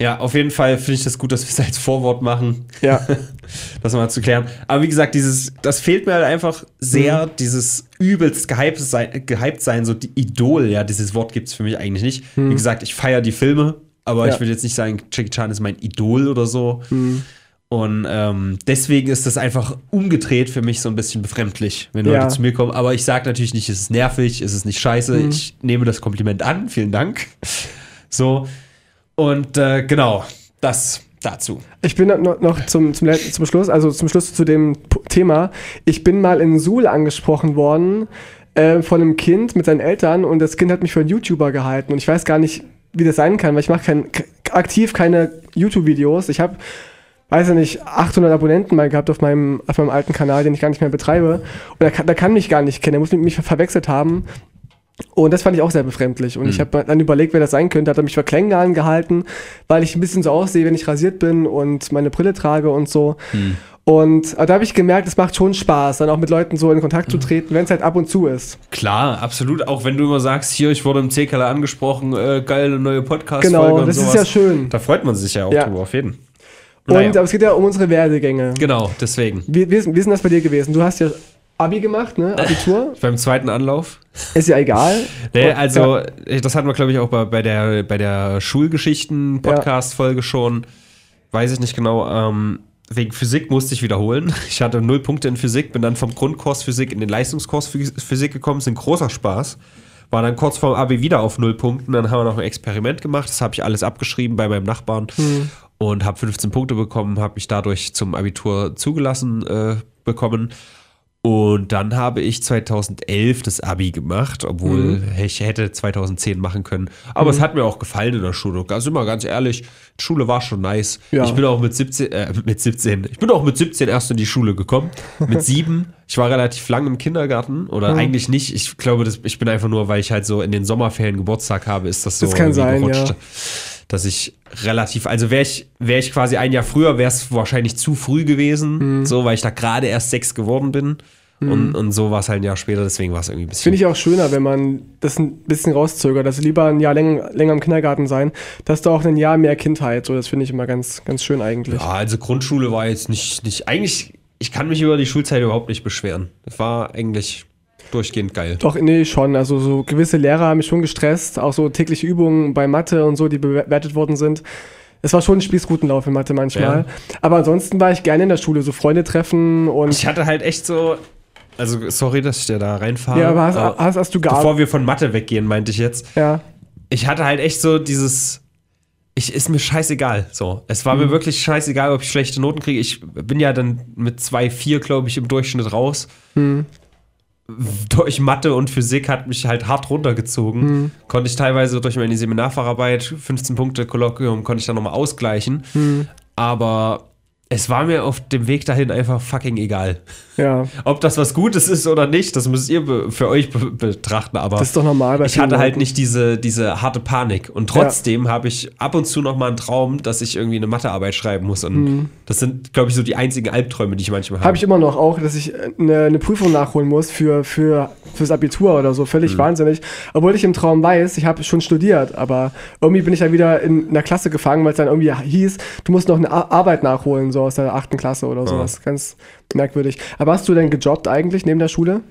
Ja, 0.00 0.18
auf 0.18 0.32
jeden 0.34 0.50
Fall 0.50 0.78
finde 0.78 0.94
ich 0.94 1.04
das 1.04 1.18
gut, 1.18 1.30
dass 1.30 1.42
wir 1.44 1.50
es 1.50 1.60
als 1.60 1.76
Vorwort 1.78 2.22
machen, 2.22 2.64
Ja. 2.80 3.06
das 3.82 3.92
mal 3.92 4.08
zu 4.08 4.20
klären. 4.22 4.46
Aber 4.66 4.82
wie 4.82 4.88
gesagt, 4.88 5.14
dieses, 5.14 5.52
das 5.60 5.78
fehlt 5.78 6.06
mir 6.06 6.14
halt 6.14 6.24
einfach 6.24 6.64
sehr, 6.78 7.26
Mhm. 7.26 7.30
dieses 7.38 7.84
übelst 7.98 8.48
gehypt 8.48 8.78
sein, 8.80 9.26
gehypt 9.26 9.60
sein, 9.60 9.84
so 9.84 9.92
die 9.92 10.10
Idol, 10.14 10.66
ja, 10.68 10.84
dieses 10.84 11.14
Wort 11.14 11.32
gibt 11.34 11.48
es 11.48 11.54
für 11.54 11.62
mich 11.64 11.76
eigentlich 11.76 12.02
nicht. 12.02 12.24
Wie 12.36 12.52
gesagt, 12.54 12.82
ich 12.82 12.94
feiere 12.94 13.20
die 13.20 13.32
Filme, 13.32 13.74
aber 14.06 14.22
Mhm. 14.22 14.28
Ja. 14.28 14.34
ich 14.34 14.40
will 14.40 14.48
jetzt 14.48 14.62
nicht 14.62 14.74
sagen, 14.74 15.02
Jackie 15.12 15.28
Chan 15.30 15.50
ist 15.50 15.60
mein 15.60 15.76
Idol 15.80 16.28
oder 16.28 16.46
so. 16.46 16.80
Mhm. 16.88 17.22
Und 17.68 18.04
ähm, 18.08 18.58
deswegen 18.66 19.10
ist 19.10 19.26
das 19.26 19.36
einfach 19.36 19.76
umgedreht 19.90 20.50
für 20.50 20.60
mich 20.62 20.80
so 20.80 20.88
ein 20.88 20.96
bisschen 20.96 21.22
befremdlich, 21.22 21.88
wenn 21.92 22.04
Leute 22.06 22.16
Ja. 22.16 22.28
zu 22.28 22.40
mir 22.42 22.52
kommen. 22.52 22.72
Aber 22.72 22.94
ich 22.94 23.04
sage 23.04 23.26
natürlich 23.28 23.54
nicht, 23.54 23.68
es 23.68 23.82
ist 23.82 23.90
nervig, 23.92 24.40
es 24.40 24.54
ist 24.54 24.64
nicht 24.64 24.80
scheiße. 24.80 25.12
Mhm. 25.12 25.28
Ich 25.28 25.54
nehme 25.62 25.84
das 25.84 26.00
Kompliment 26.00 26.42
an, 26.42 26.68
vielen 26.70 26.90
Dank. 26.90 27.26
So. 28.08 28.48
Und 29.20 29.58
äh, 29.58 29.82
genau, 29.82 30.24
das 30.62 31.02
dazu. 31.22 31.60
Ich 31.82 31.94
bin 31.94 32.08
noch, 32.08 32.64
zum, 32.64 32.94
zum, 32.94 33.12
zum 33.12 33.44
Schluss, 33.44 33.68
also 33.68 33.90
zum 33.90 34.08
Schluss 34.08 34.32
zu 34.32 34.46
dem 34.46 34.78
Thema. 35.10 35.50
Ich 35.84 36.02
bin 36.04 36.22
mal 36.22 36.40
in 36.40 36.58
Suhl 36.58 36.86
angesprochen 36.86 37.54
worden 37.54 38.08
äh, 38.54 38.80
von 38.80 39.02
einem 39.02 39.16
Kind 39.18 39.56
mit 39.56 39.66
seinen 39.66 39.80
Eltern 39.80 40.24
und 40.24 40.38
das 40.38 40.56
Kind 40.56 40.72
hat 40.72 40.80
mich 40.80 40.92
für 40.94 41.00
einen 41.00 41.10
YouTuber 41.10 41.52
gehalten 41.52 41.92
und 41.92 41.98
ich 41.98 42.08
weiß 42.08 42.24
gar 42.24 42.38
nicht, 42.38 42.64
wie 42.94 43.04
das 43.04 43.16
sein 43.16 43.36
kann, 43.36 43.54
weil 43.54 43.60
ich 43.60 43.68
mache 43.68 43.84
kein, 43.84 44.06
aktiv 44.52 44.94
keine 44.94 45.30
YouTube-Videos. 45.54 46.30
Ich 46.30 46.40
habe, 46.40 46.56
weiß 47.28 47.50
ich 47.50 47.54
nicht, 47.54 47.82
800 47.86 48.32
Abonnenten 48.32 48.74
mal 48.74 48.88
gehabt 48.88 49.10
auf 49.10 49.20
meinem, 49.20 49.60
auf 49.66 49.76
meinem 49.76 49.90
alten 49.90 50.14
Kanal, 50.14 50.44
den 50.44 50.54
ich 50.54 50.60
gar 50.60 50.70
nicht 50.70 50.80
mehr 50.80 50.88
betreibe. 50.88 51.42
Und 51.78 51.80
er 51.84 51.90
kann, 51.90 52.06
der 52.06 52.14
kann 52.14 52.32
mich 52.32 52.48
gar 52.48 52.62
nicht 52.62 52.82
kennen, 52.82 52.94
er 52.94 53.00
muss 53.00 53.12
mich, 53.12 53.20
mich 53.20 53.36
verwechselt 53.36 53.86
haben. 53.86 54.24
Und 55.14 55.32
das 55.32 55.42
fand 55.42 55.56
ich 55.56 55.62
auch 55.62 55.70
sehr 55.70 55.82
befremdlich. 55.82 56.38
Und 56.38 56.48
ich 56.48 56.60
habe 56.60 56.84
dann 56.84 57.00
überlegt, 57.00 57.32
wer 57.32 57.40
das 57.40 57.50
sein 57.50 57.68
könnte. 57.68 57.90
Hat 57.90 57.98
er 57.98 58.02
mich 58.04 58.14
für 58.14 58.22
Klänge 58.22 58.56
angehalten, 58.56 59.24
weil 59.68 59.82
ich 59.82 59.94
ein 59.96 60.00
bisschen 60.00 60.22
so 60.22 60.30
aussehe, 60.30 60.64
wenn 60.64 60.74
ich 60.74 60.86
rasiert 60.88 61.18
bin 61.18 61.46
und 61.46 61.90
meine 61.92 62.10
Brille 62.10 62.32
trage 62.34 62.70
und 62.70 62.88
so. 62.88 63.16
Und 63.84 64.36
aber 64.36 64.46
da 64.46 64.54
habe 64.54 64.64
ich 64.64 64.74
gemerkt, 64.74 65.08
es 65.08 65.16
macht 65.16 65.34
schon 65.34 65.52
Spaß, 65.54 65.98
dann 65.98 66.10
auch 66.10 66.18
mit 66.18 66.30
Leuten 66.30 66.56
so 66.56 66.70
in 66.70 66.80
Kontakt 66.80 67.10
zu 67.10 67.18
treten, 67.18 67.54
wenn 67.54 67.64
es 67.64 67.70
halt 67.70 67.82
ab 67.82 67.96
und 67.96 68.08
zu 68.08 68.26
ist. 68.26 68.58
Klar, 68.70 69.20
absolut. 69.22 69.66
Auch 69.66 69.84
wenn 69.84 69.96
du 69.96 70.04
immer 70.04 70.20
sagst, 70.20 70.52
hier, 70.52 70.70
ich 70.70 70.84
wurde 70.84 71.00
im 71.00 71.10
C-Keller 71.10 71.46
angesprochen, 71.46 72.12
äh, 72.14 72.42
geile 72.44 72.78
neue 72.78 73.02
Podcast-Folge 73.02 73.48
Genau, 73.68 73.84
das 73.84 73.96
ist 73.96 74.02
sowas. 74.02 74.14
ja 74.14 74.24
schön. 74.26 74.68
Da 74.68 74.78
freut 74.78 75.04
man 75.04 75.14
sich 75.16 75.34
ja 75.34 75.46
auch 75.46 75.52
Ja. 75.52 75.64
drüber, 75.64 75.80
auf 75.80 75.92
jeden. 75.94 76.18
Und 76.86 76.94
Naja. 76.94 77.08
aber 77.10 77.22
es 77.22 77.30
geht 77.32 77.42
ja 77.42 77.52
um 77.52 77.64
unsere 77.64 77.88
Werdegänge. 77.88 78.54
Genau, 78.58 78.90
deswegen. 79.00 79.42
Wie, 79.46 79.68
wie, 79.70 79.76
ist, 79.76 79.86
wie 79.92 79.98
ist 79.98 80.04
denn 80.04 80.12
das 80.12 80.22
bei 80.22 80.28
dir 80.28 80.40
gewesen? 80.40 80.72
Du 80.72 80.82
hast 80.82 81.00
ja 81.00 81.10
Abi 81.60 81.80
gemacht, 81.80 82.16
ne? 82.18 82.36
Abitur. 82.38 82.94
Beim 83.00 83.16
zweiten 83.16 83.48
Anlauf. 83.48 84.00
Ist 84.34 84.48
ja 84.48 84.56
egal. 84.58 85.00
Nee, 85.34 85.52
also, 85.52 85.98
ja. 85.98 86.40
das 86.40 86.54
hatten 86.54 86.66
wir, 86.66 86.74
glaube 86.74 86.92
ich, 86.92 86.98
auch 86.98 87.08
bei, 87.08 87.24
bei 87.26 87.42
der, 87.42 87.82
bei 87.82 87.98
der 87.98 88.40
Schulgeschichten-Podcast-Folge 88.40 90.22
schon. 90.22 90.66
Weiß 91.32 91.52
ich 91.52 91.60
nicht 91.60 91.76
genau. 91.76 92.08
Ähm, 92.10 92.60
wegen 92.88 93.12
Physik 93.12 93.50
musste 93.50 93.74
ich 93.74 93.82
wiederholen. 93.82 94.32
Ich 94.48 94.62
hatte 94.62 94.80
null 94.80 95.00
Punkte 95.00 95.28
in 95.28 95.36
Physik, 95.36 95.72
bin 95.72 95.82
dann 95.82 95.96
vom 95.96 96.14
Grundkurs 96.14 96.62
Physik 96.62 96.92
in 96.92 97.00
den 97.00 97.08
Leistungskurs 97.08 97.68
Phys- 97.68 98.00
Physik 98.00 98.32
gekommen. 98.32 98.58
Ist 98.58 98.66
ein 98.68 98.74
großer 98.74 99.10
Spaß. 99.10 99.58
War 100.10 100.22
dann 100.22 100.34
kurz 100.34 100.58
vor 100.58 100.74
dem 100.74 100.80
Abi 100.80 101.02
wieder 101.02 101.20
auf 101.20 101.38
null 101.38 101.54
Punkten. 101.56 101.92
Dann 101.92 102.10
haben 102.10 102.20
wir 102.20 102.24
noch 102.24 102.38
ein 102.38 102.44
Experiment 102.44 103.00
gemacht. 103.00 103.28
Das 103.28 103.40
habe 103.40 103.54
ich 103.54 103.62
alles 103.62 103.82
abgeschrieben 103.84 104.36
bei 104.36 104.48
meinem 104.48 104.64
Nachbarn 104.64 105.06
und 105.78 106.04
habe 106.04 106.18
15 106.18 106.50
Punkte 106.50 106.74
bekommen. 106.74 107.20
Habe 107.20 107.34
mich 107.36 107.46
dadurch 107.46 107.94
zum 107.94 108.16
Abitur 108.16 108.74
zugelassen 108.74 109.46
äh, 109.46 109.76
bekommen. 110.04 110.50
Und 111.22 111.70
dann 111.72 111.96
habe 111.96 112.22
ich 112.22 112.42
2011 112.42 113.42
das 113.42 113.60
Abi 113.60 113.90
gemacht, 113.90 114.46
obwohl 114.46 115.02
ich 115.22 115.40
hätte 115.40 115.70
2010 115.70 116.38
machen 116.40 116.64
können. 116.64 116.88
Aber 117.14 117.28
es 117.28 117.40
hat 117.40 117.54
mir 117.54 117.62
auch 117.62 117.78
gefallen 117.78 118.14
in 118.14 118.22
der 118.22 118.32
Schule. 118.32 118.64
Ganz 118.64 118.86
immer 118.86 119.04
ganz 119.04 119.24
ehrlich, 119.24 119.64
die 120.00 120.02
Schule 120.02 120.28
war 120.28 120.40
schon 120.40 120.62
nice. 120.62 120.98
Ja. 121.10 121.24
Ich 121.24 121.32
bin 121.32 121.44
auch 121.44 121.60
mit 121.60 121.74
17, 121.74 122.10
äh, 122.10 122.32
mit 122.46 122.58
17, 122.60 123.06
ich 123.10 123.18
bin 123.18 123.30
auch 123.30 123.44
mit 123.44 123.58
17 123.58 123.86
erst 123.90 124.10
in 124.10 124.16
die 124.16 124.24
Schule 124.24 124.54
gekommen. 124.54 124.90
Mit 125.28 125.42
sieben. 125.44 125.92
Ich 126.08 126.16
war 126.16 126.30
relativ 126.30 126.66
lang 126.70 126.86
im 126.86 126.96
Kindergarten 126.96 127.66
oder 127.66 127.94
eigentlich 127.94 128.30
nicht. 128.30 128.54
Ich 128.54 128.78
glaube, 128.78 129.04
das, 129.04 129.20
ich 129.22 129.38
bin 129.38 129.46
einfach 129.50 129.68
nur, 129.68 129.88
weil 129.88 130.00
ich 130.00 130.12
halt 130.12 130.24
so 130.24 130.40
in 130.40 130.52
den 130.52 130.64
Sommerferien 130.64 131.18
Geburtstag 131.18 131.66
habe, 131.66 131.88
ist 131.90 132.06
das 132.06 132.18
so 132.18 132.26
Das 132.26 132.34
kann 132.34 132.46
irgendwie 132.46 132.60
sein, 132.60 132.80
gerutscht. 132.80 133.08
ja. 133.10 133.16
Dass 133.90 134.04
ich 134.04 134.34
relativ, 134.64 135.06
also 135.06 135.30
wäre 135.30 135.42
ich, 135.42 135.66
wäre 135.78 135.98
ich 135.98 136.12
quasi 136.12 136.36
ein 136.36 136.52
Jahr 136.52 136.62
früher, 136.62 136.96
wäre 136.96 137.08
es 137.08 137.30
wahrscheinlich 137.32 137.76
zu 137.76 137.94
früh 137.94 138.24
gewesen, 138.24 139.00
Mhm. 139.00 139.06
so, 139.06 139.24
weil 139.24 139.34
ich 139.34 139.40
da 139.42 139.50
gerade 139.50 139.88
erst 139.88 140.10
sechs 140.10 140.34
geworden 140.34 140.72
bin. 140.72 140.96
Und, 141.42 141.74
und 141.74 141.92
so 141.92 142.10
war 142.10 142.20
es 142.20 142.28
halt 142.28 142.42
ein 142.42 142.44
Jahr 142.44 142.58
später, 142.58 142.82
deswegen 142.82 143.14
war 143.14 143.20
es 143.20 143.30
irgendwie 143.30 143.46
ein 143.46 143.48
bisschen. 143.48 143.62
Finde 143.62 143.76
ich 143.76 143.86
auch 143.86 143.96
schöner, 143.96 144.30
wenn 144.30 144.42
man 144.42 144.82
das 145.00 145.18
ein 145.18 145.38
bisschen 145.44 145.72
rauszögert. 145.72 146.26
Also 146.26 146.42
lieber 146.42 146.66
ein 146.66 146.80
Jahr 146.80 146.92
länger, 146.92 147.30
länger 147.32 147.54
im 147.54 147.60
Kindergarten 147.60 148.06
sein. 148.06 148.32
Da 148.66 148.74
hast 148.74 148.84
du 148.84 148.90
auch 148.90 149.02
ein 149.06 149.16
Jahr 149.16 149.38
mehr 149.38 149.56
Kindheit. 149.56 150.04
So, 150.04 150.14
das 150.14 150.28
finde 150.28 150.44
ich 150.44 150.50
immer 150.50 150.66
ganz, 150.66 151.02
ganz 151.06 151.24
schön 151.24 151.40
eigentlich. 151.40 151.80
ja, 151.80 151.88
also 151.92 152.18
Grundschule 152.18 152.70
war 152.72 152.86
jetzt 152.88 153.08
nicht, 153.08 153.42
nicht, 153.44 153.68
eigentlich, 153.68 154.12
ich 154.38 154.52
kann 154.52 154.68
mich 154.68 154.82
über 154.82 154.98
die 154.98 155.06
Schulzeit 155.06 155.40
überhaupt 155.42 155.70
nicht 155.70 155.82
beschweren. 155.82 156.28
Das 156.44 156.58
war 156.58 156.94
eigentlich 156.94 157.46
durchgehend 157.90 158.34
geil. 158.34 158.56
Doch, 158.58 158.74
nee, 158.80 159.04
schon. 159.04 159.36
Also 159.36 159.58
so 159.58 159.82
gewisse 159.82 160.16
Lehrer 160.16 160.46
haben 160.46 160.58
mich 160.58 160.66
schon 160.66 160.82
gestresst. 160.82 161.38
Auch 161.38 161.52
so 161.52 161.68
tägliche 161.68 162.06
Übungen 162.06 162.54
bei 162.54 162.66
Mathe 162.66 163.04
und 163.04 163.16
so, 163.16 163.28
die 163.28 163.38
bewertet 163.38 163.94
worden 163.94 164.16
sind. 164.16 164.42
Es 165.02 165.12
war 165.12 165.22
schon 165.22 165.38
ein 165.38 165.40
Spießrutenlauf 165.40 166.06
in 166.06 166.12
Mathe 166.12 166.34
manchmal. 166.34 166.84
Aber 167.22 167.36
ansonsten 167.36 167.80
war 167.80 167.90
ich 167.90 168.02
gerne 168.02 168.24
in 168.24 168.28
der 168.28 168.36
Schule, 168.36 168.62
so 168.62 168.72
Freunde 168.72 169.02
treffen 169.04 169.68
und. 169.68 169.90
Ich 169.92 170.06
hatte 170.06 170.26
halt 170.26 170.42
echt 170.42 170.66
so, 170.66 170.96
also 171.56 171.88
sorry, 171.90 172.20
dass 172.20 172.38
ich 172.38 172.46
dir 172.46 172.58
da 172.58 172.76
reinfahre. 172.76 173.20
ja, 173.20 173.30
aber 173.30 173.42
hast, 173.42 173.56
aber 173.56 173.76
hast, 173.82 173.96
hast 173.96 174.14
du 174.14 174.20
gar. 174.20 174.36
bevor 174.36 174.58
wir 174.58 174.68
von 174.68 174.84
Mathe 174.84 175.12
weggehen, 175.12 175.46
meinte 175.46 175.70
ich 175.70 175.78
jetzt. 175.78 176.06
ja. 176.16 176.40
ich 176.90 177.06
hatte 177.06 177.24
halt 177.24 177.40
echt 177.40 177.60
so 177.62 177.78
dieses, 177.78 178.42
ich, 179.14 179.34
ist 179.34 179.48
mir 179.48 179.58
scheißegal. 179.58 180.26
So, 180.32 180.62
es 180.68 180.84
war 180.84 180.96
mir 180.96 181.06
Mhm. 181.06 181.10
wirklich 181.10 181.40
scheißegal, 181.42 181.92
ob 181.92 182.02
ich 182.02 182.10
schlechte 182.10 182.40
Noten 182.40 182.60
kriege. 182.60 182.78
Ich 182.80 183.00
bin 183.00 183.40
ja 183.40 183.52
dann 183.54 183.80
mit 183.96 184.20
2,4, 184.20 184.80
glaube 184.80 185.08
ich, 185.08 185.16
im 185.16 185.28
Durchschnitt 185.28 185.72
raus. 185.72 186.08
Mhm. 186.34 186.66
Durch 187.88 188.20
Mathe 188.20 188.54
und 188.54 188.70
Physik 188.70 189.08
hat 189.08 189.26
mich 189.26 189.46
halt 189.46 189.66
hart 189.66 189.90
runtergezogen. 189.90 190.62
Mhm. 190.62 190.90
Konnte 191.08 191.28
ich 191.28 191.36
teilweise 191.36 191.80
durch 191.80 191.96
meine 191.96 192.16
Seminarfacharbeit, 192.16 193.02
15 193.02 193.56
Punkte 193.56 193.86
Kolloquium, 193.86 194.44
konnte 194.44 194.60
ich 194.60 194.66
dann 194.66 194.76
nochmal 194.76 194.92
ausgleichen. 194.92 195.64
Mhm. 195.74 196.08
Aber 196.36 197.10
es 197.48 197.68
war 197.68 197.84
mir 197.84 198.04
auf 198.04 198.20
dem 198.28 198.46
Weg 198.46 198.64
dahin 198.64 198.90
einfach 198.90 199.20
fucking 199.20 199.56
egal. 199.56 200.00
Ja, 200.40 200.66
Ob 200.84 201.00
das 201.00 201.18
was 201.18 201.34
Gutes 201.34 201.68
ist 201.68 201.86
oder 201.86 202.06
nicht, 202.06 202.36
das 202.36 202.48
müsst 202.48 202.70
ihr 202.70 203.10
für 203.10 203.28
euch 203.28 203.50
be 203.50 203.70
betrachten. 203.70 204.36
Aber 204.36 204.58
das 204.58 204.68
ist 204.68 204.76
doch 204.76 204.84
normal 204.84 205.18
bei 205.18 205.26
ich 205.26 205.38
hatte 205.38 205.58
halt 205.58 205.76
nicht 205.76 205.96
diese, 205.96 206.38
diese 206.38 206.82
harte 206.82 207.00
Panik. 207.00 207.50
Und 207.52 207.68
trotzdem 207.68 208.28
habe 208.28 208.48
ich 208.48 208.70
ab 208.78 208.94
und 208.94 209.06
zu 209.06 209.22
noch 209.22 209.36
mal 209.36 209.48
einen 209.48 209.56
Traum, 209.56 210.02
dass 210.02 210.20
ich 210.20 210.36
irgendwie 210.36 210.56
eine 210.56 210.66
Mathearbeit 210.66 211.14
schreiben 211.14 211.46
muss. 211.46 211.64
Und 211.64 212.10
das 212.26 212.38
sind, 212.38 212.72
glaube 212.72 212.90
ich, 212.90 212.96
so 212.96 213.02
die 213.02 213.16
einzigen 213.16 213.50
Albträume, 213.50 213.96
die 213.96 214.02
ich 214.02 214.10
manchmal 214.10 214.40
habe. 214.40 214.46
Habe 214.46 214.56
ich 214.56 214.62
immer 214.62 214.78
noch 214.78 214.96
auch, 214.96 215.18
dass 215.20 215.34
ich 215.34 215.52
eine, 215.78 216.04
eine 216.04 216.18
Prüfung 216.18 216.52
nachholen 216.52 216.88
muss 216.88 217.10
für, 217.10 217.44
für 217.44 217.90
fürs 218.14 218.30
Abitur 218.30 218.78
oder 218.78 218.94
so. 218.94 219.02
Mhm. 219.02 219.06
Völlig 219.06 219.38
wahnsinnig. 219.38 219.80
Obwohl 220.14 220.34
ich 220.34 220.44
im 220.44 220.52
Traum 220.52 220.82
weiß, 220.82 221.18
ich 221.18 221.24
habe 221.24 221.42
schon 221.42 221.60
studiert, 221.60 222.14
aber 222.14 222.52
irgendwie 222.80 223.02
bin 223.02 223.12
ich 223.12 223.20
dann 223.20 223.32
wieder 223.32 223.60
in 223.60 223.88
einer 223.88 224.02
Klasse 224.02 224.30
gefangen, 224.30 224.64
weil 224.64 224.72
es 224.72 224.76
dann 224.76 224.88
irgendwie 224.88 225.12
hieß, 225.12 225.58
du 225.84 225.92
musst 225.92 226.08
noch 226.08 226.16
eine 226.16 226.30
Ar 226.30 226.50
Arbeit 226.50 226.82
nachholen, 226.82 227.32
so 227.32 227.42
aus 227.42 227.54
der 227.54 227.74
achten 227.74 227.96
Klasse 227.96 228.26
oder 228.26 228.46
sowas. 228.46 228.82
Ganz 228.82 229.16
merkwürdig. 229.54 229.98
Aber 230.18 230.32
hast 230.32 230.48
du 230.48 230.54
denn 230.54 230.70
gejobbt 230.70 231.08
eigentlich 231.08 231.46
neben 231.46 231.58
der 231.58 231.68
Schule? 231.68 232.02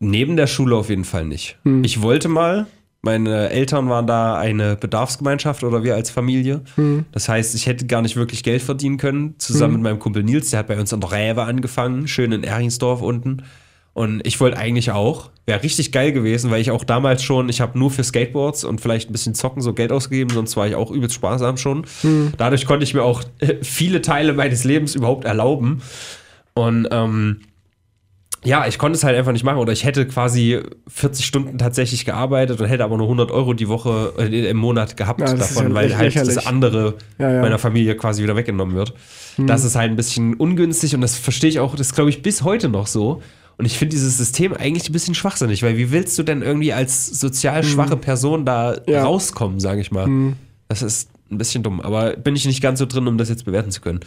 Neben 0.00 0.36
der 0.36 0.46
Schule 0.46 0.76
auf 0.76 0.90
jeden 0.90 1.04
Fall 1.04 1.24
nicht. 1.24 1.58
Hm. 1.64 1.82
Ich 1.82 2.02
wollte 2.02 2.28
mal, 2.28 2.66
meine 3.02 3.50
Eltern 3.50 3.88
waren 3.88 4.06
da 4.06 4.38
eine 4.38 4.76
Bedarfsgemeinschaft 4.76 5.64
oder 5.64 5.82
wir 5.82 5.94
als 5.94 6.10
Familie. 6.10 6.62
Hm. 6.76 7.04
Das 7.12 7.28
heißt, 7.28 7.54
ich 7.54 7.66
hätte 7.66 7.86
gar 7.86 8.02
nicht 8.02 8.16
wirklich 8.16 8.42
Geld 8.42 8.62
verdienen 8.62 8.96
können. 8.96 9.34
Zusammen 9.38 9.74
mit 9.74 9.82
meinem 9.82 9.98
Kumpel 9.98 10.22
Nils, 10.22 10.50
der 10.50 10.60
hat 10.60 10.68
bei 10.68 10.78
uns 10.78 10.92
in 10.92 11.02
Räve 11.02 11.42
angefangen, 11.42 12.06
schön 12.06 12.32
in 12.32 12.44
Eringsdorf 12.44 13.02
unten. 13.02 13.42
Und 13.98 14.24
ich 14.24 14.38
wollte 14.38 14.56
eigentlich 14.58 14.92
auch. 14.92 15.30
Wäre 15.44 15.62
richtig 15.64 15.90
geil 15.90 16.12
gewesen, 16.12 16.52
weil 16.52 16.60
ich 16.60 16.70
auch 16.70 16.84
damals 16.84 17.22
schon, 17.24 17.48
ich 17.48 17.60
habe 17.60 17.76
nur 17.76 17.90
für 17.90 18.04
Skateboards 18.04 18.62
und 18.62 18.80
vielleicht 18.80 19.10
ein 19.10 19.12
bisschen 19.12 19.34
Zocken 19.34 19.60
so 19.60 19.72
Geld 19.72 19.90
ausgegeben, 19.90 20.30
sonst 20.30 20.56
war 20.56 20.68
ich 20.68 20.76
auch 20.76 20.92
übelst 20.92 21.16
sparsam 21.16 21.56
schon. 21.56 21.84
Hm. 22.02 22.32
Dadurch 22.36 22.64
konnte 22.64 22.84
ich 22.84 22.94
mir 22.94 23.02
auch 23.02 23.24
äh, 23.40 23.56
viele 23.62 24.00
Teile 24.00 24.34
meines 24.34 24.62
Lebens 24.62 24.94
überhaupt 24.94 25.24
erlauben. 25.24 25.82
Und 26.58 26.88
ähm, 26.90 27.40
ja, 28.44 28.66
ich 28.66 28.78
konnte 28.78 28.96
es 28.96 29.04
halt 29.04 29.16
einfach 29.16 29.32
nicht 29.32 29.44
machen. 29.44 29.58
Oder 29.58 29.72
ich 29.72 29.84
hätte 29.84 30.06
quasi 30.06 30.60
40 30.86 31.26
Stunden 31.26 31.58
tatsächlich 31.58 32.04
gearbeitet 32.04 32.60
und 32.60 32.66
hätte 32.68 32.84
aber 32.84 32.96
nur 32.96 33.06
100 33.06 33.30
Euro 33.30 33.52
die 33.52 33.68
Woche 33.68 34.12
äh, 34.18 34.48
im 34.48 34.56
Monat 34.58 34.96
gehabt 34.96 35.20
Ja, 35.20 35.34
das 35.34 35.54
davon, 35.54 35.70
ja 35.70 35.74
weil 35.74 35.96
halt 35.96 36.14
das 36.14 36.26
lächerlich. 36.26 36.46
andere 36.46 36.94
Ja, 37.18 37.40
meiner 37.40 37.58
Familie 37.58 37.96
quasi 37.96 38.22
wieder 38.22 38.36
weggenommen 38.36 38.76
wird. 38.76 38.94
Das 39.38 39.64
ist 39.64 39.76
halt 39.76 39.90
ein 39.90 39.96
bisschen 39.96 40.34
ungünstig 40.34 40.94
und 40.96 41.00
das 41.00 41.16
verstehe 41.16 41.48
ich 41.50 41.60
auch, 41.60 41.76
das 41.76 41.94
glaube 41.94 42.10
ich 42.10 42.22
bis 42.22 42.42
heute 42.42 42.68
noch 42.68 42.86
so. 42.88 43.22
Und 43.56 43.64
ich 43.64 43.76
finde 43.76 43.94
dieses 43.94 44.16
System 44.16 44.52
eigentlich 44.52 44.88
ein 44.88 44.92
bisschen 44.92 45.14
schwachsinnig, 45.16 45.62
weil 45.64 45.76
wie 45.76 45.90
willst 45.90 46.16
du 46.18 46.22
denn 46.22 46.42
irgendwie 46.42 46.72
als 46.72 47.06
sozial 47.06 47.62
schwache 47.64 47.96
Person 47.96 48.44
da 48.44 48.76
rauskommen, 48.88 49.58
sage 49.60 49.80
ich 49.80 49.90
mal? 49.90 50.08
Das 50.68 50.82
ist 50.82 51.10
ein 51.30 51.38
bisschen 51.38 51.62
dumm, 51.62 51.80
aber 51.80 52.16
bin 52.16 52.34
ich 52.36 52.46
nicht 52.46 52.60
ganz 52.62 52.78
so 52.78 52.86
drin, 52.86 53.06
um 53.06 53.18
das 53.18 53.28
jetzt 53.28 53.44
bewerten 53.44 53.70
zu 53.70 53.80
können. 53.80 54.00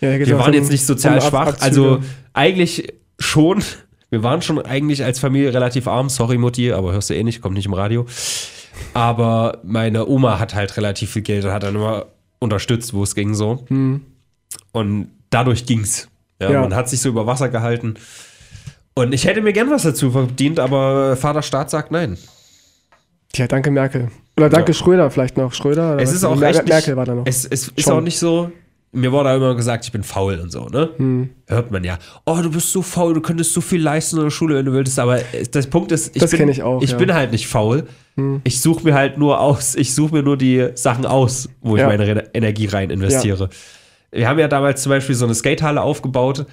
Ja, 0.00 0.18
Wir 0.18 0.36
auch 0.36 0.40
waren 0.40 0.54
jetzt 0.54 0.70
nicht 0.70 0.84
sozial 0.86 1.20
schwach, 1.20 1.56
also 1.60 2.00
eigentlich 2.32 2.92
schon. 3.18 3.62
Wir 4.10 4.22
waren 4.22 4.42
schon 4.42 4.60
eigentlich 4.64 5.02
als 5.02 5.18
Familie 5.18 5.52
relativ 5.52 5.88
arm. 5.88 6.08
Sorry, 6.08 6.38
Mutti, 6.38 6.70
aber 6.70 6.92
hörst 6.92 7.10
du 7.10 7.14
eh 7.14 7.22
nicht, 7.24 7.40
kommt 7.42 7.56
nicht 7.56 7.66
im 7.66 7.74
Radio. 7.74 8.06
Aber 8.92 9.58
meine 9.64 10.06
Oma 10.06 10.38
hat 10.38 10.54
halt 10.54 10.76
relativ 10.76 11.10
viel 11.12 11.22
Geld 11.22 11.44
und 11.44 11.50
hat 11.50 11.64
dann 11.64 11.74
immer 11.74 12.06
unterstützt, 12.38 12.94
wo 12.94 13.02
es 13.02 13.16
ging 13.16 13.34
so. 13.34 13.64
Und 14.72 15.08
dadurch 15.30 15.66
ging's. 15.66 16.08
Ja, 16.40 16.50
Ja. 16.50 16.60
Man 16.60 16.74
hat 16.74 16.88
sich 16.88 17.00
so 17.00 17.08
über 17.08 17.26
Wasser 17.26 17.48
gehalten. 17.48 17.94
Und 18.94 19.12
ich 19.12 19.26
hätte 19.26 19.40
mir 19.42 19.52
gern 19.52 19.70
was 19.70 19.82
dazu 19.82 20.12
verdient, 20.12 20.60
aber 20.60 21.16
Vater 21.16 21.42
Staat 21.42 21.70
sagt 21.70 21.90
nein. 21.90 22.16
Tja, 23.32 23.48
danke 23.48 23.72
Merkel. 23.72 24.10
Oder 24.36 24.48
danke 24.48 24.70
Ja. 24.72 24.78
Schröder 24.78 25.10
vielleicht 25.10 25.36
noch. 25.36 25.52
Schröder? 25.52 25.94
oder 25.94 26.02
Es 26.02 26.12
ist 26.12 26.22
auch 26.24 26.36
Mer 26.36 26.62
Merkel 26.62 26.96
war 26.96 27.04
da 27.04 27.14
noch. 27.14 27.26
Es, 27.26 27.44
es 27.44 27.68
ist 27.68 27.90
auch 27.90 28.00
nicht 28.00 28.18
so. 28.18 28.52
Mir 28.94 29.12
wurde 29.12 29.30
auch 29.30 29.36
immer 29.36 29.54
gesagt, 29.54 29.84
ich 29.84 29.92
bin 29.92 30.02
faul 30.02 30.38
und 30.40 30.50
so, 30.52 30.66
ne? 30.68 30.90
Hm. 30.96 31.30
Hört 31.48 31.70
man 31.70 31.82
ja. 31.84 31.98
Oh, 32.24 32.38
du 32.42 32.50
bist 32.50 32.70
so 32.72 32.80
faul, 32.80 33.12
du 33.14 33.20
könntest 33.20 33.52
so 33.52 33.60
viel 33.60 33.82
leisten 33.82 34.16
in 34.18 34.22
der 34.22 34.30
Schule, 34.30 34.54
wenn 34.54 34.64
du 34.64 34.72
willst. 34.72 34.98
Aber 34.98 35.18
das 35.50 35.66
Punkt 35.66 35.90
ist, 35.92 36.14
ich, 36.14 36.22
Das 36.22 36.30
bin, 36.30 36.48
ich 36.48 36.62
auch, 36.62 36.80
ich 36.80 36.92
ja. 36.92 36.96
bin 36.96 37.12
halt 37.12 37.32
nicht 37.32 37.48
faul. 37.48 37.84
Ich 38.44 38.60
suche 38.60 38.84
mir 38.84 38.94
halt 38.94 39.18
nur 39.18 39.40
aus, 39.40 39.74
ich 39.74 39.92
suche 39.92 40.14
mir 40.14 40.22
nur 40.22 40.36
die 40.36 40.68
Sachen 40.74 41.04
aus, 41.04 41.48
wo 41.62 41.74
ich 41.74 41.80
Ja. 41.80 41.88
meine 41.88 42.06
Re 42.06 42.30
Energie 42.32 42.66
rein 42.66 42.90
investiere. 42.90 43.48
Wir 44.12 44.28
haben 44.28 44.38
ja 44.38 44.46
damals 44.46 44.82
zum 44.84 44.90
Beispiel 44.90 45.16
so 45.16 45.24
eine 45.24 45.34
Skatehalle 45.34 45.82
aufgebaut. 45.82 46.46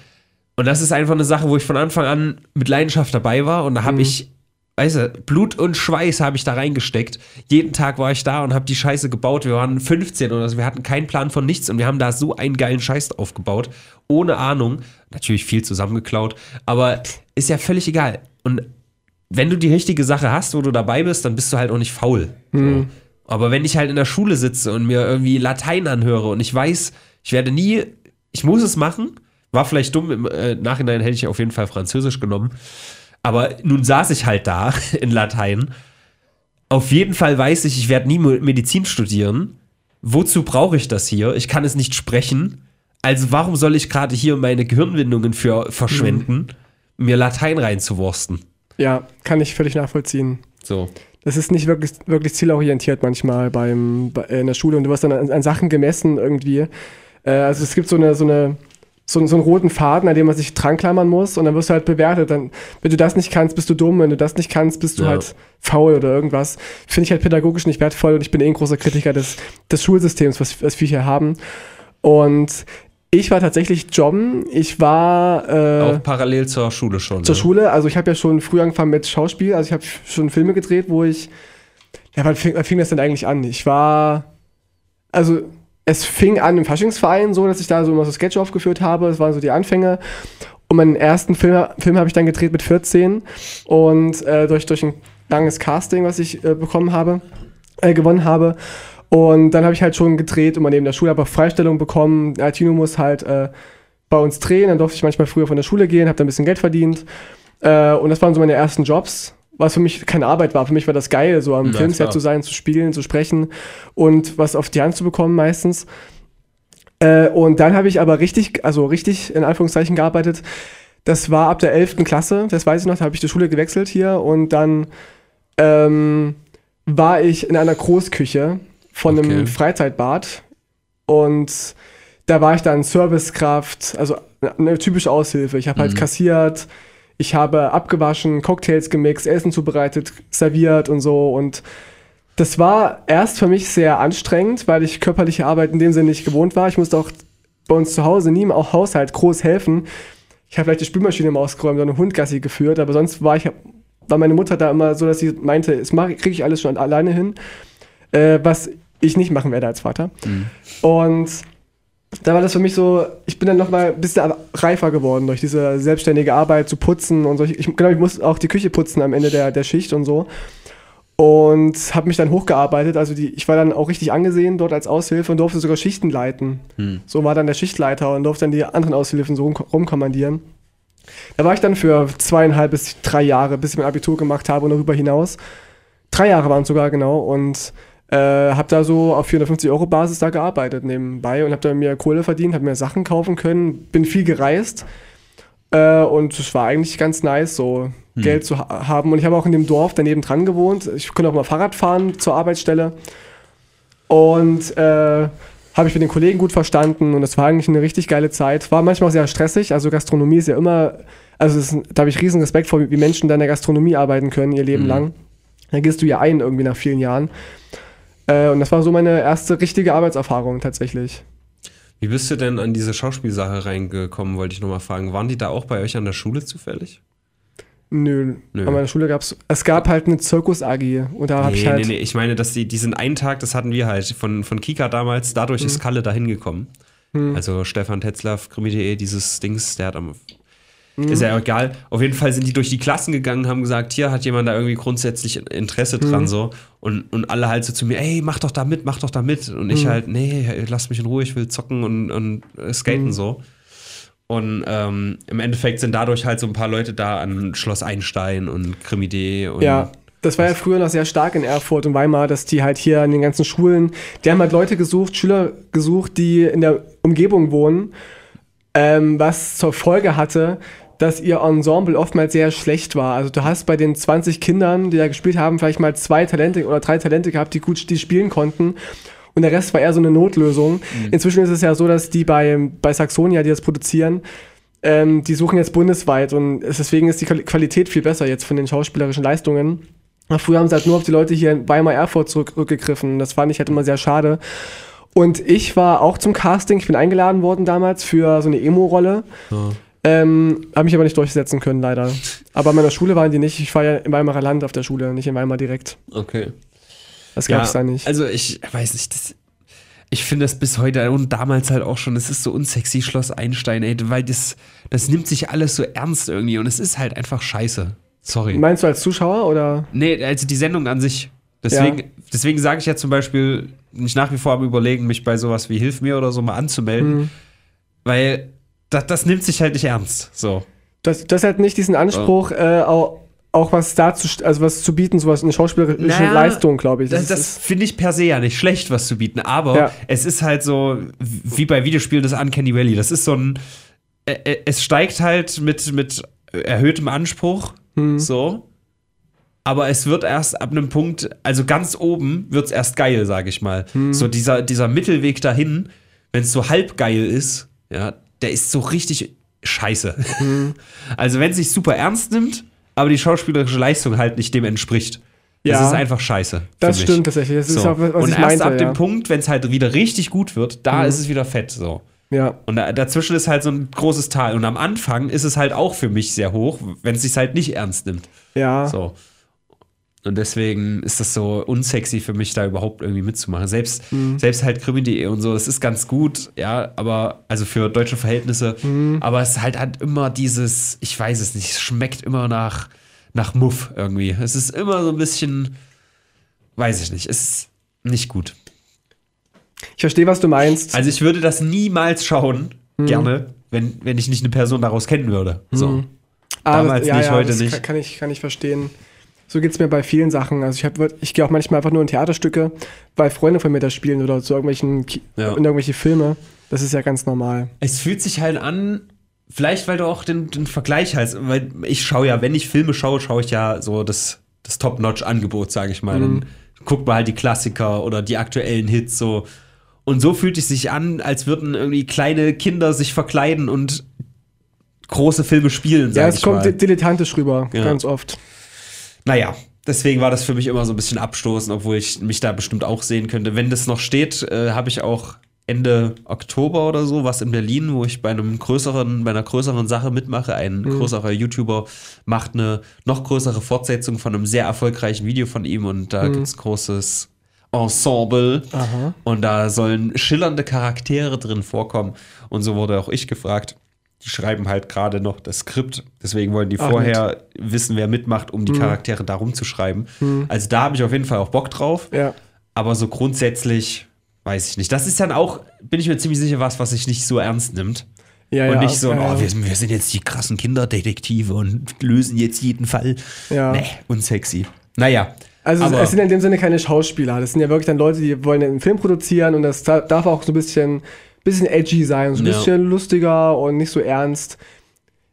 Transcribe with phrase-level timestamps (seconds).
[0.56, 3.64] Und das ist einfach eine Sache, wo ich von Anfang an mit Leidenschaft dabei war.
[3.64, 4.31] Und da habe ich,
[4.76, 7.18] weißt du, Blut und Schweiß habe ich da reingesteckt.
[7.48, 9.44] Jeden Tag war ich da und habe die Scheiße gebaut.
[9.44, 10.56] Wir waren 15 oder so.
[10.56, 11.68] Wir hatten keinen Plan von nichts.
[11.68, 13.70] Und wir haben da so einen geilen Scheiß aufgebaut.
[14.08, 14.80] Ohne Ahnung.
[15.10, 16.36] Natürlich viel zusammengeklaut.
[16.64, 17.02] Aber
[17.34, 18.20] ist ja völlig egal.
[18.44, 18.62] Und
[19.28, 21.78] wenn du die richtige Sache hast, wo du dabei bist, dann bist du halt auch
[21.78, 22.28] nicht faul.
[22.52, 22.86] So.
[23.26, 26.52] Aber wenn ich halt in der Schule sitze und mir irgendwie Latein anhöre und ich
[26.52, 27.84] weiß, ich werde nie,
[28.30, 29.12] ich muss es machen,
[29.52, 32.50] war vielleicht dumm, im äh, Nachhinein hätte ich auf jeden Fall Französisch genommen.
[33.22, 35.70] Aber nun saß ich halt da in Latein.
[36.68, 39.58] Auf jeden Fall weiß ich, ich werde nie Medizin studieren.
[40.00, 41.34] Wozu brauche ich das hier?
[41.34, 42.62] Ich kann es nicht sprechen.
[43.02, 46.48] Also warum soll ich gerade hier meine Gehirnwindungen für verschwenden,
[46.96, 48.40] mir Latein reinzuwursten?
[48.78, 50.38] Ja, kann ich völlig nachvollziehen.
[50.62, 50.88] So.
[51.24, 55.04] Das ist nicht wirklich, wirklich zielorientiert manchmal beim, bei, in der Schule und du wirst
[55.04, 56.66] dann an, an Sachen gemessen irgendwie.
[57.22, 58.56] Äh, also es gibt so eine, so eine
[59.04, 61.68] so, so einen roten Faden, an dem man sich dran klammern muss und dann wirst
[61.70, 62.30] du halt bewertet.
[62.30, 64.98] Dann, wenn du das nicht kannst, bist du dumm, wenn du das nicht kannst, bist
[64.98, 65.10] du Ja.
[65.10, 66.56] halt faul oder irgendwas.
[66.86, 69.36] Finde ich halt pädagogisch nicht wertvoll und ich bin eh ein großer Kritiker des,
[69.70, 71.34] des Schulsystems, was, was wir hier haben.
[72.00, 72.64] Und
[73.10, 74.46] ich war tatsächlich jobben.
[74.50, 77.24] Ich war äh, Auch parallel zur Schule schon.
[77.24, 77.40] zur ne?
[77.40, 77.70] Schule.
[77.70, 79.52] Also ich habe ja schon früh angefangen mit Schauspiel.
[79.54, 81.28] Also ich habe schon Filme gedreht, wo ich.
[82.16, 83.44] Ja, wann fing, wann fing das denn eigentlich an?
[83.44, 84.24] Ich war.
[85.12, 85.40] Also
[85.84, 89.08] es fing an im Faschingsverein so, dass ich da so immer so Sketche aufgeführt habe.
[89.08, 89.98] Das waren so die Anfänge.
[90.68, 93.22] Und meinen ersten Film, Film habe ich dann gedreht mit 14
[93.66, 94.94] und äh, durch, durch ein
[95.28, 97.20] langes Casting, was ich äh, bekommen habe,
[97.82, 98.56] äh, gewonnen habe.
[99.10, 102.32] Und dann habe ich halt schon gedreht und mal neben der Schule aber Freistellung bekommen.
[102.38, 103.50] Ja, Tino muss halt äh,
[104.08, 104.68] bei uns drehen.
[104.68, 107.04] Dann durfte ich manchmal früher von der Schule gehen, habe da ein bisschen Geld verdient.
[107.60, 110.66] Äh, und das waren so meine ersten Jobs, was für mich keine Arbeit war.
[110.66, 112.10] Für mich war das geil, so am Na, Filmset klar.
[112.10, 113.48] zu sein, zu spielen, zu sprechen
[113.94, 115.86] und was auf die Hand zu bekommen meistens.
[117.00, 120.42] Äh, und dann habe ich aber richtig, also richtig in Anführungszeichen gearbeitet.
[121.04, 121.96] Das war ab der 11.
[122.04, 124.86] Klasse, das weiß ich noch, da habe ich die Schule gewechselt hier und dann
[125.58, 126.36] ähm,
[126.86, 128.60] war ich in einer Großküche
[128.92, 129.30] von Okay.
[129.32, 130.42] einem Freizeitbad
[131.06, 131.74] und
[132.26, 134.16] da war ich dann Servicekraft, also
[134.58, 135.58] eine typische Aushilfe.
[135.58, 135.96] Ich habe halt Mhm.
[135.96, 136.68] kassiert,
[137.22, 141.62] ich habe abgewaschen, Cocktails gemixt, Essen zubereitet, serviert und so und
[142.34, 146.24] Das war erst für mich sehr anstrengend, weil ich körperliche Arbeit in dem Sinne nicht
[146.24, 146.66] gewohnt war.
[146.66, 147.10] Ich musste auch
[147.68, 149.86] bei uns zu Hause nie im auch Haushalt groß helfen.
[150.48, 153.48] Ich habe vielleicht die Spülmaschine mal ausgeräumt oder einen Hundgassi geführt, aber sonst war ich
[154.08, 157.12] war meine Mutter da immer so, dass sie meinte, das kriege ich alles schon alleine
[157.12, 157.34] hin,
[158.10, 160.10] äh, was ich nicht machen werde als Vater.
[160.24, 160.46] Mhm.
[160.80, 161.30] Und
[162.22, 165.40] da war das für mich so, ich bin dann nochmal ein bisschen reifer geworden durch
[165.40, 167.44] diese selbstständige Arbeit zu putzen und so.
[167.44, 170.26] Ich, genau, ich muss auch die Küche putzen am Ende der, der Schicht und so.
[171.16, 172.96] Und habe mich dann hochgearbeitet.
[172.96, 176.10] Also die, ich war dann auch richtig angesehen dort als Aushilfe und durfte sogar Schichten
[176.10, 176.60] leiten.
[176.76, 177.00] Hm.
[177.06, 180.40] So war dann der Schichtleiter und durfte dann die anderen Aushilfen so rum, rumkommandieren.
[181.36, 184.64] Da war ich dann für zweieinhalb bis drei Jahre, bis ich mein Abitur gemacht habe
[184.64, 185.38] und darüber hinaus.
[186.10, 187.72] Drei Jahre waren es sogar genau und
[188.12, 191.96] äh, habe da so auf 450 Euro Basis da gearbeitet nebenbei und habe da mir
[191.96, 194.84] Kohle verdient, habe mir Sachen kaufen können, bin viel gereist
[195.70, 198.22] äh, und es war eigentlich ganz nice, so hm.
[198.22, 199.12] Geld zu ha haben.
[199.12, 200.90] Und ich habe auch in dem Dorf daneben dran gewohnt.
[200.94, 202.92] Ich konnte auch mal Fahrrad fahren zur Arbeitsstelle
[204.08, 205.28] und äh,
[205.74, 208.70] habe ich mit den Kollegen gut verstanden und es war eigentlich eine richtig geile Zeit.
[208.70, 210.98] War manchmal auch sehr stressig, also Gastronomie ist ja immer,
[211.38, 214.28] also ist, da habe ich riesen Respekt vor, wie Menschen da in der Gastronomie arbeiten
[214.28, 214.88] können, ihr Leben mhm.
[214.90, 215.14] lang.
[215.70, 217.30] Da gehst du ja ein irgendwie nach vielen Jahren.
[218.26, 221.24] Äh, und das war so meine erste richtige Arbeitserfahrung tatsächlich.
[222.00, 225.12] Wie bist du denn an diese Schauspielsache reingekommen, wollte ich nochmal fragen.
[225.12, 227.00] Waren die da auch bei euch an der Schule zufällig?
[227.90, 228.66] Nö, Nö.
[228.66, 231.66] an meiner Schule gab es, es gab halt eine Zirkus-AG und da nee, habe ich
[231.66, 231.86] halt...
[231.86, 234.60] Nee, nee, ich meine, dass die, diesen einen Tag, das hatten wir halt von, von
[234.60, 235.66] Kika damals, dadurch hm.
[235.66, 236.68] ist Kalle da hingekommen.
[237.14, 237.36] Hm.
[237.36, 240.14] Also Stefan Tetzlaff, krimi.de, dieses Dings, der hat am...
[240.96, 241.08] Hm.
[241.08, 241.72] Ist ja egal.
[241.88, 244.54] Auf jeden Fall sind die durch die Klassen gegangen, haben gesagt, hier hat jemand da
[244.54, 246.26] irgendwie grundsätzlich Interesse dran, hm.
[246.26, 246.50] so.
[246.80, 249.22] Und, und alle halt so zu mir, ey, mach doch da mit, mach doch da
[249.22, 249.48] mit.
[249.48, 249.90] Und ich hm.
[249.90, 253.12] halt, nee, lass mich in Ruhe, ich will zocken und, und skaten hm.
[253.12, 253.42] so.
[254.26, 258.48] Und ähm, im Endeffekt sind dadurch halt so ein paar Leute da an Schloss Einstein
[258.48, 259.92] und Krimi.de und ja.
[260.22, 263.02] Das war ja früher noch sehr stark in Erfurt und Weimar, dass die halt hier
[263.02, 263.90] an den ganzen Schulen,
[264.24, 267.92] die haben halt Leute gesucht, Schüler gesucht, die in der Umgebung wohnen,
[268.72, 270.58] ähm, was zur Folge hatte,
[271.02, 273.14] dass ihr Ensemble oftmals sehr schlecht war.
[273.14, 276.64] Also du hast bei den 20 Kindern, die da gespielt haben, vielleicht mal zwei Talente
[276.64, 278.76] oder drei Talente gehabt, die gut die spielen konnten
[279.34, 280.74] und der Rest war eher so eine Notlösung.
[280.74, 281.08] Mhm.
[281.10, 284.22] Inzwischen ist es ja so, dass die bei, bei Saxonia, die das produzieren,
[284.82, 288.68] ähm, die suchen jetzt bundesweit und deswegen ist die Qualität viel besser jetzt von den
[288.68, 289.88] schauspielerischen Leistungen.
[290.38, 293.18] Früher haben sie halt nur auf die Leute hier in Weimar Erfurt zurückgegriffen.
[293.18, 294.38] Das fand ich halt immer sehr schade.
[295.14, 299.24] Und ich war auch zum Casting, ich bin eingeladen worden damals für so eine Emo-Rolle.
[299.50, 299.70] Ja.
[300.04, 302.10] Ähm, habe mich aber nicht durchsetzen können, leider.
[302.54, 303.60] Aber in meiner Schule waren die nicht.
[303.60, 305.96] Ich war ja im Weimarer Land auf der Schule, nicht in Weimar direkt.
[306.10, 306.52] Okay.
[307.34, 308.06] Das gab es ja, da nicht.
[308.06, 309.34] Also ich weiß nicht, das,
[310.10, 313.30] ich finde das bis heute und damals halt auch schon, es ist so unsexy, Schloss
[313.30, 314.56] Einstein, ey, weil das,
[314.90, 317.96] das nimmt sich alles so ernst irgendwie und es ist halt einfach scheiße.
[318.20, 318.58] Sorry.
[318.58, 319.86] Meinst du als Zuschauer oder?
[319.92, 321.30] Nee, also die Sendung an sich.
[321.62, 322.04] Deswegen, ja.
[322.32, 325.70] deswegen sage ich ja zum Beispiel, nicht nach wie vor am Überlegen, mich bei sowas
[325.70, 327.30] wie Hilf mir oder so mal anzumelden, hm.
[328.04, 328.51] weil
[328.92, 330.30] das, das nimmt sich halt nicht ernst.
[330.32, 330.64] So.
[331.02, 332.54] Das, das hat nicht diesen Anspruch, oh.
[332.54, 337.04] äh, auch, auch was dazu, also was zu bieten, sowas, eine schauspielerische naja, Leistung, glaube
[337.04, 337.10] ich.
[337.10, 339.92] Das, das, das finde ich per se ja nicht schlecht, was zu bieten, aber ja.
[340.06, 342.94] es ist halt so, wie bei Videospielen das Uncanny Valley.
[342.94, 343.58] Das ist so ein,
[344.26, 348.18] äh, äh, es steigt halt mit, mit erhöhtem Anspruch, hm.
[348.18, 348.68] so.
[349.64, 353.48] Aber es wird erst ab einem Punkt, also ganz oben wird es erst geil, sage
[353.48, 353.84] ich mal.
[353.92, 354.12] Hm.
[354.12, 355.90] So dieser, dieser Mittelweg dahin,
[356.32, 360.16] wenn es so halb geil ist, ja, der ist so richtig scheiße.
[360.38, 360.74] Hm.
[361.16, 365.20] Also wenn es sich super ernst nimmt, aber die schauspielerische Leistung halt nicht dem entspricht.
[365.64, 365.78] Ja.
[365.78, 366.62] Das ist einfach scheiße.
[366.80, 367.58] Das stimmt tatsächlich.
[367.58, 367.78] Das so.
[367.78, 368.78] ist auch, was Und ich erst meinte, ab ja.
[368.78, 371.08] dem Punkt, wenn es halt wieder richtig gut wird, da mhm.
[371.08, 371.70] ist es wieder fett.
[371.70, 372.02] So.
[372.30, 372.58] Ja.
[372.66, 374.56] Und da, dazwischen ist halt so ein großes Tal.
[374.56, 377.54] Und am Anfang ist es halt auch für mich sehr hoch, wenn es sich halt
[377.54, 378.28] nicht ernst nimmt.
[378.54, 378.88] Ja.
[378.88, 379.14] So.
[380.24, 383.66] Und deswegen ist das so unsexy für mich, da überhaupt irgendwie mitzumachen.
[383.66, 384.38] Selbst, mhm.
[384.38, 388.76] selbst halt krimi.de und so, das ist ganz gut, ja, aber, also für deutsche Verhältnisse,
[388.82, 389.18] mhm.
[389.20, 392.88] aber es halt hat immer dieses, ich weiß es nicht, es schmeckt immer nach,
[393.32, 394.30] nach Muff irgendwie.
[394.30, 395.76] Es ist immer so ein bisschen,
[396.76, 397.68] weiß ich nicht, es ist
[398.04, 398.54] nicht gut.
[399.96, 400.94] Ich verstehe, was du meinst.
[400.94, 403.06] Also ich würde das niemals schauen, mhm.
[403.06, 405.64] gerne, wenn, wenn ich nicht eine Person daraus kennen würde.
[405.72, 405.88] So.
[405.88, 406.04] Mhm.
[406.62, 407.82] Damals ja, nicht, ja, heute nicht.
[407.82, 408.90] Kann, ich, kann ich verstehen.
[409.52, 410.62] So geht es mir bei vielen Sachen.
[410.62, 412.72] Also ich, ich gehe auch manchmal einfach nur in Theaterstücke,
[413.16, 415.04] weil Freunde von mir da spielen oder zu irgendwelchen
[415.36, 415.54] ja.
[415.54, 416.38] in irgendwelche Filme.
[416.70, 417.68] Das ist ja ganz normal.
[417.78, 419.02] Es fühlt sich halt an,
[419.50, 422.94] vielleicht weil du auch den, den Vergleich hast, weil ich schaue ja, wenn ich Filme
[422.94, 426.18] schaue, schaue ich ja so das, das Top-Notch-Angebot, sage ich mal.
[426.18, 426.22] Mhm.
[426.22, 426.44] Dann
[426.86, 429.46] guckt man halt die Klassiker oder die aktuellen Hits so.
[430.04, 434.02] Und so fühlt es sich an, als würden irgendwie kleine Kinder sich verkleiden und
[435.08, 436.12] große Filme spielen.
[436.14, 436.72] Ja, es kommt mal.
[436.72, 437.84] dilettantisch rüber, ja.
[437.84, 438.38] ganz oft.
[439.24, 439.54] Naja,
[439.86, 442.84] deswegen war das für mich immer so ein bisschen abstoßend, obwohl ich mich da bestimmt
[442.84, 443.54] auch sehen könnte.
[443.54, 445.36] Wenn das noch steht, äh, habe ich auch
[445.68, 449.86] Ende Oktober oder so was in Berlin, wo ich bei einem größeren, bei einer größeren
[449.86, 450.54] Sache mitmache.
[450.56, 450.98] Ein Mhm.
[450.98, 451.84] größerer YouTuber
[452.24, 456.56] macht eine noch größere Fortsetzung von einem sehr erfolgreichen Video von ihm und da gibt's
[456.56, 457.28] großes
[457.70, 458.78] Ensemble Mhm.
[458.78, 459.14] Aha.
[459.24, 462.14] und da sollen schillernde Charaktere drin vorkommen.
[462.50, 463.76] Und so wurde auch ich gefragt.
[464.24, 468.52] Die schreiben halt gerade noch das Skript, deswegen wollen die Ach, vorher wissen, wer mitmacht,
[468.52, 470.06] um die Charaktere darum zu schreiben.
[470.48, 472.08] Also da habe ich auf jeden Fall auch Bock drauf.
[472.12, 472.32] Ja.
[472.74, 474.06] Aber so grundsätzlich
[474.44, 474.92] weiß ich nicht.
[474.92, 477.74] Das ist dann auch, bin ich mir ziemlich sicher, was, was sich nicht so ernst
[477.74, 478.06] nimmt.
[478.50, 481.54] Ja, und ja, nicht so, ja, oh, wir, sind- wir sind jetzt die krassen Kinderdetektive
[481.54, 483.16] und lösen jetzt jeden Fall.
[483.50, 483.72] Ja.
[483.72, 484.66] Nee, unsexy.
[484.96, 485.34] Naja.
[485.64, 487.40] Also es sind in dem Sinne keine Schauspieler.
[487.40, 490.26] Das sind ja wirklich dann Leute, die wollen einen Film produzieren und das da- darf
[490.26, 491.02] auch so ein bisschen,
[491.44, 492.52] bisschen edgy sein, so ein Ja.
[492.52, 494.58] bisschen lustiger und nicht so ernst.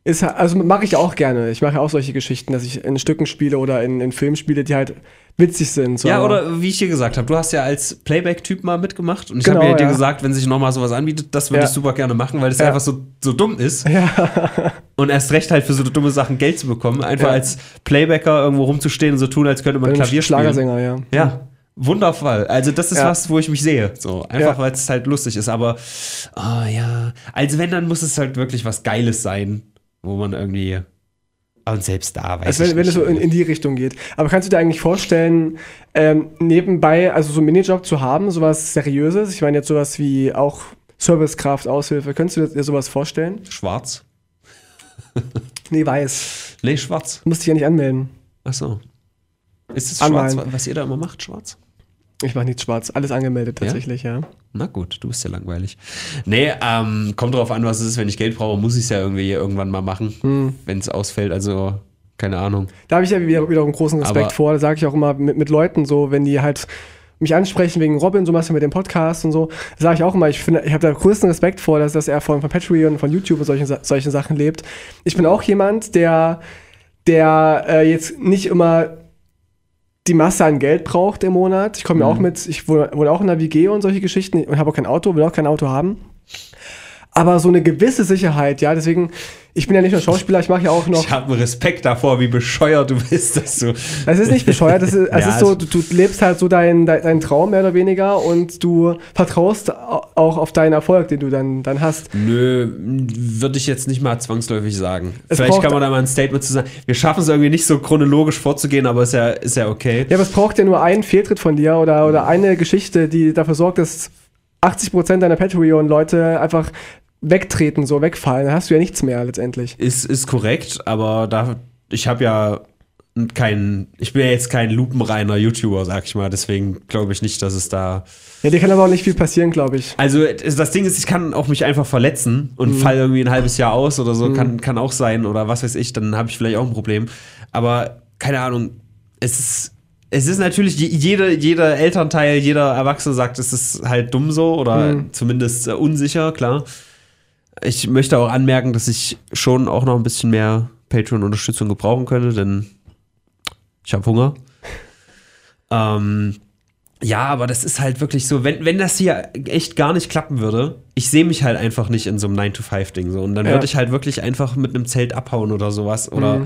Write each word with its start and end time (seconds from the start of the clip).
Ist, 0.05 0.23
halt- 0.23 0.37
also 0.37 0.57
mache 0.57 0.85
ich 0.85 0.95
auch 0.95 1.13
gerne. 1.15 1.51
Ich 1.51 1.61
mache 1.61 1.75
ja 1.75 1.79
auch 1.81 1.89
solche 1.89 2.13
Geschichten, 2.13 2.53
dass 2.53 2.63
ich 2.63 2.83
in 2.83 2.97
Stücken 2.97 3.25
spiele 3.25 3.57
oder 3.59 3.83
in, 3.83 3.99
in 4.01 4.11
Filmen 4.11 4.37
spiele, 4.37 4.63
die 4.63 4.73
halt 4.73 4.93
witzig 5.37 5.71
sind. 5.71 5.99
So. 5.99 6.07
ja, 6.07 6.23
oder 6.23 6.61
wie 6.61 6.69
ich 6.69 6.77
dir 6.77 6.87
gesagt 6.87 7.17
habe, 7.17 7.27
du 7.27 7.35
hast 7.35 7.51
ja 7.51 7.63
als 7.63 7.95
Playback-Typ 7.95 8.63
mal 8.63 8.77
mitgemacht 8.77 9.29
und 9.29 9.39
ich 9.39 9.43
Genau, 9.45 9.59
habe 9.61 9.69
ja 9.71 9.75
dir 9.75 9.87
gesagt, 9.87 10.23
wenn 10.23 10.33
sich 10.33 10.47
nochmal 10.47 10.71
sowas 10.71 10.91
anbietet, 10.93 11.27
das 11.35 11.51
würde 11.51 11.61
Ja. 11.63 11.67
ich 11.67 11.73
super 11.73 11.93
gerne 11.93 12.13
machen, 12.13 12.41
weil 12.41 12.49
das 12.49 12.59
Ja. 12.59 12.67
einfach 12.67 12.79
so, 12.79 13.05
so 13.23 13.33
dumm 13.33 13.57
ist. 13.59 13.87
Ja, 13.87 14.09
Und 14.95 15.09
erst 15.09 15.31
recht 15.31 15.49
halt 15.51 15.63
für 15.63 15.73
so 15.73 15.83
dumme 15.83 16.11
Sachen 16.11 16.37
Geld 16.37 16.59
zu 16.59 16.67
bekommen. 16.67 17.03
Einfach 17.03 17.29
als 17.31 17.57
Playbacker 17.85 18.41
irgendwo 18.43 18.63
rumzustehen 18.65 19.13
und 19.13 19.19
so 19.19 19.27
tun, 19.27 19.47
als 19.47 19.63
könnte 19.63 19.79
man 19.79 19.93
Klavier 19.93 20.21
spielen. 20.21 20.39
Schlagersänger, 20.39 20.79
ja. 20.79 20.95
Ja, 21.13 21.47
wundervoll. 21.81 22.45
Also 22.47 22.71
das 22.71 22.91
ist 22.91 22.97
Ja. 22.99 23.09
was, 23.09 23.29
wo 23.29 23.39
ich 23.39 23.49
mich 23.49 23.61
sehe. 23.63 23.93
So, 23.97 24.23
einfach 24.23 24.39
Ja. 24.53 24.57
weil 24.57 24.71
es 24.73 24.89
halt 24.89 25.07
lustig 25.07 25.35
ist. 25.37 25.47
Aber, 25.49 25.77
ah 26.35 26.67
ja. 26.67 27.13
Also 27.33 27.57
wenn, 27.57 27.71
dann 27.71 27.87
muss 27.87 28.01
es 28.01 28.17
halt 28.17 28.35
wirklich 28.35 28.65
was 28.65 28.83
Geiles 28.83 29.23
sein, 29.23 29.63
wo 30.03 30.15
man 30.17 30.33
irgendwie. 30.33 30.81
Und 31.65 31.83
selbst 31.83 32.17
da 32.17 32.39
weiß 32.39 32.47
Also 32.47 32.63
ich 32.63 32.69
wenn, 32.71 32.77
wenn 32.77 32.85
nicht. 32.85 32.89
es 32.89 32.93
so 32.95 33.03
in, 33.03 33.17
in 33.17 33.29
die 33.29 33.43
Richtung 33.43 33.75
geht. 33.75 33.95
Aber 34.17 34.27
kannst 34.29 34.47
du 34.47 34.49
dir 34.49 34.57
eigentlich 34.57 34.81
vorstellen, 34.81 35.57
ähm, 35.93 36.29
nebenbei, 36.39 37.13
also 37.13 37.31
so 37.31 37.39
einen 37.39 37.45
Minijob 37.45 37.85
zu 37.85 38.01
haben, 38.01 38.31
sowas 38.31 38.73
Seriöses? 38.73 39.33
Ich 39.33 39.41
meine 39.41 39.57
jetzt 39.57 39.67
sowas 39.67 39.99
wie 39.99 40.33
auch 40.33 40.61
Servicekraft, 40.97 41.67
Aushilfe. 41.67 42.13
Könntest 42.13 42.37
du 42.37 42.47
dir 42.47 42.63
sowas 42.63 42.89
vorstellen? 42.89 43.41
Schwarz? 43.49 44.03
Nee, 45.69 45.85
weiß. 45.85 46.57
Nee, 46.63 46.77
schwarz. 46.77 47.21
Du 47.23 47.29
musst 47.29 47.41
dich 47.41 47.47
ja 47.47 47.53
nicht 47.53 47.65
anmelden. 47.65 48.09
Ach 48.43 48.53
so. 48.53 48.79
Ist 49.73 49.91
es 49.91 49.99
schwarz, 49.99 50.35
was 50.51 50.65
ihr 50.67 50.73
da 50.73 50.83
immer 50.83 50.97
macht, 50.97 51.21
schwarz? 51.21 51.57
Ich 52.21 52.35
mache 52.35 52.45
nichts 52.45 52.63
schwarz. 52.63 52.91
Alles 52.93 53.11
angemeldet 53.11 53.57
tatsächlich, 53.59 54.03
ja. 54.03 54.21
Na 54.51 54.65
gut, 54.65 54.97
du 55.01 55.07
bist 55.07 55.23
ja 55.23 55.29
langweilig. 55.29 55.77
Nee, 56.25 56.51
ähm, 56.61 57.13
kommt 57.15 57.33
drauf 57.33 57.49
an, 57.51 57.63
was 57.63 57.79
es 57.79 57.87
ist. 57.91 57.97
Wenn 57.97 58.09
ich 58.09 58.17
Geld 58.17 58.37
brauche, 58.37 58.59
muss 58.59 58.75
ich 58.75 58.83
es 58.83 58.89
ja 58.89 58.99
irgendwie 58.99 59.31
irgendwann 59.31 59.69
mal 59.69 59.81
machen, 59.81 60.13
Hm. 60.21 60.53
wenn 60.65 60.79
es 60.79 60.89
ausfällt. 60.89 61.31
Also, 61.31 61.75
keine 62.17 62.37
Ahnung. 62.39 62.67
Da 62.89 62.97
habe 62.97 63.05
ich 63.05 63.11
ja 63.11 63.21
wieder, 63.25 63.49
wiederum 63.49 63.71
großen 63.71 63.99
Respekt 63.99 64.25
Aber- 64.25 64.33
vor. 64.33 64.51
Da 64.53 64.59
sage 64.59 64.77
ich 64.77 64.85
auch 64.85 64.93
immer 64.93 65.13
mit, 65.13 65.37
mit 65.37 65.49
Leuten 65.49 65.85
so, 65.85 66.11
wenn 66.11 66.25
die 66.25 66.41
halt 66.41 66.67
mich 67.19 67.35
ansprechen 67.35 67.81
wegen 67.81 67.97
Robin, 67.97 68.25
so 68.25 68.31
machst 68.33 68.49
du 68.49 68.53
mit 68.53 68.63
dem 68.63 68.69
Podcast 68.69 69.23
und 69.25 69.31
so, 69.33 69.49
sage 69.77 69.95
ich 69.95 70.03
auch 70.03 70.15
immer, 70.15 70.29
ich 70.29 70.39
finde, 70.41 70.61
ich 70.65 70.71
habe 70.73 70.81
da 70.85 70.91
größten 70.93 71.27
Respekt 71.29 71.59
vor, 71.59 71.77
dass, 71.79 71.91
dass 71.93 72.07
er 72.07 72.19
von, 72.21 72.39
von 72.41 72.49
Patreon, 72.49 72.97
von 72.97 73.11
YouTube 73.11 73.39
und 73.39 73.45
solchen, 73.45 73.65
solchen 73.81 74.11
Sachen 74.11 74.35
lebt. 74.37 74.63
Ich 75.03 75.15
bin 75.17 75.25
auch 75.25 75.41
jemand, 75.43 75.95
der, 75.95 76.39
der 77.07 77.65
äh, 77.67 77.89
jetzt 77.89 78.19
nicht 78.19 78.45
immer 78.45 78.97
die 80.09 80.15
Masse 80.15 80.43
an 80.43 80.57
Geld 80.57 80.83
braucht 80.83 81.23
im 81.23 81.33
Monat. 81.33 81.77
Ich 81.77 81.83
komme 81.83 82.01
ja 82.01 82.07
auch 82.07 82.17
mit, 82.17 82.47
ich 82.47 82.67
wohne, 82.67 82.89
wohne 82.93 83.11
auch 83.11 83.21
in 83.21 83.29
einer 83.29 83.39
WG 83.39 83.67
und 83.67 83.81
solche 83.81 84.01
Geschichten 84.01 84.43
und 84.43 84.57
habe 84.57 84.69
auch 84.71 84.73
kein 84.73 84.87
Auto, 84.87 85.15
will 85.15 85.23
auch 85.23 85.31
kein 85.31 85.47
Auto 85.47 85.67
haben. 85.67 85.97
Aber 87.19 87.39
so 87.39 87.49
eine 87.49 87.61
gewisse 87.61 88.03
Sicherheit, 88.03 88.61
ja, 88.61 88.73
deswegen, 88.75 89.11
ich 89.53 89.67
bin 89.67 89.75
ja 89.75 89.81
nicht 89.81 89.91
nur 89.91 89.99
Schauspieler, 90.01 90.39
ich 90.39 90.47
mache 90.47 90.63
ja 90.63 90.71
auch 90.71 90.87
noch. 90.87 91.03
Ich 91.03 91.11
habe 91.11 91.37
Respekt 91.37 91.83
davor, 91.83 92.19
wie 92.19 92.27
bescheuert 92.27 92.89
du 92.91 92.95
bist, 93.09 93.35
dass 93.35 93.57
du. 93.57 93.73
Es 94.05 94.19
ist 94.19 94.31
nicht 94.31 94.45
bescheuert, 94.45 94.81
es 94.83 94.93
ist, 94.93 95.09
es 95.11 95.11
Ja, 95.25 95.29
ist 95.29 95.39
so, 95.39 95.55
du, 95.55 95.65
du 95.65 95.83
lebst 95.91 96.21
halt 96.21 96.39
so 96.39 96.47
deinen 96.47 96.85
dein, 96.85 97.01
deinen 97.01 97.19
Traum 97.19 97.49
mehr 97.51 97.59
oder 97.61 97.73
weniger 97.73 98.23
und 98.23 98.63
du 98.63 98.95
vertraust 99.13 99.69
au- 99.75 100.03
auch 100.15 100.37
auf 100.37 100.51
deinen 100.53 100.73
Erfolg, 100.73 101.07
den 101.09 101.19
du 101.19 101.29
dann, 101.29 101.61
dann 101.63 101.81
hast. 101.81 102.09
Nö, 102.13 102.71
würde 102.77 103.57
ich 103.57 103.67
jetzt 103.67 103.87
nicht 103.87 104.01
mal 104.01 104.17
zwangsläufig 104.19 104.77
sagen. 104.77 105.13
Es 105.27 105.37
Vielleicht 105.37 105.61
kann 105.61 105.71
man 105.73 105.81
da 105.81 105.89
mal 105.89 105.99
ein 105.99 106.07
Statement 106.07 106.43
zu 106.43 106.53
sagen. 106.53 106.69
Wir 106.85 106.95
schaffen 106.95 107.21
es 107.21 107.27
irgendwie 107.27 107.49
nicht 107.49 107.65
so 107.65 107.79
chronologisch 107.79 108.39
vorzugehen, 108.39 108.85
aber 108.85 109.03
ist 109.03 109.13
ja, 109.13 109.29
ist 109.29 109.57
ja 109.57 109.67
okay. 109.67 110.05
Ja, 110.09 110.15
aber 110.15 110.23
es 110.23 110.29
braucht 110.31 110.57
ja 110.57 110.63
nur 110.63 110.81
einen 110.81 111.03
Fehltritt 111.03 111.39
von 111.39 111.55
dir 111.57 111.75
oder, 111.77 112.07
oder 112.07 112.27
eine 112.27 112.55
Geschichte, 112.55 113.09
die 113.09 113.33
dafür 113.33 113.55
sorgt, 113.55 113.77
dass 113.79 114.09
80% 114.61 115.17
deiner 115.17 115.37
Patreon-Leute 115.37 116.39
einfach 116.41 116.69
wegtreten, 117.21 117.85
so 117.85 118.01
wegfallen. 118.01 118.45
Dann 118.47 118.55
hast 118.55 118.69
du 118.69 118.73
ja 118.75 118.79
nichts 118.79 119.03
mehr 119.03 119.23
letztendlich. 119.25 119.77
Ist, 119.79 120.05
ist 120.05 120.27
korrekt, 120.27 120.87
aber 120.87 121.27
da, 121.27 121.57
ich 121.91 122.07
habe 122.07 122.23
ja 122.23 122.61
kein, 123.33 123.87
ich 123.97 124.13
bin 124.13 124.23
ja 124.23 124.31
jetzt 124.31 124.49
kein 124.49 124.69
lupenreiner 124.69 125.35
YouTuber, 125.35 125.83
sag 125.83 126.05
ich 126.05 126.15
mal, 126.15 126.29
deswegen 126.29 126.77
glaube 126.87 127.11
ich 127.11 127.21
nicht, 127.21 127.41
dass 127.41 127.53
es 127.53 127.67
da. 127.67 128.05
Ja, 128.43 128.49
dir 128.49 128.59
kann 128.59 128.71
aber 128.71 128.85
auch 128.85 128.89
nicht 128.89 129.03
viel 129.03 129.13
passieren, 129.15 129.51
glaube 129.51 129.75
ich. 129.77 129.93
Also 129.97 130.23
das 130.25 130.71
Ding 130.71 130.85
ist, 130.85 130.97
ich 130.97 131.05
kann 131.05 131.33
auch 131.33 131.47
mich 131.49 131.65
einfach 131.65 131.85
verletzen 131.85 132.51
und 132.55 132.75
fall 132.75 132.95
irgendwie 132.95 133.21
ein 133.21 133.29
halbes 133.29 133.57
Jahr 133.57 133.73
aus 133.73 133.99
oder 133.99 134.15
so, 134.15 134.31
kann, 134.33 134.61
kann 134.61 134.77
auch 134.77 134.93
sein 134.93 135.25
oder 135.25 135.47
was 135.49 135.63
weiß 135.63 135.75
ich, 135.75 135.91
dann 135.91 136.15
habe 136.15 136.29
ich 136.29 136.37
vielleicht 136.37 136.55
auch 136.55 136.65
ein 136.67 136.73
Problem. 136.73 137.07
Aber 137.51 138.01
keine 138.19 138.39
Ahnung, 138.39 138.71
es 139.19 139.39
ist. 139.39 139.71
Es 140.11 140.25
ist 140.25 140.39
natürlich, 140.39 140.79
je- 140.79 140.87
jeder, 140.87 141.29
jeder 141.29 141.77
Elternteil, 141.77 142.37
jeder 142.39 142.73
Erwachsene 142.73 143.13
sagt, 143.13 143.37
es 143.37 143.53
ist 143.53 143.83
halt 143.87 144.11
dumm 144.11 144.31
so 144.31 144.55
oder 144.55 145.03
zumindest 145.11 145.67
äh, 145.67 145.73
unsicher, 145.73 146.31
klar. 146.31 146.63
Ich 147.63 147.87
möchte 147.87 148.17
auch 148.17 148.29
anmerken, 148.29 148.73
dass 148.73 148.87
ich 148.87 149.17
schon 149.33 149.67
auch 149.67 149.83
noch 149.85 149.95
ein 149.95 150.03
bisschen 150.03 150.29
mehr 150.29 150.69
Patreon-Unterstützung 150.89 151.69
gebrauchen 151.69 152.05
könnte, 152.05 152.33
denn 152.33 152.67
ich 153.85 153.93
habe 153.93 154.05
Hunger. 154.05 154.33
Ähm, 155.71 156.37
ja, 157.01 157.27
aber 157.27 157.45
das 157.45 157.63
ist 157.63 157.79
halt 157.79 158.01
wirklich 158.01 158.27
so, 158.27 158.43
wenn, 158.43 158.65
wenn 158.65 158.77
das 158.77 158.97
hier 158.97 159.29
echt 159.45 159.75
gar 159.75 159.93
nicht 159.93 160.09
klappen 160.09 160.39
würde, 160.39 160.81
ich 160.95 161.09
sehe 161.09 161.23
mich 161.25 161.43
halt 161.43 161.57
einfach 161.57 161.89
nicht 161.89 162.07
in 162.07 162.17
so 162.19 162.27
einem 162.27 162.37
9-to-5-Ding 162.39 163.11
so. 163.11 163.21
Und 163.21 163.35
dann 163.35 163.45
Ja. 163.45 163.51
würde 163.53 163.65
ich 163.65 163.75
halt 163.75 163.91
wirklich 163.91 164.21
einfach 164.23 164.55
mit 164.55 164.73
einem 164.75 164.85
Zelt 164.85 165.13
abhauen 165.13 165.51
oder 165.51 165.71
sowas. 165.71 166.11
Oder 166.11 166.41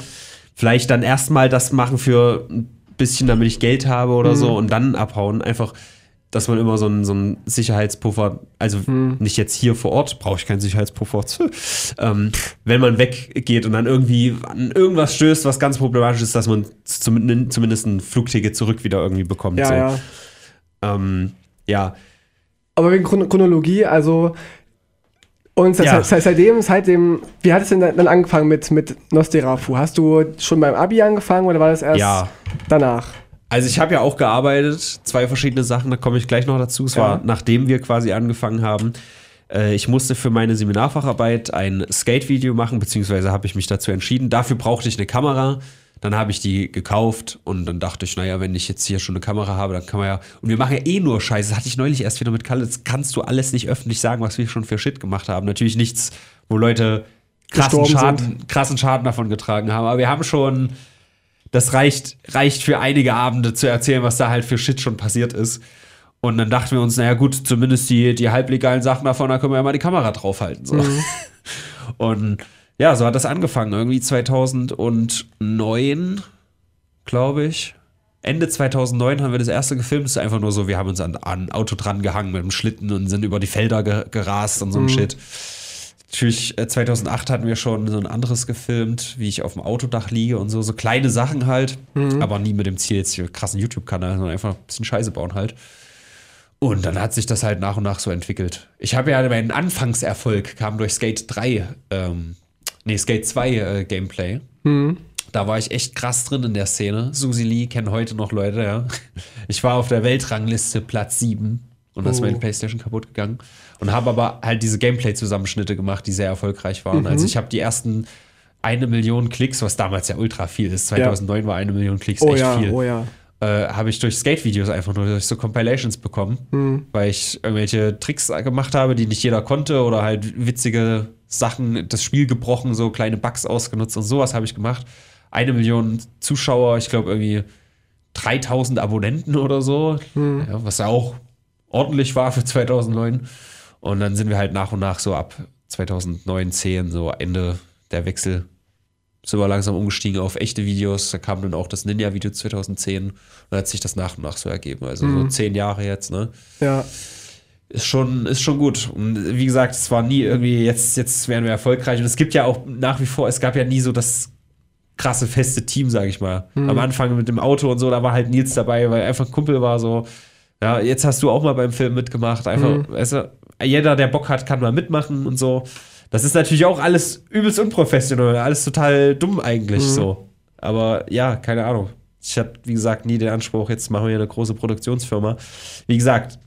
vielleicht 0.56 0.90
dann 0.90 1.02
erstmal 1.04 1.48
das 1.50 1.72
machen 1.72 1.98
für 1.98 2.48
ein 2.52 2.70
bisschen, 2.98 3.28
damit 3.28 3.48
ich 3.48 3.60
Geld 3.60 3.88
habe 3.88 4.12
oder 4.12 4.36
so 4.36 4.56
und 4.58 4.70
dann 4.72 4.96
abhauen. 4.96 5.42
Einfach, 5.42 5.74
dass 6.36 6.48
man 6.48 6.58
immer 6.58 6.78
so 6.78 6.88
einen, 6.88 7.06
so 7.06 7.14
einen 7.14 7.38
Sicherheitspuffer, 7.46 8.40
also 8.60 8.80
nicht 8.88 9.38
jetzt 9.38 9.54
hier 9.54 9.76
vor 9.76 9.92
Ort, 9.92 10.20
brauche 10.20 10.38
ich 10.38 10.46
keinen 10.46 10.60
Sicherheitspuffer. 10.60 11.24
ähm, 12.00 12.32
wenn 12.66 12.82
man 12.82 12.98
weggeht 12.98 13.66
und 13.66 13.74
dann 13.74 13.86
irgendwie 13.86 14.36
an 14.44 14.72
irgendwas 14.72 15.16
stößt, 15.16 15.46
was 15.46 15.60
ganz 15.60 15.78
problematisch 15.78 16.22
ist, 16.22 16.36
dass 16.36 16.48
man 16.48 16.66
zumindest, 16.84 17.54
zumindest 17.54 17.86
ein 17.86 18.00
Flugticket 18.00 18.56
zurück 18.56 18.84
wieder 18.84 19.00
irgendwie 19.00 19.24
bekommt. 19.24 19.60
Ja, 19.60 19.68
so. 19.68 19.74
ja. 19.74 19.96
Ähm, 20.82 21.32
ja, 21.68 21.96
Aber 22.76 22.92
wegen 22.92 23.04
Chron 23.04 23.30
Chronologie, 23.30 23.86
also 23.86 24.36
und 25.56 25.78
Ja. 25.78 26.04
seit, 26.04 26.24
seitdem, 26.24 26.62
seitdem, 26.64 27.22
wie 27.44 27.54
hat 27.54 27.62
es 27.62 27.70
denn 27.70 27.80
dann 27.80 28.08
angefangen 28.08 28.48
mit, 28.48 28.72
mit 28.72 28.96
Nosderafu? 29.12 29.78
Hast 29.78 29.98
du 30.00 30.26
schon 30.40 30.60
beim 30.60 30.74
Abi 30.74 31.02
angefangen 31.02 31.46
oder 31.46 31.60
war 31.60 31.70
das 31.70 31.84
erst 31.84 32.00
Ja. 32.00 32.28
danach? 32.68 33.08
Also 33.54 33.68
ich 33.68 33.78
habe 33.80 33.94
ja 33.94 34.00
auch 34.02 34.18
gearbeitet, 34.18 34.80
zwei 35.04 35.28
verschiedene 35.28 35.64
Sachen, 35.64 35.92
da 35.92 35.98
komme 35.98 36.18
ich 36.18 36.28
gleich 36.28 36.48
noch 36.48 36.58
dazu. 36.58 36.86
Es 36.86 36.96
Ja. 36.96 37.02
war 37.04 37.22
nachdem 37.24 37.68
wir 37.68 37.80
quasi 37.80 38.12
angefangen 38.12 38.64
haben. 38.64 38.94
Äh, 39.54 39.76
Ich 39.76 39.88
musste 39.88 40.16
für 40.16 40.32
meine 40.32 40.56
Seminarfacharbeit 40.56 41.54
ein 41.54 41.86
Skate-Video 41.92 42.56
machen, 42.56 42.80
beziehungsweise 42.80 43.32
habe 43.32 43.46
ich 43.46 43.54
mich 43.54 43.68
dazu 43.68 43.92
entschieden. 43.92 44.32
Dafür 44.32 44.56
brauchte 44.56 44.90
ich 44.90 44.98
eine 44.98 45.06
Kamera. 45.06 45.60
Dann 46.02 46.16
habe 46.16 46.32
ich 46.32 46.40
die 46.42 46.72
gekauft 46.72 47.40
und 47.44 47.66
dann 47.66 47.80
dachte 47.80 48.06
ich, 48.06 48.18
naja, 48.18 48.40
wenn 48.40 48.56
ich 48.56 48.68
jetzt 48.68 48.86
hier 48.86 48.98
schon 49.00 49.14
eine 49.16 49.20
Kamera 49.22 49.56
habe, 49.56 49.74
dann 49.74 49.86
kann 49.86 50.00
man 50.00 50.08
ja. 50.08 50.20
Und 50.42 50.50
wir 50.50 50.58
machen 50.58 50.76
ja 50.76 50.82
eh 50.86 51.00
nur 51.00 51.22
Scheiße. 51.22 51.50
Das 51.50 51.58
hatte 51.60 51.68
ich 51.70 51.78
neulich 51.78 52.02
erst 52.04 52.20
wieder 52.20 52.32
mit 52.32 52.44
Kalle. 52.44 52.66
Das 52.66 52.84
kannst 52.84 53.16
du 53.16 53.22
alles 53.22 53.54
nicht 53.54 53.70
öffentlich 53.70 54.00
sagen, 54.02 54.22
was 54.24 54.38
wir 54.40 54.48
schon 54.48 54.64
für 54.66 54.78
Shit 54.80 55.00
gemacht 55.00 55.30
haben. 55.30 55.46
Natürlich 55.46 55.78
nichts, 55.78 56.10
wo 56.50 56.58
Leute 56.58 57.06
krassen 57.52 57.86
Schaden, 57.86 58.48
krassen 58.48 58.78
Schaden 58.80 59.06
davon 59.06 59.30
getragen 59.30 59.72
haben. 59.72 59.86
Aber 59.86 59.98
wir 60.00 60.10
haben 60.10 60.24
schon 60.24 60.72
das 61.54 61.74
reicht, 61.74 62.18
reicht 62.30 62.64
für 62.64 62.80
einige 62.80 63.14
Abende 63.14 63.54
zu 63.54 63.70
erzählen, 63.70 64.02
was 64.02 64.18
da 64.18 64.30
halt 64.30 64.44
für 64.44 64.58
Shit 64.58 64.82
schon 64.82 64.98
passiert 64.98 65.34
ist. 65.34 65.62
Und 66.20 66.40
dann 66.40 66.50
dachten 66.50 66.72
wir 66.72 66.82
uns, 66.82 66.98
naja 66.98 67.14
gut, 67.14 67.36
zumindest 67.36 67.88
die, 67.92 68.16
die 68.16 68.32
halblegalen 68.32 68.82
Sachen 68.82 69.06
davon, 69.06 69.30
da 69.30 69.38
können 69.38 69.54
wir 69.54 69.58
ja 69.58 69.64
mal 69.64 69.72
die 69.72 69.78
Kamera 69.78 70.10
draufhalten. 70.12 70.66
So. 70.66 70.84
Und 71.98 72.38
ja, 72.80 72.96
so 72.96 73.06
hat 73.06 73.14
das 73.14 73.28
angefangen. 73.28 73.72
Irgendwie 73.72 74.00
2009, 74.00 76.24
glaube 77.06 77.46
ich. 77.46 77.76
Ende 78.24 78.50
2009 78.50 79.22
haben 79.22 79.32
wir 79.32 79.38
das 79.38 79.48
erste 79.48 79.78
gefilmt. 79.78 80.06
Das 80.06 80.14
ist 80.14 80.18
einfach 80.18 80.40
nur 80.40 80.52
so, 80.52 80.68
wir 80.68 80.80
haben 80.80 80.90
uns 80.90 81.02
an, 81.02 81.16
an 81.18 81.44
ein 81.44 81.52
Auto 81.52 81.76
dran 81.76 82.02
gehangen 82.02 82.32
mit 82.32 82.42
dem 82.42 82.50
Schlitten 82.50 82.92
und 82.92 83.10
sind 83.10 83.24
über 83.24 83.40
die 83.40 83.46
Felder 83.46 83.84
ge 83.84 84.06
gerast 84.10 84.64
und 84.64 84.72
so 84.72 84.80
ein 84.80 84.90
Shit. 84.90 85.18
Natürlich, 86.14 86.60
äh, 86.60 86.68
2008 86.68 87.32
hatten 87.32 87.48
wir 87.48 87.56
schon 87.56 87.88
so 87.88 87.98
ein 87.98 88.06
anderes 88.06 88.46
gefilmt, 88.46 89.16
wie 89.18 89.28
ich 89.28 89.42
auf 89.42 89.54
dem 89.54 89.64
Autodach 89.64 90.12
liege 90.12 90.38
und 90.38 90.50
so. 90.50 90.62
So 90.62 90.74
kleine 90.74 91.10
Sachen 91.10 91.48
halt, 91.48 91.80
aber 92.22 92.38
nie 92.38 92.54
mit 92.54 92.68
dem 92.68 92.78
Ziel, 92.78 92.98
jetzt 92.98 93.14
hier 93.14 93.28
krassen 93.28 93.60
YouTube-Kanal, 93.60 94.12
sondern 94.18 94.30
einfach 94.30 94.52
ein 94.54 94.64
bisschen 94.68 94.86
Scheiße 94.86 95.10
bauen 95.10 95.34
halt. 95.34 95.56
Und 96.60 96.86
dann 96.86 97.00
hat 97.02 97.16
sich 97.16 97.26
das 97.26 97.42
halt 97.42 97.60
nach 97.60 97.78
und 97.78 97.84
nach 97.84 97.98
so 97.98 98.12
entwickelt. 98.12 98.70
Ich 98.78 98.94
habe 98.94 99.10
ja 99.10 99.28
meinen 99.28 99.50
Anfangserfolg 99.50 100.56
kam 100.56 100.78
durch 100.78 100.94
Skate 100.94 101.26
3, 101.28 101.68
ähm, 101.90 102.36
nee, 102.86 102.98
Skate 102.98 103.26
2 103.26 103.50
äh, 103.56 103.84
Gameplay. 103.86 104.40
Da 105.32 105.48
war 105.48 105.58
ich 105.58 105.72
echt 105.72 105.96
krass 105.96 106.26
drin 106.26 106.44
in 106.44 106.54
der 106.54 106.68
Szene. 106.68 107.10
Susi 107.12 107.44
Lee 107.44 107.66
kennen 107.66 107.90
heute 107.90 108.14
noch 108.14 108.32
Leute, 108.32 108.62
ja. 108.62 108.86
Ich 109.48 109.64
war 109.64 109.74
auf 109.76 109.88
der 109.88 110.04
Weltrangliste 110.04 110.80
Platz 110.80 111.18
7 111.20 111.60
und 111.96 112.06
da 112.06 112.12
ist 112.12 112.20
Oh. 112.20 112.22
meine 112.22 112.38
Playstation 112.38 112.80
kaputt 112.80 113.08
gegangen. 113.08 113.40
Und 113.84 113.92
habe 113.92 114.10
aber 114.10 114.40
halt 114.42 114.64
diese 114.64 114.80
Gameplay-Zusammenschnitte 114.80 115.76
gemacht, 115.76 116.08
die 116.08 116.12
sehr 116.14 116.28
erfolgreich 116.28 116.86
waren. 116.86 117.06
Also 117.06 117.26
ich 117.26 117.36
habe 117.38 117.48
die 117.50 117.60
ersten 117.60 118.06
eine 118.62 118.88
Million 118.88 119.28
Klicks, 119.30 119.62
was 119.62 119.76
damals 119.76 120.08
ja 120.08 120.16
ultra 120.16 120.48
viel 120.48 120.72
ist. 120.72 120.88
2009 120.88 121.46
war 121.46 121.56
eine 121.58 121.74
Million 121.74 122.00
Klicks 122.00 122.22
Oh 122.22 122.30
echt 122.30 122.40
ja, 122.40 122.58
viel 122.58 122.72
oh 122.72 122.82
ja. 122.82 123.06
äh, 123.42 123.68
habe 123.68 123.90
ich 123.90 124.00
durch 124.00 124.16
Skate-Videos 124.18 124.70
einfach 124.70 124.96
nur 124.96 125.06
durch 125.06 125.26
so 125.26 125.36
Compilations 125.36 125.98
bekommen, 125.98 126.38
Hm. 126.52 126.86
weil 126.94 127.10
ich 127.10 127.44
irgendwelche 127.44 128.00
Tricks 128.00 128.28
gemacht 128.28 128.74
habe, 128.74 128.96
die 128.96 129.06
nicht 129.06 129.22
jeder 129.22 129.42
konnte 129.42 129.84
oder 129.84 130.02
halt 130.02 130.34
witzige 130.46 131.08
Sachen, 131.28 131.90
das 131.90 132.04
Spiel 132.04 132.26
gebrochen, 132.26 132.74
so 132.74 132.90
kleine 132.90 133.18
Bugs 133.18 133.46
ausgenutzt 133.46 133.98
und 133.98 134.04
sowas 134.04 134.34
habe 134.34 134.46
ich 134.46 134.56
gemacht. 134.56 134.86
Eine 135.30 135.52
Million 135.52 136.00
Zuschauer, 136.22 136.78
ich 136.78 136.88
glaube 136.90 137.10
irgendwie 137.10 137.44
3000 138.14 138.80
Abonnenten 138.80 139.36
oder 139.36 139.62
so, 139.62 140.00
Hm. 140.14 140.46
ja, 140.50 140.64
was 140.64 140.78
ja 140.78 140.86
auch 140.88 141.16
ordentlich 141.70 142.16
war 142.16 142.32
für 142.32 142.46
2009. 142.46 143.28
Und 143.84 144.00
dann 144.00 144.16
sind 144.16 144.30
wir 144.30 144.38
halt 144.38 144.54
nach 144.54 144.72
und 144.72 144.80
nach 144.80 145.00
so 145.00 145.14
ab 145.14 145.36
2009, 145.68 146.52
10, 146.54 146.90
so 146.90 147.12
Ende 147.12 147.60
der 147.92 148.06
Wechsel 148.06 148.46
sind 149.26 149.40
wir 149.40 149.48
langsam 149.50 149.76
umgestiegen 149.76 150.22
auf 150.22 150.38
echte 150.38 150.64
Videos. 150.66 151.12
Da 151.12 151.18
kam 151.18 151.42
dann 151.42 151.54
auch 151.54 151.68
das 151.68 151.84
Ninja-Video 151.84 152.32
2010 152.32 153.10
und 153.10 153.14
dann 153.50 153.60
hat 153.60 153.68
sich 153.68 153.82
das 153.82 153.98
nach 153.98 154.16
und 154.18 154.24
nach 154.24 154.38
so 154.38 154.48
ergeben. 154.48 154.86
Also 154.86 155.10
so 155.10 155.28
zehn 155.28 155.54
Jahre 155.54 155.84
jetzt, 155.86 156.12
ne? 156.12 156.30
Ja, 156.62 156.86
Ist 157.68 157.86
schon, 157.86 158.26
ist 158.26 158.42
schon 158.42 158.58
gut. 158.58 158.90
Und 158.94 159.36
wie 159.38 159.46
gesagt, 159.46 159.76
es 159.76 159.92
war 159.92 160.02
nie 160.02 160.22
irgendwie, 160.22 160.64
jetzt, 160.64 160.96
jetzt 160.96 161.28
werden 161.28 161.44
wir 161.44 161.52
erfolgreich. 161.52 162.00
Und 162.00 162.06
es 162.06 162.16
gibt 162.16 162.34
ja 162.34 162.46
auch 162.46 162.66
nach 162.66 163.02
wie 163.02 163.06
vor, 163.06 163.28
es 163.28 163.42
gab 163.42 163.58
ja 163.58 163.66
nie 163.66 163.82
so 163.82 163.92
das 163.92 164.32
krasse 164.96 165.28
feste 165.28 165.66
Team, 165.66 165.90
sage 165.90 166.08
ich 166.08 166.22
mal. 166.22 166.48
Am 166.56 166.78
Anfang 166.80 167.18
mit 167.18 167.28
dem 167.28 167.40
Auto 167.40 167.70
und 167.70 167.80
so, 167.80 167.90
da 167.90 168.02
war 168.02 168.14
halt 168.14 168.30
Nils 168.30 168.54
dabei, 168.54 168.90
weil 168.90 169.02
er 169.02 169.08
einfach 169.08 169.26
ein 169.26 169.32
Kumpel 169.32 169.62
war 169.62 169.78
so. 169.80 170.06
Ja, 170.62 170.80
jetzt 170.80 171.04
hast 171.04 171.22
du 171.24 171.30
auch 171.30 171.44
mal 171.44 171.54
beim 171.54 171.74
Film 171.74 171.96
mitgemacht. 171.96 172.48
Einfach, 172.48 172.90
weißt 172.90 173.14
du, 173.14 173.32
jeder, 173.64 173.96
der 173.96 174.08
Bock 174.08 174.30
hat, 174.30 174.46
kann 174.46 174.60
mal 174.60 174.72
mitmachen 174.72 175.26
und 175.26 175.38
so. 175.38 175.64
Das 176.10 176.24
ist 176.24 176.36
natürlich 176.36 176.66
auch 176.66 176.80
alles 176.80 177.26
übelst 177.30 177.58
unprofessionell, 177.60 178.36
alles 178.36 178.64
total 178.64 179.16
dumm 179.16 179.40
eigentlich 179.40 179.82
so. 179.82 180.30
Aber 180.58 181.06
ja, 181.12 181.36
keine 181.36 181.66
Ahnung. 181.66 181.90
Ich 182.22 182.38
hatte, 182.38 182.54
wie 182.64 182.74
gesagt, 182.74 183.06
nie 183.06 183.18
den 183.18 183.30
Anspruch, 183.30 183.70
jetzt 183.70 183.90
machen 183.90 184.08
wir 184.08 184.16
eine 184.16 184.28
große 184.28 184.54
Produktionsfirma. 184.54 185.38
Wie 185.88 185.98
gesagt, 185.98 186.40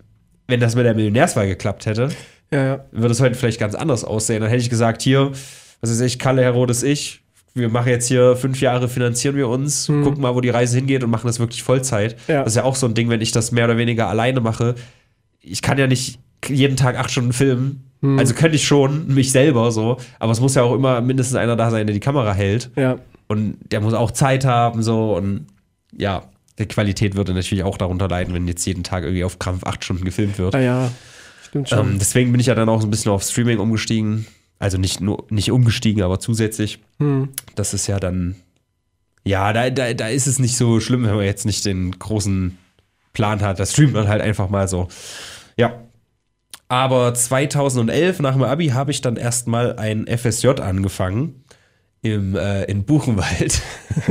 wenn 0.47 0.61
das 0.61 0.75
mit 0.75 0.87
der 0.87 0.95
Millionärswahl 0.95 1.49
geklappt 1.49 1.85
hätte, 1.87 2.09
ja, 2.53 2.65
ja. 2.65 2.85
würde 2.93 3.13
es 3.13 3.21
heute 3.21 3.35
vielleicht 3.35 3.61
ganz 3.61 3.75
anders 3.75 4.05
aussehen. 4.05 4.41
Dann 4.41 4.49
hätte 4.49 4.63
ich 4.63 4.71
gesagt, 4.71 5.03
hier, 5.03 5.33
was 5.81 5.91
weiß 5.91 6.01
ich, 6.01 6.19
Kalle 6.19 6.43
Herodes, 6.43 6.83
ich, 6.83 7.23
wir 7.53 7.69
machen 7.69 7.89
jetzt 7.89 8.07
hier 8.07 8.37
fünf 8.37 8.61
Jahre, 8.61 8.89
finanzieren 8.89 9.35
wir 9.35 9.49
uns, 9.49 9.87
gucken 9.87 10.21
mal, 10.21 10.35
wo 10.35 10.41
die 10.41 10.51
Reise 10.51 10.77
hingeht 10.77 11.03
und 11.03 11.11
machen 11.11 11.27
das 11.27 11.41
wirklich 11.41 11.63
Vollzeit. 11.63 12.17
Ja. 12.29 12.45
Das 12.45 12.53
ist 12.53 12.57
ja 12.57 12.65
auch 12.65 12.77
so 12.77 12.87
ein 12.87 12.95
Ding, 12.95 13.09
wenn 13.09 13.21
ich 13.21 13.33
das 13.33 13.51
mehr 13.51 13.65
oder 13.65 13.77
weniger 13.79 14.09
alleine 14.09 14.41
mache. 14.41 14.77
Ich 15.41 15.63
kann 15.63 15.79
ja 15.79 15.87
nicht 15.87 16.21
jeden 16.47 16.77
Tag 16.77 16.99
acht 16.99 17.11
Stunden 17.11 17.33
filmen. 17.33 17.83
Also 18.19 18.35
könnte 18.35 18.55
ich 18.55 18.65
schon, 18.65 19.09
mich 19.13 19.33
selber 19.33 19.73
so, 19.73 19.97
aber 20.21 20.31
es 20.31 20.41
muss 20.41 20.55
ja 20.55 20.63
auch 20.63 20.75
immer 20.75 21.01
mindestens 21.01 21.37
einer 21.37 21.57
da 21.57 21.73
sein, 21.73 21.89
der 21.89 21.95
die 21.95 22.01
Kamera 22.01 22.33
hält. 22.33 22.71
ja. 22.77 22.99
Und 23.29 23.57
der 23.73 23.81
muss 23.81 23.93
auch 23.95 24.13
Zeit 24.13 24.45
haben, 24.45 24.85
so 24.85 25.17
und 25.17 25.47
ja, 25.97 26.23
die 26.59 26.67
Qualität 26.67 27.17
würde 27.17 27.35
natürlich 27.35 27.65
auch 27.65 27.77
darunter 27.77 28.07
leiden, 28.07 28.33
wenn 28.35 28.47
jetzt 28.47 28.65
jeden 28.65 28.85
Tag 28.85 29.03
irgendwie 29.03 29.25
auf 29.25 29.41
Krampf 29.41 29.65
acht 29.65 29.83
Stunden 29.83 30.05
gefilmt 30.05 30.39
wird. 30.39 30.55
Ah, 30.55 30.61
ja. 30.61 30.93
Stimmt 31.43 31.69
schon. 31.69 31.79
Ähm, 31.79 31.99
deswegen 31.99 32.31
bin 32.31 32.41
ich 32.41 32.47
ja 32.47 32.55
dann 32.55 32.69
auch 32.69 32.81
so 32.81 32.87
ein 32.87 32.91
bisschen 32.91 33.11
auf 33.11 33.23
Streaming 33.23 33.59
umgestiegen. 33.59 34.27
Also 34.59 34.79
nicht 34.79 35.01
nur 35.01 35.27
nicht 35.29 35.51
umgestiegen, 35.51 36.03
aber 36.03 36.19
zusätzlich. 36.21 36.79
Hm. 36.99 37.29
Das 37.57 37.75
ist 37.75 37.87
ja 37.89 37.99
dann. 37.99 38.37
Ja, 39.25 39.53
da, 39.53 39.71
da, 39.71 39.93
da 39.93 40.09
ist 40.09 40.27
es 40.27 40.39
nicht 40.39 40.57
so 40.57 40.81
schlimm, 40.81 41.05
wenn 41.05 41.17
man 41.17 41.25
jetzt 41.25 41.47
nicht 41.47 41.65
den 41.65 41.99
großen 41.99 42.57
Plan 43.13 43.41
hat. 43.41 43.59
Da 43.59 43.67
streamt 43.67 43.93
man 43.93 44.09
halt 44.09 44.23
einfach 44.23 44.49
mal 44.49 44.69
so. 44.69 44.89
Ja. 45.57 45.81
Aber 46.69 47.15
2011 47.15 48.21
nach 48.21 48.33
dem 48.33 48.43
Abi 48.43 48.69
habe 48.69 48.91
ich 48.91 49.01
dann 49.01 49.17
erstmal 49.17 49.77
ein 49.77 50.07
FSJ 50.07 50.49
angefangen. 50.61 51.45
Im, 52.03 52.37
äh, 52.37 52.65
in 52.65 52.85
Buchenwald. 52.85 53.61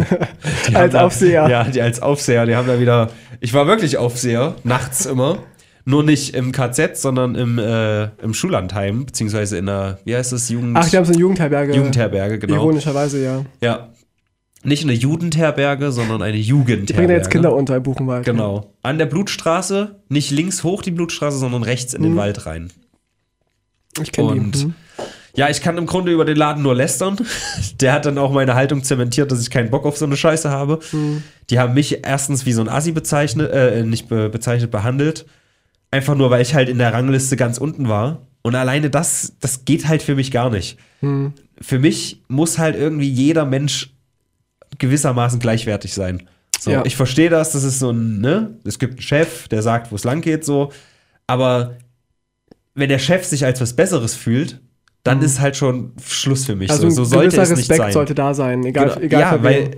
Als 0.73 0.93
da, 0.93 1.05
Aufseher. 1.05 1.47
Ja, 1.47 1.63
die 1.63 1.81
als 1.81 2.01
Aufseher. 2.01 2.45
Die 2.45 2.55
haben 2.55 2.67
da 2.67 2.77
wieder. 2.79 3.09
Ich 3.39 3.53
war 3.53 3.67
wirklich 3.67 3.97
Aufseher, 3.97 4.55
nachts 4.63 5.05
immer. 5.05 5.37
Nur 5.85 6.03
nicht 6.03 6.35
im 6.35 6.51
KZ, 6.51 6.97
sondern 6.97 7.35
im, 7.35 7.59
äh, 7.59 8.05
im 8.21 8.33
Schullandheim, 8.33 9.05
beziehungsweise 9.05 9.59
in 9.59 9.67
der, 9.67 9.99
wie 10.03 10.15
heißt 10.15 10.31
das, 10.31 10.49
Jugend, 10.49 10.75
Ach, 10.75 10.89
die 10.89 10.97
haben 10.97 11.05
so 11.05 11.13
eine 11.13 11.21
Jugendherberge. 11.21 11.73
Jugendherberge, 11.73 12.39
genau. 12.39 12.55
Ironischerweise, 12.55 13.23
ja. 13.23 13.45
Ja. 13.61 13.89
Nicht 14.65 14.83
eine 14.83 14.93
Jugendherberge, 14.93 15.91
sondern 15.91 16.21
eine 16.21 16.37
Jugendherberge. 16.37 16.85
Die 16.85 16.93
bringen 16.93 17.07
da 17.09 17.13
jetzt 17.15 17.29
Kinder 17.31 17.53
unter 17.53 17.77
in 17.77 17.83
Buchenwald. 17.83 18.25
Genau. 18.25 18.73
An 18.81 18.97
der 18.97 19.05
Blutstraße, 19.05 19.99
nicht 20.09 20.31
links 20.31 20.63
hoch 20.63 20.81
die 20.81 20.91
Blutstraße, 20.91 21.37
sondern 21.37 21.63
rechts 21.63 21.93
in 21.93 22.03
den 22.03 22.13
Mhm. 22.13 22.17
Wald 22.17 22.45
rein. 22.45 22.71
Ich 24.01 24.11
kenne 24.11 24.29
Und 24.29 24.55
die. 24.55 24.63
Hm. 24.63 24.73
ja, 25.35 25.49
ich 25.49 25.61
kann 25.61 25.77
im 25.77 25.85
Grunde 25.85 26.11
über 26.11 26.25
den 26.25 26.35
Laden 26.35 26.63
nur 26.63 26.75
lästern. 26.75 27.17
Der 27.79 27.93
hat 27.93 28.05
dann 28.05 28.17
auch 28.17 28.31
meine 28.31 28.55
Haltung 28.55 28.83
zementiert, 28.83 29.31
dass 29.31 29.41
ich 29.41 29.49
keinen 29.49 29.69
Bock 29.69 29.85
auf 29.85 29.97
so 29.97 30.05
eine 30.05 30.17
Scheiße 30.17 30.49
habe. 30.49 30.79
Mhm. 30.91 31.23
Die 31.49 31.59
haben 31.59 31.73
mich 31.73 32.05
erstens 32.05 32.45
wie 32.45 32.53
so 32.53 32.61
ein 32.61 32.69
Assi 32.69 32.91
bezeichnet, 32.91 33.51
äh, 33.51 33.83
nicht 33.83 34.09
be 34.09 34.29
bezeichnet, 34.29 34.71
behandelt. 34.71 35.25
Einfach 35.91 36.15
nur, 36.15 36.29
weil 36.29 36.41
ich 36.41 36.55
halt 36.55 36.67
in 36.67 36.77
der 36.79 36.91
Rangliste 36.91 37.37
ganz 37.37 37.57
unten 37.57 37.87
war. 37.87 38.23
Und 38.41 38.55
alleine 38.55 38.89
das, 38.89 39.33
das 39.39 39.65
geht 39.65 39.87
halt 39.87 40.03
für 40.03 40.15
mich 40.15 40.29
gar 40.31 40.49
nicht. 40.49 40.77
Hm. 40.99 41.33
Für 41.61 41.79
mich 41.79 42.21
muss 42.27 42.57
halt 42.57 42.75
irgendwie 42.75 43.09
jeder 43.09 43.45
Mensch 43.45 43.94
gewissermaßen 44.79 45.39
gleichwertig 45.39 45.93
sein. 45.93 46.27
So, 46.59 46.71
Ja. 46.71 46.83
ich 46.85 46.95
verstehe 46.95 47.29
das, 47.29 47.51
das 47.51 47.63
ist 47.63 47.79
so 47.79 47.91
ein, 47.91 48.19
ne? 48.21 48.57
Es 48.63 48.79
gibt 48.79 48.93
einen 48.93 49.01
Chef, 49.01 49.47
der 49.47 49.61
sagt, 49.61 49.91
wo 49.91 49.95
es 49.95 50.03
lang 50.03 50.21
geht, 50.21 50.45
so. 50.45 50.71
Aber 51.27 51.77
wenn 52.73 52.89
der 52.89 52.99
Chef 52.99 53.23
sich 53.25 53.45
als 53.45 53.61
was 53.61 53.73
Besseres 53.73 54.15
fühlt, 54.15 54.59
dann 55.03 55.21
ist 55.21 55.39
halt 55.39 55.55
schon 55.55 55.93
Schluss 56.03 56.45
für 56.45 56.55
mich. 56.55 56.69
Also 56.71 56.89
so, 56.89 57.03
so 57.03 57.15
sollte 57.15 57.39
es 57.39 57.49
nicht 57.49 57.59
Respekt 57.59 57.77
sein. 57.77 57.91
sollte 57.93 58.15
da 58.15 58.33
sein, 58.33 58.63
egal, 58.65 58.87
Genau. 58.89 58.99
egal 59.01 59.19
ja, 59.21 59.43
weil 59.43 59.77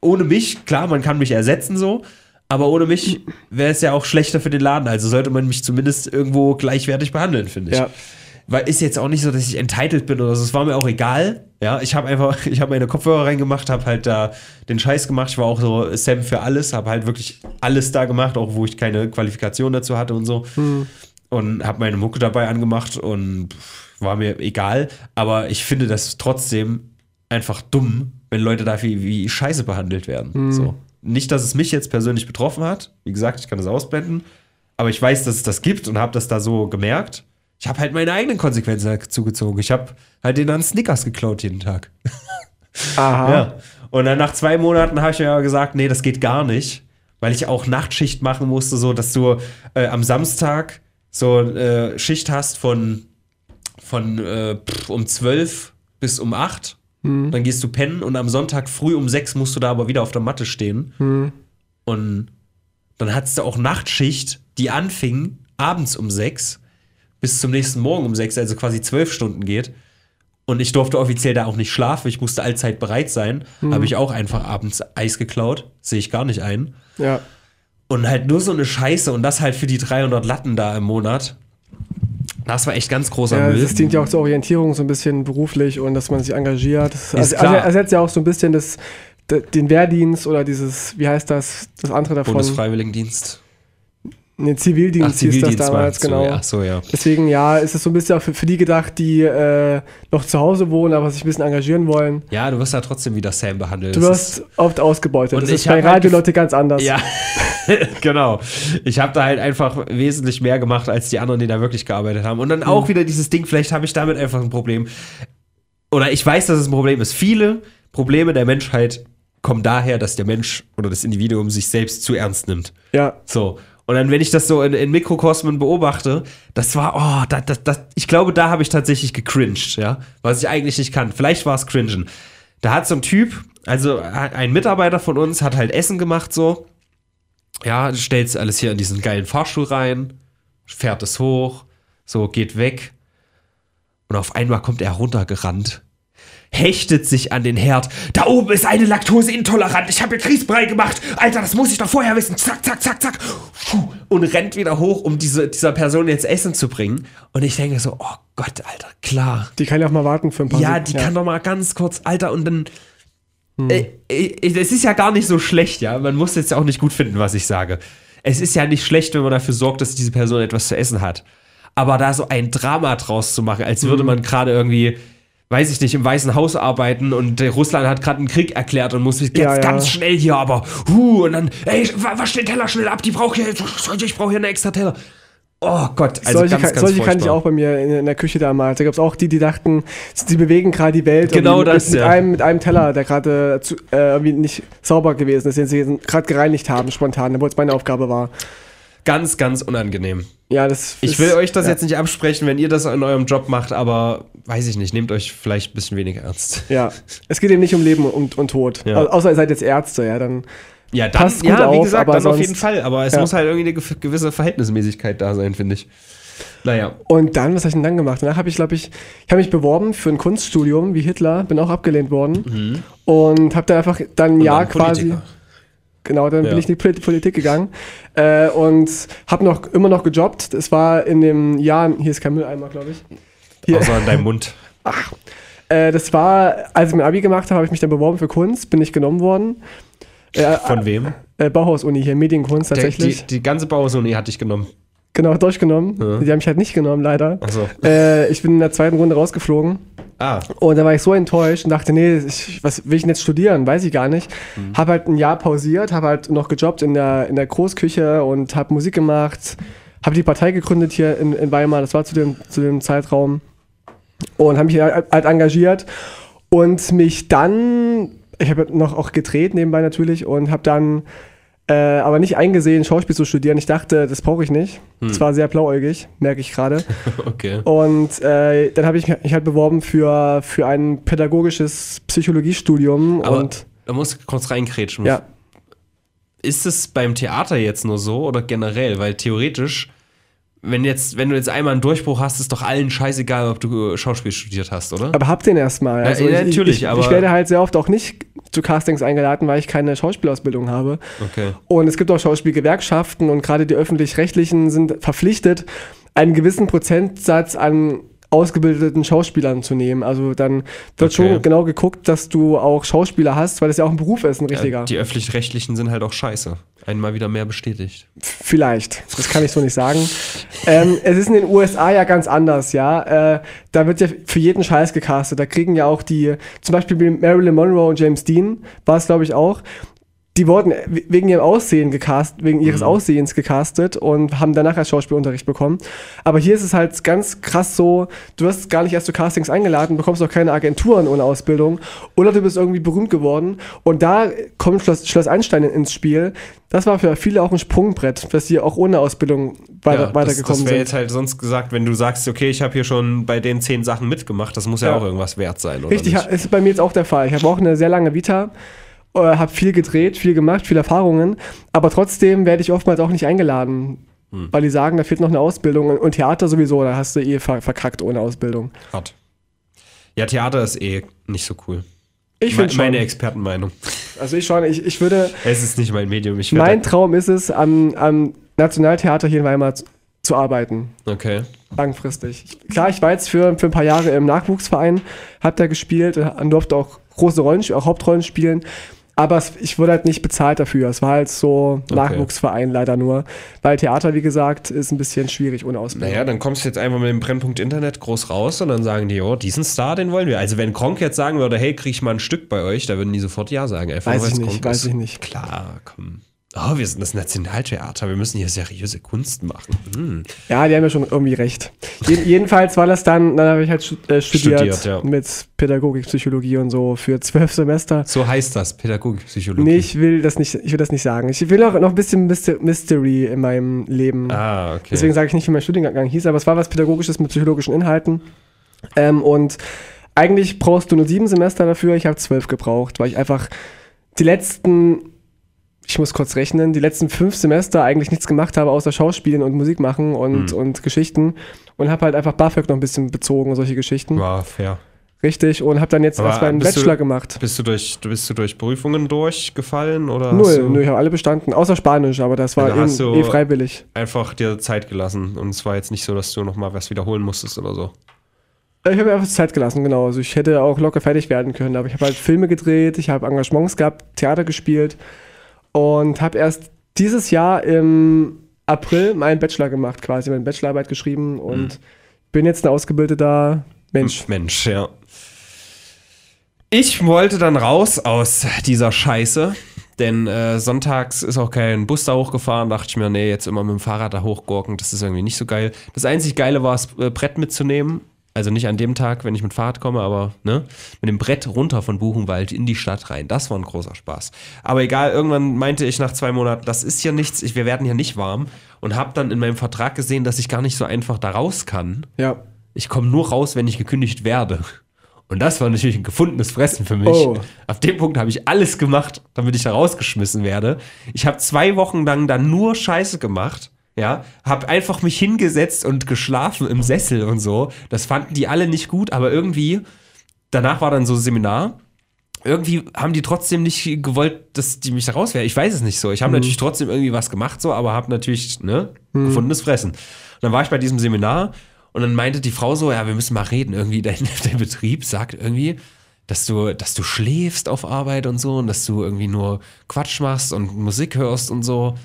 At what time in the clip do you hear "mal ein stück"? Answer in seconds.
402.02-402.48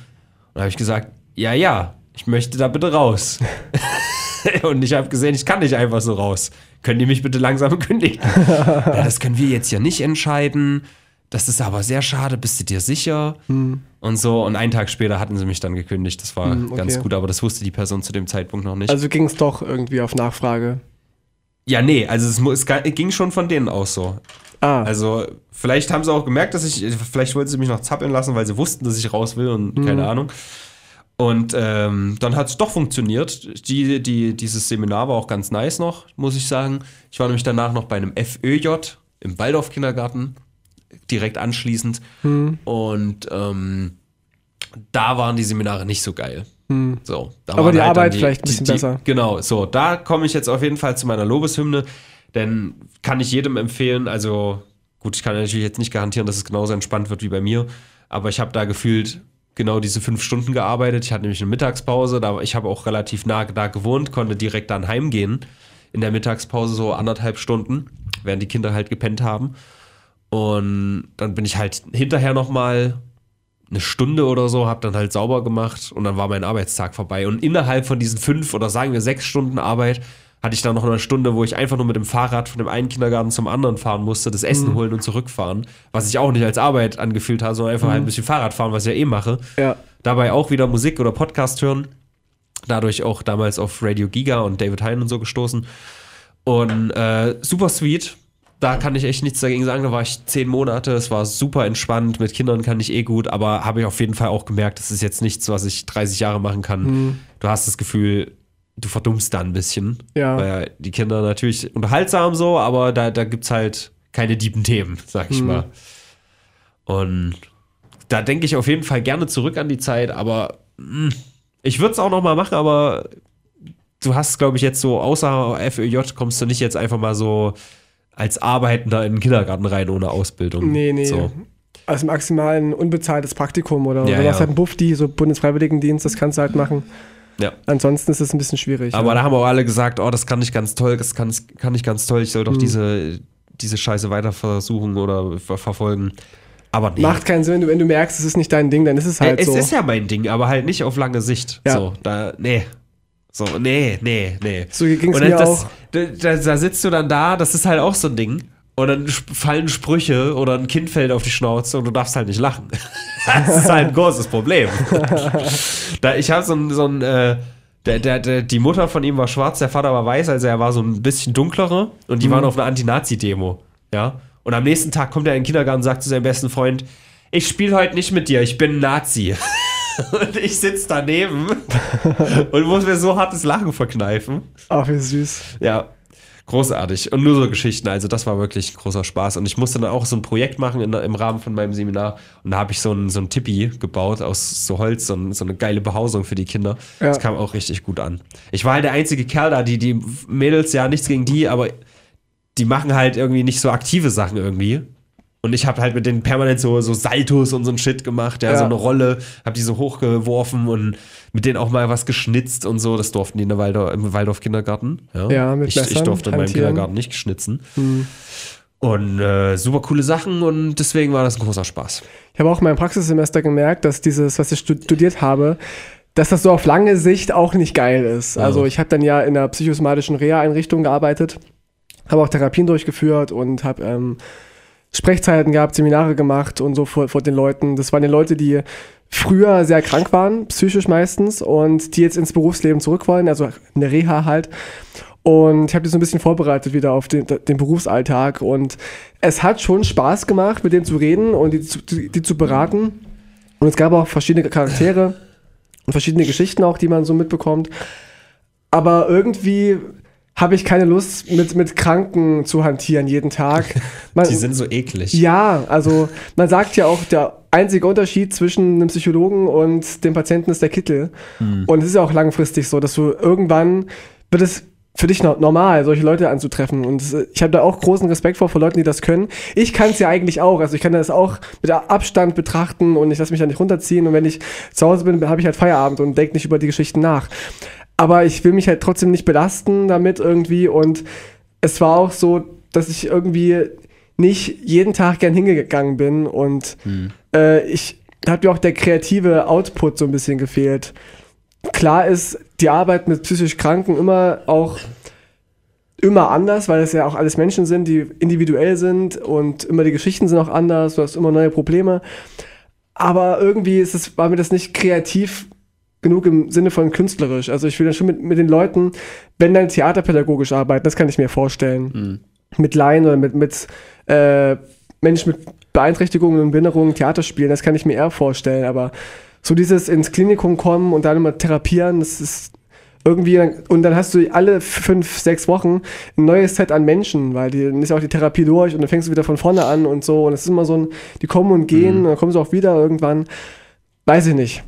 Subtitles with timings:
[0.54, 3.40] dann habe ich gesagt, ja, ja, ich möchte da bitte raus.
[4.64, 6.52] und ich habe gesehen, ich kann nicht einfach so raus.
[6.82, 8.20] Können die mich bitte langsam kündigen?
[8.48, 10.84] ja, das können wir jetzt ja nicht entscheiden.
[11.30, 13.36] Das ist aber sehr schade, bist du dir sicher?
[13.48, 14.44] Und so.
[14.44, 16.22] Und einen Tag später hatten sie mich dann gekündigt.
[16.22, 16.76] Das war Hm, okay.
[16.78, 18.90] ganz gut, aber das wusste die Person zu dem Zeitpunkt noch nicht.
[18.90, 20.80] Also ging es doch irgendwie auf Nachfrage.
[21.68, 22.66] ja, nee, also es, es
[22.96, 24.18] ging schon von denen aus so.
[24.62, 28.12] Ah, Also, vielleicht haben sie auch gemerkt, dass ich, vielleicht wollten sie mich noch zappeln
[28.12, 30.32] lassen, weil sie wussten, dass ich raus will und keine Ahnung.
[31.20, 33.68] Und ähm, dann hat es doch funktioniert.
[33.68, 36.80] Die, die, dieses Seminar war auch ganz nice noch, muss ich sagen.
[37.12, 40.36] Ich war nämlich danach noch bei einem FÖJ im Waldorf-Kindergarten,
[41.12, 42.00] direkt anschließend.
[42.64, 43.98] Und ähm,
[44.94, 46.46] da waren die Seminare nicht so geil.
[47.04, 49.02] So, da Aber die halt Arbeit vielleicht ein bisschen besser.
[49.04, 51.84] Genau, so, da komme ich jetzt auf jeden Fall zu meiner Lobeshymne,
[52.34, 54.64] denn kann ich jedem empfehlen, also
[55.00, 57.66] gut, ich kann natürlich jetzt nicht garantieren, dass es genauso entspannt wird wie bei mir,
[58.08, 59.20] aber ich habe da gefühlt
[59.60, 61.04] genau diese fünf Stunden gearbeitet.
[61.04, 64.72] Ich hatte nämlich eine Mittagspause, da ich habe auch relativ nah da gewohnt, konnte direkt
[64.72, 65.42] dann heimgehen
[65.92, 67.88] in der Mittagspause so anderthalb Stunden,
[68.24, 69.56] während die Kinder halt gepennt haben.
[70.30, 73.02] Und dann bin ich halt hinterher noch mal
[73.70, 77.28] eine Stunde oder so, habe dann halt sauber gemacht und dann war mein Arbeitstag vorbei.
[77.28, 80.00] Und innerhalb von diesen fünf oder sagen wir sechs Stunden Arbeit
[80.42, 82.68] hatte ich dann noch eine Stunde, wo ich einfach nur mit dem Fahrrad von dem
[82.68, 86.44] einen Kindergarten zum anderen fahren musste, das Essen holen und zurückfahren, was ich auch nicht
[86.44, 89.06] als Arbeit angefühlt habe, sondern einfach halt ein bisschen Fahrrad fahren, was ich ja eh
[89.06, 89.40] mache.
[89.58, 89.76] ja.
[90.02, 91.90] Dabei auch wieder Musik oder Podcast hören.
[92.68, 95.66] Dadurch auch damals auf Radio Giga und David Hein und so gestoßen.
[96.46, 98.16] Und äh, super sweet.
[98.62, 99.84] Da kann ich echt nichts dagegen sagen.
[99.84, 100.94] Da war ich zehn Monate.
[100.94, 102.22] Es war super entspannt.
[102.22, 103.28] Mit Kindern kann ich eh gut.
[103.28, 106.22] Aber habe ich auf jeden Fall auch gemerkt, das ist jetzt nichts, was ich 30
[106.22, 107.20] Jahre machen kann.
[107.42, 108.32] Du hast das Gefühl,
[108.80, 110.00] du verdummst da ein bisschen.
[110.16, 110.38] Ja.
[110.38, 114.98] Weil die Kinder natürlich unterhaltsam so, aber da, da gibt es halt keine dieben Themen,
[115.06, 115.66] sag ich mal.
[116.86, 117.36] Und
[118.08, 121.14] da denke ich auf jeden Fall gerne zurück an die Zeit, aber mh,
[121.62, 123.10] ich würde es auch noch mal machen, aber
[124.02, 127.54] du hast, glaube ich, jetzt so, außer FÖJ kommst du nicht jetzt einfach mal so
[128.16, 130.72] als Arbeitender in den Kindergarten rein ohne Ausbildung.
[130.72, 131.06] Nee, nee.
[131.06, 131.32] So.
[131.86, 134.32] Also maximal ein unbezahltes Praktikum oder Ja, du machst ja.
[134.40, 136.84] halt einen Bufdi, so Bundesfreiwilligendienst, das kannst du halt machen.
[137.40, 137.54] Ja.
[137.66, 138.94] Ansonsten ist es ein bisschen schwierig.
[138.94, 139.16] Aber ja.
[139.16, 141.84] da haben auch alle gesagt, oh, das kann ich ganz toll, das kann, kann ich
[141.84, 142.60] ganz toll, ich soll doch Hm.
[142.60, 143.20] diese,
[143.60, 146.12] diese Scheiße weiter versuchen oder ver verfolgen.
[146.72, 147.02] Aber nee.
[147.02, 149.06] Macht keinen Sinn, wenn du, wenn du merkst, es ist nicht dein Ding, dann ist
[149.06, 149.58] es halt es so.
[149.58, 151.62] ist ja mein Ding, aber halt nicht auf lange Sicht.
[151.66, 151.74] Ja.
[151.74, 152.64] So, da, nee.
[153.32, 154.68] So, nee, nee, nee.
[154.70, 155.66] so ging es Und dann mir das, auch.
[155.92, 158.44] Da, da, da sitzt du dann da, das ist halt auch so ein Ding.
[158.80, 162.28] Und dann fallen Sprüche oder ein Kind fällt auf die Schnauze und du darfst halt
[162.28, 162.68] nicht lachen.
[163.26, 164.70] Das ist halt ein großes Problem.
[166.02, 167.36] da, ich habe so ein, so ein äh,
[167.86, 170.58] der, der, der, die Mutter von ihm war schwarz, der Vater war weiß, also er
[170.58, 173.62] war so ein bisschen dunklerer und die waren auf einer Anti-Nazi-Demo.
[173.94, 174.22] Ja.
[174.44, 176.86] Und am nächsten Tag kommt er in den Kindergarten und sagt zu seinem besten Freund:
[177.30, 179.36] Ich spiele heute nicht mit dir, ich bin ein Nazi.
[180.14, 181.48] und ich sitze daneben
[182.52, 184.44] und muss mir so hartes Lachen verkneifen.
[184.70, 185.58] Ach, wie süß.
[185.60, 185.90] Ja,
[186.50, 187.12] großartig.
[187.14, 187.88] Und nur so Geschichten.
[187.88, 189.38] Also, das war wirklich großer Spaß.
[189.38, 192.18] Und ich musste dann auch so ein Projekt machen in, im Rahmen von meinem Seminar.
[192.44, 195.32] Und da habe ich so ein, so ein Tippi gebaut aus so Holz, so, ein,
[195.32, 196.78] so eine geile Behausung für die Kinder.
[197.00, 197.08] Ja.
[197.08, 198.22] Das kam auch richtig gut an.
[198.52, 201.68] Ich war halt der einzige Kerl da, die, die Mädels, ja, nichts gegen die, aber
[202.58, 204.82] die machen halt irgendwie nicht so aktive Sachen irgendwie.
[205.42, 208.44] Und ich habe halt mit denen permanent so, so Saltos und so ein Shit gemacht,
[208.44, 208.58] ja, Ja.
[208.58, 210.98] so eine Rolle, habe die so hochgeworfen und
[211.32, 212.98] mit denen auch mal was geschnitzt und so.
[212.98, 215.04] Das durften die in der Waldorf, im Waldorf Kindergarten.
[215.14, 216.68] Ja, Ja, mit ich, ich Messern, durfte in meinem hantieren.
[216.68, 217.62] Kindergarten nicht schnitzen.
[217.76, 218.06] Hm.
[218.80, 222.02] Und äh, super coole Sachen und deswegen war das ein großer Spaß.
[222.34, 225.58] Ich habe auch in meinem Praxissemester gemerkt, dass dieses, was ich stu- studiert habe,
[226.16, 228.36] dass das so auf lange Sicht auch nicht geil ist.
[228.38, 228.44] Ja.
[228.44, 231.40] Also ich habe dann ja in einer psychosomatischen Reha-Einrichtung gearbeitet,
[232.10, 234.18] habe auch Therapien durchgeführt und habe ähm,
[234.92, 237.76] Sprechzeiten gehabt, Seminare gemacht und so vor, vor den Leuten.
[237.76, 238.62] Das waren die Leute, die
[239.10, 243.92] früher sehr krank waren, psychisch meistens, und die jetzt ins Berufsleben zurück wollen, also eine
[243.92, 244.50] Reha halt.
[245.22, 248.42] Und ich habe die so ein bisschen vorbereitet wieder auf den, den Berufsalltag.
[248.42, 248.78] Und
[249.22, 252.38] es hat schon Spaß gemacht, mit denen zu reden und die, zu- die, die zu
[252.38, 253.06] beraten.
[253.60, 255.16] Und es gab auch verschiedene Charaktere
[255.86, 257.70] und verschiedene Geschichten auch, die man so mitbekommt.
[258.72, 259.78] Aber irgendwie
[260.40, 263.66] habe ich keine Lust, mit, mit Kranken zu hantieren jeden Tag.
[264.14, 265.14] Man, Die sind so eklig.
[265.14, 270.52] ja, also man sagt ja auch, der einzige Unterschied zwischen einem Psychologen und dem Patienten
[270.52, 271.12] ist der Kittel.
[271.68, 273.86] Und es ist ja auch langfristig so, dass du irgendwann
[274.32, 274.64] wird es
[274.96, 276.86] für dich no- normal, solche Leute anzutreffen.
[276.86, 277.02] Und
[277.34, 279.30] ich habe da auch großen Respekt vor, vor Leuten, die das können.
[279.56, 280.60] Ich kann es ja eigentlich auch.
[280.60, 284.06] Also ich kann das auch mit Abstand betrachten und ich lasse mich da nicht runterziehen.
[284.08, 284.40] Und wenn ich
[284.74, 287.30] zu Hause bin, habe ich halt Feierabend und denke nicht über die Geschichten nach.
[288.00, 290.70] Aber ich will mich halt trotzdem nicht belasten damit irgendwie.
[290.70, 291.04] Und
[291.60, 293.66] es war auch so, dass ich irgendwie
[294.16, 296.26] nicht jeden Tag gern hingegangen bin.
[296.26, 296.78] Und
[297.36, 300.94] äh, ich da hat mir auch der kreative Output so ein bisschen gefehlt.
[301.74, 304.78] Klar ist die Arbeit mit psychisch Kranken immer auch
[306.02, 309.92] immer anders, weil es ja auch alles Menschen sind, die individuell sind und immer die
[309.92, 312.02] Geschichten sind auch anders, du hast immer neue Probleme.
[312.94, 315.48] Aber irgendwie ist es, war mir das nicht kreativ
[316.02, 317.50] genug im Sinne von künstlerisch.
[317.50, 318.92] Also ich will dann schon mit, mit den Leuten,
[319.38, 321.92] wenn dann theaterpädagogisch arbeiten, das kann ich mir vorstellen.
[322.58, 323.68] Mit Laien oder mit, mit
[324.08, 324.56] äh,
[325.02, 325.40] Menschen mit
[325.74, 328.66] Beeinträchtigungen und Behinderungen Theater spielen, das kann ich mir eher vorstellen.
[328.66, 328.92] Aber
[329.42, 332.54] so dieses ins Klinikum kommen und dann immer therapieren, das ist
[333.06, 333.40] irgendwie,
[333.70, 335.82] und dann hast du alle fünf, sechs Wochen
[336.18, 338.82] ein neues Set an Menschen, weil die, dann ist ja auch die Therapie durch und
[338.82, 340.26] dann fängst du wieder von vorne an und so.
[340.26, 340.88] Und es ist immer so ein,
[341.22, 343.26] die kommen und gehen, und dann kommen sie auch wieder irgendwann.
[344.06, 344.64] Weiß ich nicht.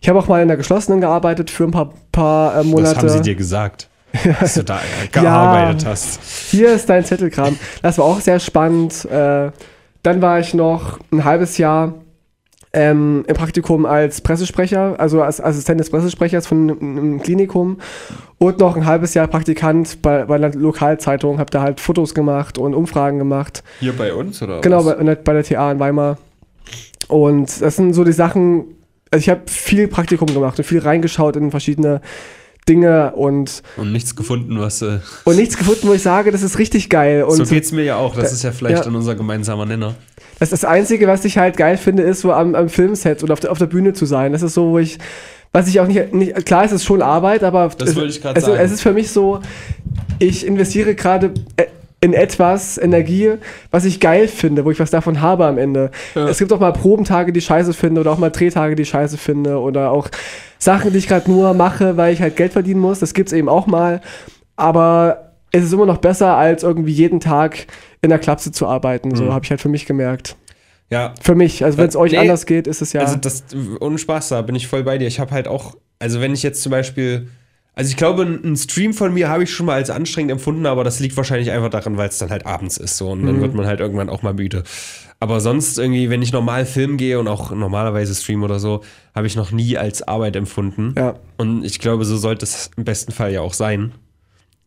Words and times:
Ich 0.00 0.08
habe 0.08 0.18
auch 0.18 0.28
mal 0.28 0.42
in 0.42 0.48
der 0.48 0.56
geschlossenen 0.56 1.00
gearbeitet 1.00 1.50
für 1.50 1.64
ein 1.64 1.70
paar, 1.70 1.92
paar 2.12 2.60
äh, 2.60 2.64
Monate. 2.64 2.96
Was 2.96 2.98
haben 2.98 3.08
sie 3.08 3.22
dir 3.22 3.34
gesagt? 3.34 3.88
Dass 4.40 4.54
du 4.54 4.64
da 4.64 4.80
gearbeitet 5.12 5.86
hast. 5.86 6.20
Hier 6.50 6.72
ist 6.72 6.88
dein 6.88 7.04
Zettelkram. 7.04 7.56
Das 7.82 7.98
war 7.98 8.04
auch 8.04 8.20
sehr 8.20 8.40
spannend. 8.40 9.04
Äh, 9.04 9.50
dann 10.02 10.22
war 10.22 10.40
ich 10.40 10.54
noch 10.54 10.98
ein 11.12 11.24
halbes 11.24 11.58
Jahr 11.58 11.94
ähm, 12.72 13.24
im 13.26 13.36
Praktikum 13.36 13.84
als 13.84 14.20
Pressesprecher, 14.20 14.94
also 14.98 15.22
als 15.22 15.40
Assistent 15.40 15.80
des 15.80 15.90
Pressesprechers 15.90 16.46
von 16.46 16.70
einem, 16.70 17.20
Klinikum 17.20 17.78
und 18.38 18.58
noch 18.58 18.76
ein 18.76 18.86
halbes 18.86 19.14
Jahr 19.14 19.26
Praktikant 19.26 20.02
bei, 20.02 20.24
bei 20.24 20.36
einer 20.36 20.52
Lokalzeitung, 20.54 21.38
habe 21.38 21.50
da 21.50 21.62
halt 21.62 21.80
Fotos 21.80 22.14
gemacht 22.14 22.58
und 22.58 22.74
Umfragen 22.74 23.18
gemacht. 23.18 23.64
Hier 23.80 23.92
bei 23.92 24.14
uns 24.14 24.40
oder 24.42 24.60
Genau, 24.60 24.84
bei, 24.84 25.14
bei 25.14 25.32
der 25.32 25.44
TA 25.44 25.72
in 25.72 25.80
Weimar. 25.80 26.18
Und 27.08 27.60
das 27.60 27.76
sind 27.76 27.92
so 27.92 28.04
die 28.04 28.12
Sachen, 28.12 28.64
also 29.10 29.22
ich 29.22 29.28
habe 29.28 29.42
viel 29.46 29.88
Praktikum 29.88 30.28
gemacht 30.28 30.58
und 30.58 30.64
viel 30.64 30.80
reingeschaut 30.80 31.36
in 31.36 31.50
verschiedene 31.50 32.00
Dinge 32.68 33.12
und, 33.16 33.62
Und 33.76 33.92
nichts 33.92 34.14
gefunden, 34.14 34.60
was. 34.60 34.82
Äh, 34.82 35.00
und 35.24 35.36
nichts 35.36 35.56
gefunden, 35.56 35.88
wo 35.88 35.92
ich 35.92 36.02
sage, 36.02 36.30
das 36.30 36.42
ist 36.42 36.58
richtig 36.58 36.88
geil. 36.88 37.24
Und 37.24 37.36
so 37.36 37.44
geht's 37.44 37.72
mir 37.72 37.82
ja 37.82 37.96
auch. 37.96 38.14
Das 38.14 38.32
ist 38.32 38.44
ja 38.44 38.52
vielleicht 38.52 38.78
ja. 38.78 38.84
dann 38.84 38.94
unser 38.94 39.14
gemeinsamer 39.14 39.66
Nenner. 39.66 39.94
Das, 40.38 40.50
das 40.50 40.64
Einzige, 40.64 41.06
was 41.08 41.24
ich 41.24 41.38
halt 41.38 41.56
geil 41.56 41.76
finde, 41.76 42.02
ist 42.02 42.20
so 42.20 42.32
am, 42.32 42.54
am 42.54 42.68
Filmset 42.68 43.22
oder 43.22 43.32
auf 43.32 43.40
der, 43.40 43.50
auf 43.50 43.58
der 43.58 43.66
Bühne 43.66 43.92
zu 43.92 44.06
sein. 44.06 44.32
Das 44.32 44.42
ist 44.42 44.54
so, 44.54 44.70
wo 44.70 44.78
ich, 44.78 44.98
was 45.52 45.68
ich 45.68 45.80
auch 45.80 45.86
nicht, 45.86 46.14
nicht 46.14 46.46
klar 46.46 46.64
ist, 46.64 46.70
es 46.70 46.82
ist 46.82 46.84
schon 46.84 47.02
Arbeit, 47.02 47.42
aber 47.42 47.70
Das 47.76 47.90
es, 47.90 47.96
ich 47.96 48.24
es, 48.24 48.44
sagen. 48.44 48.58
es 48.58 48.72
ist 48.72 48.82
für 48.82 48.92
mich 48.92 49.10
so, 49.10 49.40
ich 50.18 50.46
investiere 50.46 50.94
gerade 50.94 51.32
äh, 51.56 51.66
in 52.02 52.14
etwas 52.14 52.78
Energie, 52.78 53.32
was 53.70 53.84
ich 53.84 54.00
geil 54.00 54.26
finde, 54.26 54.64
wo 54.64 54.70
ich 54.70 54.80
was 54.80 54.90
davon 54.90 55.20
habe 55.20 55.44
am 55.46 55.58
Ende. 55.58 55.90
Ja. 56.14 56.28
Es 56.28 56.38
gibt 56.38 56.50
auch 56.52 56.60
mal 56.60 56.72
Probentage, 56.72 57.32
die 57.32 57.38
ich 57.38 57.44
scheiße 57.44 57.74
finde 57.74 58.00
oder 58.00 58.12
auch 58.12 58.18
mal 58.18 58.30
Drehtage, 58.30 58.74
die 58.74 58.82
ich 58.82 58.88
scheiße 58.88 59.18
finde 59.18 59.58
oder 59.60 59.90
auch 59.90 60.08
Sachen, 60.58 60.92
die 60.92 60.98
ich 60.98 61.06
gerade 61.08 61.30
nur 61.30 61.52
mache, 61.52 61.96
weil 61.98 62.12
ich 62.14 62.22
halt 62.22 62.36
Geld 62.36 62.52
verdienen 62.54 62.80
muss. 62.80 63.00
Das 63.00 63.12
gibt's 63.12 63.32
eben 63.32 63.48
auch 63.50 63.66
mal. 63.66 64.00
Aber 64.56 65.32
es 65.52 65.64
ist 65.64 65.72
immer 65.72 65.86
noch 65.86 65.98
besser, 65.98 66.36
als 66.36 66.62
irgendwie 66.62 66.92
jeden 66.92 67.20
Tag 67.20 67.66
in 68.02 68.10
der 68.10 68.18
Klapse 68.18 68.52
zu 68.52 68.66
arbeiten. 68.66 69.14
So 69.14 69.24
Mhm. 69.24 69.32
habe 69.34 69.44
ich 69.44 69.50
halt 69.50 69.60
für 69.60 69.68
mich 69.68 69.84
gemerkt. 69.86 70.36
Ja, 70.90 71.14
Für 71.20 71.34
mich. 71.34 71.64
Also 71.64 71.78
wenn 71.78 71.86
es 71.88 71.94
Äh, 71.94 71.98
euch 71.98 72.12
nee. 72.12 72.18
anders 72.18 72.46
geht, 72.46 72.66
ist 72.66 72.82
es 72.82 72.92
ja. 72.92 73.02
Also 73.02 73.16
das, 73.16 73.44
ohne 73.80 73.96
Spaß, 73.98 74.30
da 74.30 74.42
bin 74.42 74.54
ich 74.56 74.66
voll 74.66 74.82
bei 74.82 74.98
dir. 74.98 75.06
Ich 75.06 75.20
habe 75.20 75.30
halt 75.32 75.46
auch, 75.48 75.76
also 75.98 76.20
wenn 76.20 76.32
ich 76.32 76.42
jetzt 76.42 76.62
zum 76.62 76.70
Beispiel 76.70 77.28
Also 77.74 77.90
ich 77.90 77.96
glaube, 77.96 78.22
ein 78.24 78.56
Stream 78.56 78.92
von 78.92 79.14
mir 79.14 79.28
habe 79.28 79.44
ich 79.44 79.52
schon 79.52 79.66
mal 79.66 79.74
als 79.74 79.90
anstrengend 79.90 80.32
empfunden, 80.32 80.66
aber 80.66 80.84
das 80.84 81.00
liegt 81.00 81.16
wahrscheinlich 81.16 81.50
einfach 81.50 81.70
daran, 81.70 81.96
weil 81.96 82.08
es 82.08 82.18
dann 82.18 82.30
halt 82.30 82.44
abends 82.44 82.76
ist 82.76 82.96
so 82.96 83.10
und 83.10 83.24
dann 83.24 83.40
wird 83.40 83.54
man 83.54 83.66
halt 83.66 83.80
irgendwann 83.80 84.10
auch 84.10 84.22
mal 84.22 84.34
müde. 84.34 84.64
Aber 85.20 85.40
sonst 85.40 85.78
irgendwie, 85.78 86.10
wenn 86.10 86.22
ich 86.22 86.32
normal 86.32 86.66
filmen 86.66 86.96
gehe 86.96 87.20
und 87.20 87.28
auch 87.28 87.50
normalerweise 87.52 88.14
stream 88.14 88.42
oder 88.42 88.58
so, 88.58 88.82
habe 89.14 89.26
ich 89.26 89.36
noch 89.36 89.52
nie 89.52 89.76
als 89.76 90.02
Arbeit 90.02 90.34
empfunden. 90.34 90.94
Ja. 90.96 91.14
Und 91.36 91.64
ich 91.64 91.78
glaube, 91.78 92.04
so 92.04 92.16
sollte 92.16 92.44
es 92.44 92.70
im 92.76 92.84
besten 92.84 93.12
Fall 93.12 93.32
ja 93.32 93.42
auch 93.42 93.54
sein. 93.54 93.92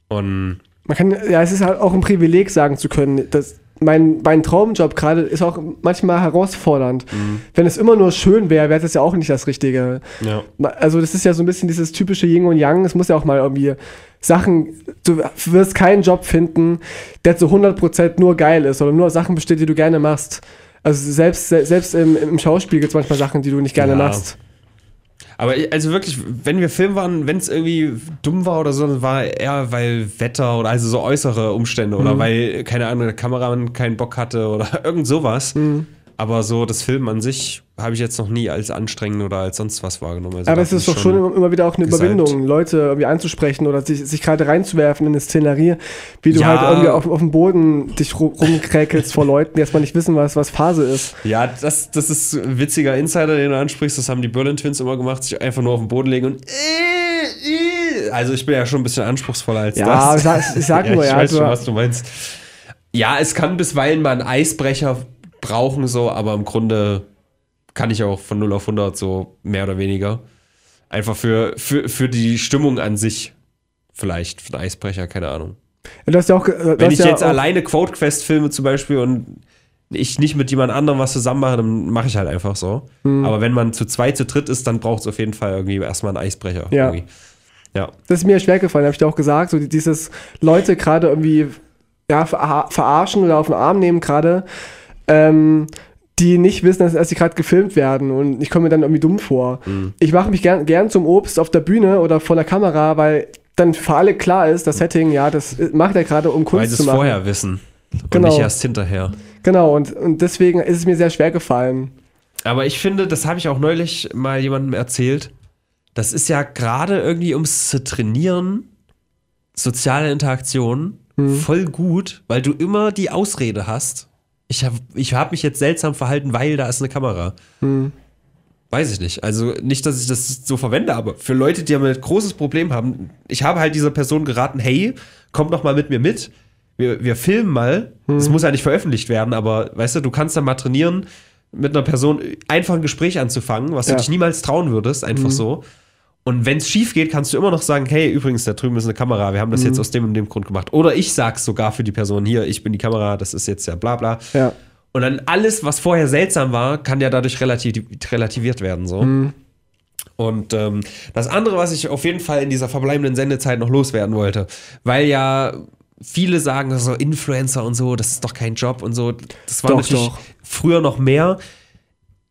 Und 0.09 0.61
Man 0.85 0.97
kann, 0.97 1.11
ja, 1.11 1.41
es 1.41 1.51
ist 1.51 1.61
halt 1.61 1.79
auch 1.79 1.93
ein 1.93 2.01
Privileg 2.01 2.49
sagen 2.49 2.77
zu 2.77 2.87
können, 2.89 3.29
dass 3.31 3.59
mein, 3.83 4.21
mein 4.23 4.43
Traumjob 4.43 4.95
gerade 4.95 5.21
ist 5.21 5.41
auch 5.41 5.59
manchmal 5.81 6.21
herausfordernd. 6.21 7.05
Wenn 7.53 7.65
es 7.65 7.77
immer 7.77 7.95
nur 7.95 8.11
schön 8.11 8.49
wäre, 8.49 8.69
wäre 8.69 8.79
das 8.81 8.93
ja 8.93 9.01
auch 9.01 9.15
nicht 9.15 9.29
das 9.29 9.47
Richtige. 9.47 10.01
ja. 10.21 10.43
Also 10.79 10.99
das 11.01 11.13
ist 11.13 11.25
ja 11.25 11.33
so 11.33 11.43
ein 11.43 11.45
bisschen 11.45 11.67
dieses 11.67 11.91
typische 11.91 12.25
Yin 12.27 12.45
und 12.45 12.57
Yang. 12.57 12.85
Es 12.85 12.95
muss 12.95 13.07
ja 13.07 13.15
auch 13.15 13.25
mal 13.25 13.37
irgendwie 13.37 13.73
Sachen, 14.21 14.73
du 15.05 15.21
wirst 15.47 15.75
keinen 15.75 16.01
Job 16.01 16.23
finden, 16.25 16.79
der 17.25 17.35
zu 17.37 17.47
100% 17.47 18.13
nur 18.19 18.37
geil 18.37 18.65
ist 18.65 18.81
oder 18.81 18.91
nur 18.91 19.09
Sachen 19.09 19.35
besteht, 19.35 19.59
die 19.59 19.65
du 19.65 19.75
gerne 19.75 19.99
machst. 19.99 20.41
Also 20.81 21.11
selbst, 21.11 21.49
se- 21.49 21.65
selbst 21.65 21.93
im, 21.95 22.17
im 22.17 22.39
Schauspiel 22.39 22.79
gibt 22.79 22.91
es 22.91 22.93
manchmal 22.95 23.17
Sachen, 23.19 23.41
die 23.41 23.51
du 23.51 23.59
nicht 23.61 23.75
gerne 23.75 23.93
Ja. 23.93 23.97
machst. 23.97 24.37
Aber 25.43 25.55
also 25.71 25.91
wirklich, 25.91 26.17
wenn 26.45 26.61
wir 26.61 26.69
Film 26.69 26.95
waren, 26.95 27.27
wenn 27.27 27.35
es 27.35 27.49
irgendwie 27.49 27.99
dumm 28.21 28.45
war 28.45 28.61
oder 28.61 28.71
so, 28.71 28.87
dann 28.87 29.01
war 29.01 29.25
eher 29.25 29.73
weil 29.73 30.07
Wetter 30.19 30.57
oder 30.57 30.69
also 30.69 30.87
so 30.87 31.01
äußere 31.01 31.51
Umstände 31.51 31.97
oder 31.97 32.17
weil, 32.17 32.63
keine 32.63 32.87
Ahnung, 32.87 33.03
der 33.03 33.13
Kameramann 33.13 33.73
keinen 33.73 33.97
Bock 33.97 34.15
hatte 34.15 34.47
oder 34.47 34.81
irgend 34.85 35.05
sowas. 35.05 35.53
Aber 36.15 36.43
so 36.43 36.65
das 36.65 36.81
Film 36.81 37.09
an 37.09 37.19
sich 37.19 37.62
habe 37.75 37.95
ich 37.95 37.99
jetzt 37.99 38.19
noch 38.19 38.29
nie 38.29 38.51
als 38.51 38.69
anstrengend 38.69 39.23
oder 39.23 39.37
als 39.37 39.57
sonst 39.57 39.81
was 39.81 39.99
wahrgenommen. 39.99 40.37
Also 40.37 40.51
Aber 40.51 40.61
es 40.61 40.71
ist 40.71 40.87
doch 40.87 40.95
schon 40.97 41.17
immer, 41.17 41.35
immer 41.35 41.51
wieder 41.51 41.65
auch 41.67 41.75
eine 41.75 41.85
gesalbt. 41.87 42.13
Überwindung, 42.13 42.43
Leute 42.45 42.77
irgendwie 42.77 43.07
anzusprechen 43.07 43.65
oder 43.65 43.81
sich, 43.81 44.05
sich 44.05 44.21
gerade 44.21 44.45
reinzuwerfen 44.45 45.07
in 45.07 45.13
eine 45.13 45.19
Szenerie, 45.19 45.77
wie 46.21 46.33
du 46.33 46.39
Ja. 46.41 46.47
halt 46.59 46.69
irgendwie 46.69 46.89
auf, 46.89 47.07
auf 47.07 47.17
dem 47.19 47.31
Boden 47.31 47.95
dich 47.95 48.11
ru- 48.13 48.37
rumkräkelst 48.39 49.11
vor 49.13 49.25
Leuten, 49.25 49.53
die 49.55 49.61
erstmal 49.61 49.81
nicht 49.81 49.95
wissen, 49.95 50.15
was, 50.15 50.35
was 50.35 50.51
Phase 50.51 50.83
ist. 50.83 51.15
Ja, 51.23 51.47
das, 51.47 51.89
das 51.89 52.11
ist 52.11 52.35
ein 52.35 52.59
witziger 52.59 52.95
Insider, 52.95 53.35
den 53.37 53.49
du 53.49 53.57
ansprichst. 53.57 53.97
Das 53.97 54.07
haben 54.07 54.21
die 54.21 54.27
Berlin 54.27 54.55
Twins 54.55 54.79
immer 54.79 54.95
gemacht, 54.95 55.23
sich 55.23 55.41
einfach 55.41 55.63
nur 55.63 55.73
auf 55.73 55.79
den 55.79 55.87
Boden 55.87 56.09
legen 56.09 56.25
und. 56.27 56.41
Also 58.11 58.33
ich 58.33 58.45
bin 58.45 58.55
ja 58.55 58.65
schon 58.65 58.81
ein 58.81 58.83
bisschen 58.83 59.03
anspruchsvoller 59.03 59.61
als 59.61 59.77
Ja, 59.77 59.87
das. 59.87 60.17
ich 60.17 60.23
sag- 60.23 60.43
ich 60.57 60.65
sag 60.65 60.89
nur, 60.89 61.03
ich 61.03 61.09
ja, 61.09 61.17
weiß 61.17 61.31
du- 61.31 61.37
schon, 61.37 61.47
was 61.47 61.63
du 61.65 61.71
meinst. 61.71 62.05
Ja, 62.93 63.17
es 63.19 63.33
kann 63.33 63.57
bisweilen 63.57 64.01
mal 64.03 64.11
einen 64.11 64.21
Eisbrecher 64.21 64.97
brauchen, 65.41 65.87
so, 65.87 66.11
aber 66.11 66.33
im 66.35 66.45
Grunde 66.45 67.07
kann 67.73 67.91
ich 67.91 68.03
auch 68.03 68.19
von 68.19 68.39
0 68.39 68.53
auf 68.53 68.63
100 68.63 68.95
so 68.95 69.37
mehr 69.43 69.63
oder 69.63 69.77
weniger. 69.77 70.19
Einfach 70.89 71.15
für, 71.15 71.53
für, 71.57 71.89
für 71.89 72.09
die 72.09 72.37
Stimmung 72.37 72.79
an 72.79 72.97
sich 72.97 73.33
vielleicht, 73.93 74.41
für 74.41 74.51
den 74.51 74.61
Eisbrecher, 74.61 75.07
keine 75.07 75.29
Ahnung. 75.29 75.57
Ja 76.05 76.19
auch, 76.35 76.45
du 76.45 76.79
Wenn 76.79 76.91
ich 76.91 76.99
ja 76.99 77.07
jetzt 77.07 77.23
alleine 77.23 77.61
Quote 77.63 77.93
Quest 77.93 78.23
filme 78.23 78.49
zum 78.49 78.63
Beispiel 78.63 78.97
und 78.97 79.41
ich 79.89 80.19
nicht 80.19 80.35
mit 80.35 80.49
jemand 80.49 80.71
anderem 80.71 80.99
was 80.99 81.13
zusammen 81.13 81.41
mache, 81.41 81.57
dann 81.57 81.89
mache 81.89 82.07
ich 82.07 82.17
halt 82.17 82.27
einfach 82.27 82.55
so. 82.55 82.83
Hm. 83.03 83.25
Aber 83.25 83.41
wenn 83.41 83.51
man 83.51 83.73
zu 83.73 83.85
zweit, 83.85 84.17
zu 84.17 84.25
dritt 84.25 84.49
ist, 84.49 84.65
dann 84.65 84.79
braucht 84.79 85.01
es 85.01 85.07
auf 85.07 85.19
jeden 85.19 85.33
Fall 85.33 85.53
irgendwie 85.53 85.77
erstmal 85.77 86.15
einen 86.15 86.25
Eisbrecher. 86.25 86.67
Ja. 86.71 86.87
Irgendwie. 86.87 87.05
Ja. 87.75 87.91
Das 88.07 88.19
ist 88.19 88.25
mir 88.25 88.39
schwer 88.39 88.59
gefallen, 88.59 88.85
habe 88.85 88.93
ich 88.93 88.99
dir 88.99 89.07
auch 89.07 89.15
gesagt. 89.15 89.51
So 89.51 89.59
dieses 89.59 90.11
Leute 90.41 90.75
gerade 90.75 91.07
irgendwie 91.07 91.47
ja, 92.09 92.25
ver 92.25 92.67
verarschen 92.69 93.23
oder 93.23 93.37
auf 93.37 93.47
den 93.47 93.55
Arm 93.55 93.79
nehmen 93.79 93.99
gerade, 93.99 94.45
ähm, 95.07 95.67
die 96.19 96.37
nicht 96.37 96.63
wissen, 96.63 96.79
dass, 96.83 96.93
dass 96.93 97.09
sie 97.09 97.15
gerade 97.15 97.35
gefilmt 97.35 97.75
werden. 97.75 98.11
Und 98.11 98.41
ich 98.41 98.49
komme 98.49 98.63
mir 98.63 98.69
dann 98.69 98.81
irgendwie 98.81 98.99
dumm 98.99 99.19
vor. 99.19 99.59
Mhm. 99.65 99.93
Ich 99.99 100.11
mache 100.13 100.29
mich 100.29 100.41
gern, 100.41 100.65
gern 100.65 100.89
zum 100.89 101.05
Obst 101.05 101.39
auf 101.39 101.49
der 101.49 101.59
Bühne 101.61 101.99
oder 101.99 102.19
vor 102.19 102.35
der 102.35 102.45
Kamera, 102.45 102.97
weil 102.97 103.27
dann 103.55 103.73
für 103.73 103.95
alle 103.95 104.15
klar 104.15 104.49
ist, 104.49 104.65
das 104.67 104.77
Setting, 104.77 105.11
ja, 105.11 105.29
das 105.29 105.57
macht 105.73 105.95
er 105.95 106.03
gerade, 106.03 106.31
um 106.31 106.39
Weil 106.45 106.45
Kunst 106.45 106.71
sie 106.71 106.75
zu 106.77 106.83
es 106.83 106.87
machen. 106.87 106.95
vorher 106.97 107.25
wissen. 107.25 107.59
Und 107.93 108.11
Genau. 108.11 108.27
nicht 108.29 108.39
erst 108.39 108.61
hinterher. 108.63 109.11
Genau, 109.43 109.75
und, 109.75 109.91
und 109.91 110.21
deswegen 110.21 110.59
ist 110.59 110.77
es 110.77 110.85
mir 110.85 110.95
sehr 110.97 111.09
schwer 111.11 111.29
gefallen. 111.31 111.91
Aber 112.43 112.65
ich 112.65 112.79
finde, 112.79 113.07
das 113.07 113.25
habe 113.25 113.37
ich 113.39 113.47
auch 113.47 113.59
neulich 113.59 114.09
mal 114.13 114.39
jemandem 114.39 114.73
erzählt. 114.73 115.31
Das 115.93 116.11
ist 116.13 116.27
ja 116.27 116.41
gerade 116.43 116.99
irgendwie, 116.99 117.35
um 117.35 117.43
es 117.43 117.69
zu 117.69 117.83
trainieren, 117.83 118.63
soziale 119.55 120.11
Interaktion, 120.11 120.97
Mhm. 121.15 121.35
voll 121.35 121.65
gut, 121.65 122.23
weil 122.27 122.41
du 122.41 122.53
immer 122.53 122.91
die 122.91 123.11
Ausrede 123.11 123.67
hast. 123.67 124.09
Ich 124.53 124.63
habe 124.63 124.75
ich 124.93 125.15
hab 125.15 125.31
mich 125.31 125.41
jetzt 125.41 125.57
seltsam 125.57 125.95
verhalten, 125.95 126.31
weil 126.31 126.57
da 126.57 126.67
ist 126.69 126.79
eine 126.79 126.89
Kamera. 126.89 127.33
Mhm. 127.61 127.91
Weiß 128.69 128.91
ich 128.91 128.99
nicht. 128.99 129.23
Also 129.23 129.53
nicht, 129.63 129.83
dass 129.87 129.99
ich 129.99 130.07
das 130.07 130.45
so 130.45 130.57
verwende, 130.57 130.93
aber 130.93 131.15
für 131.15 131.33
Leute, 131.33 131.63
die 131.63 131.73
damit 131.73 131.97
ein 131.97 132.01
großes 132.01 132.33
Problem 132.35 132.71
haben, 132.71 133.09
ich 133.27 133.41
habe 133.41 133.59
halt 133.59 133.73
dieser 133.73 133.89
Person 133.89 134.25
geraten, 134.25 134.59
hey, 134.59 134.93
komm 135.31 135.49
doch 135.49 135.63
mal 135.63 135.73
mit 135.73 135.89
mir 135.89 135.97
mit. 135.99 136.29
Wir, 136.77 137.03
wir 137.03 137.15
filmen 137.15 137.49
mal. 137.51 137.93
Es 138.07 138.29
muss 138.29 138.43
ja 138.43 138.51
nicht 138.51 138.61
veröffentlicht 138.63 139.09
werden, 139.09 139.33
aber 139.33 139.71
weißt 139.73 139.95
du, 139.95 140.01
du 140.01 140.11
kannst 140.11 140.37
dann 140.37 140.43
mal 140.43 140.53
trainieren, 140.55 141.07
mit 141.51 141.75
einer 141.75 141.83
Person 141.83 142.19
einfach 142.47 142.75
ein 142.75 142.81
Gespräch 142.83 143.19
anzufangen, 143.19 143.73
was 143.73 143.87
Ja. 143.87 143.93
du 143.95 143.99
dich 144.01 144.09
niemals 144.09 144.41
trauen 144.43 144.71
würdest, 144.71 145.03
einfach 145.03 145.31
so. 145.31 145.63
Und 146.25 146.45
wenn 146.45 146.57
es 146.57 146.69
schief 146.69 146.93
geht, 146.93 147.11
kannst 147.11 147.33
du 147.33 147.37
immer 147.37 147.51
noch 147.51 147.61
sagen, 147.61 147.85
hey, 147.85 148.09
übrigens, 148.09 148.45
da 148.45 148.53
drüben 148.53 148.77
ist 148.77 148.85
eine 148.85 148.93
Kamera, 148.93 149.33
wir 149.33 149.41
haben 149.41 149.51
das 149.51 149.63
jetzt 149.63 149.77
aus 149.79 149.91
dem 149.91 150.05
und 150.05 150.13
dem 150.13 150.29
Grund 150.29 150.45
gemacht. 150.45 150.71
Oder 150.71 150.95
ich 150.95 151.13
sag's 151.13 151.43
sogar 151.43 151.73
für 151.73 151.83
die 151.83 151.91
Person 151.91 152.25
hier, 152.25 152.45
ich 152.45 152.63
bin 152.63 152.71
die 152.71 152.79
Kamera, 152.79 153.17
das 153.17 153.33
ist 153.33 153.45
jetzt 153.47 153.65
ja 153.65 153.75
bla 153.75 153.97
bla. 153.97 154.19
Ja. 154.31 154.53
Und 154.93 155.01
dann 155.01 155.21
alles, 155.25 155.65
was 155.65 155.79
vorher 155.79 156.07
seltsam 156.07 156.51
war, 156.51 156.81
kann 156.81 157.01
ja 157.01 157.09
dadurch 157.09 157.41
relativ, 157.41 157.83
relativiert 158.11 158.61
werden. 158.61 158.87
So. 158.87 158.99
Und 160.15 160.53
ähm, 160.53 160.81
das 161.13 161.27
andere, 161.27 161.57
was 161.57 161.71
ich 161.71 161.89
auf 161.89 162.05
jeden 162.05 162.19
Fall 162.19 162.43
in 162.43 162.49
dieser 162.49 162.69
verbleibenden 162.69 163.15
Sendezeit 163.15 163.59
noch 163.59 163.69
loswerden 163.69 164.15
wollte, 164.15 164.47
weil 164.83 165.07
ja 165.07 165.53
viele 166.01 166.39
sagen, 166.39 166.77
so 166.77 166.93
Influencer 166.93 167.63
und 167.63 167.73
so, 167.73 167.95
das 167.95 168.11
ist 168.11 168.23
doch 168.23 168.33
kein 168.33 168.55
Job 168.55 168.81
und 168.81 168.93
so. 168.93 169.13
Das 169.47 169.63
war 169.63 169.71
Doch, 169.71 169.77
natürlich 169.77 170.05
doch. 170.05 170.19
früher 170.43 170.81
noch 170.81 170.99
mehr. 170.99 171.39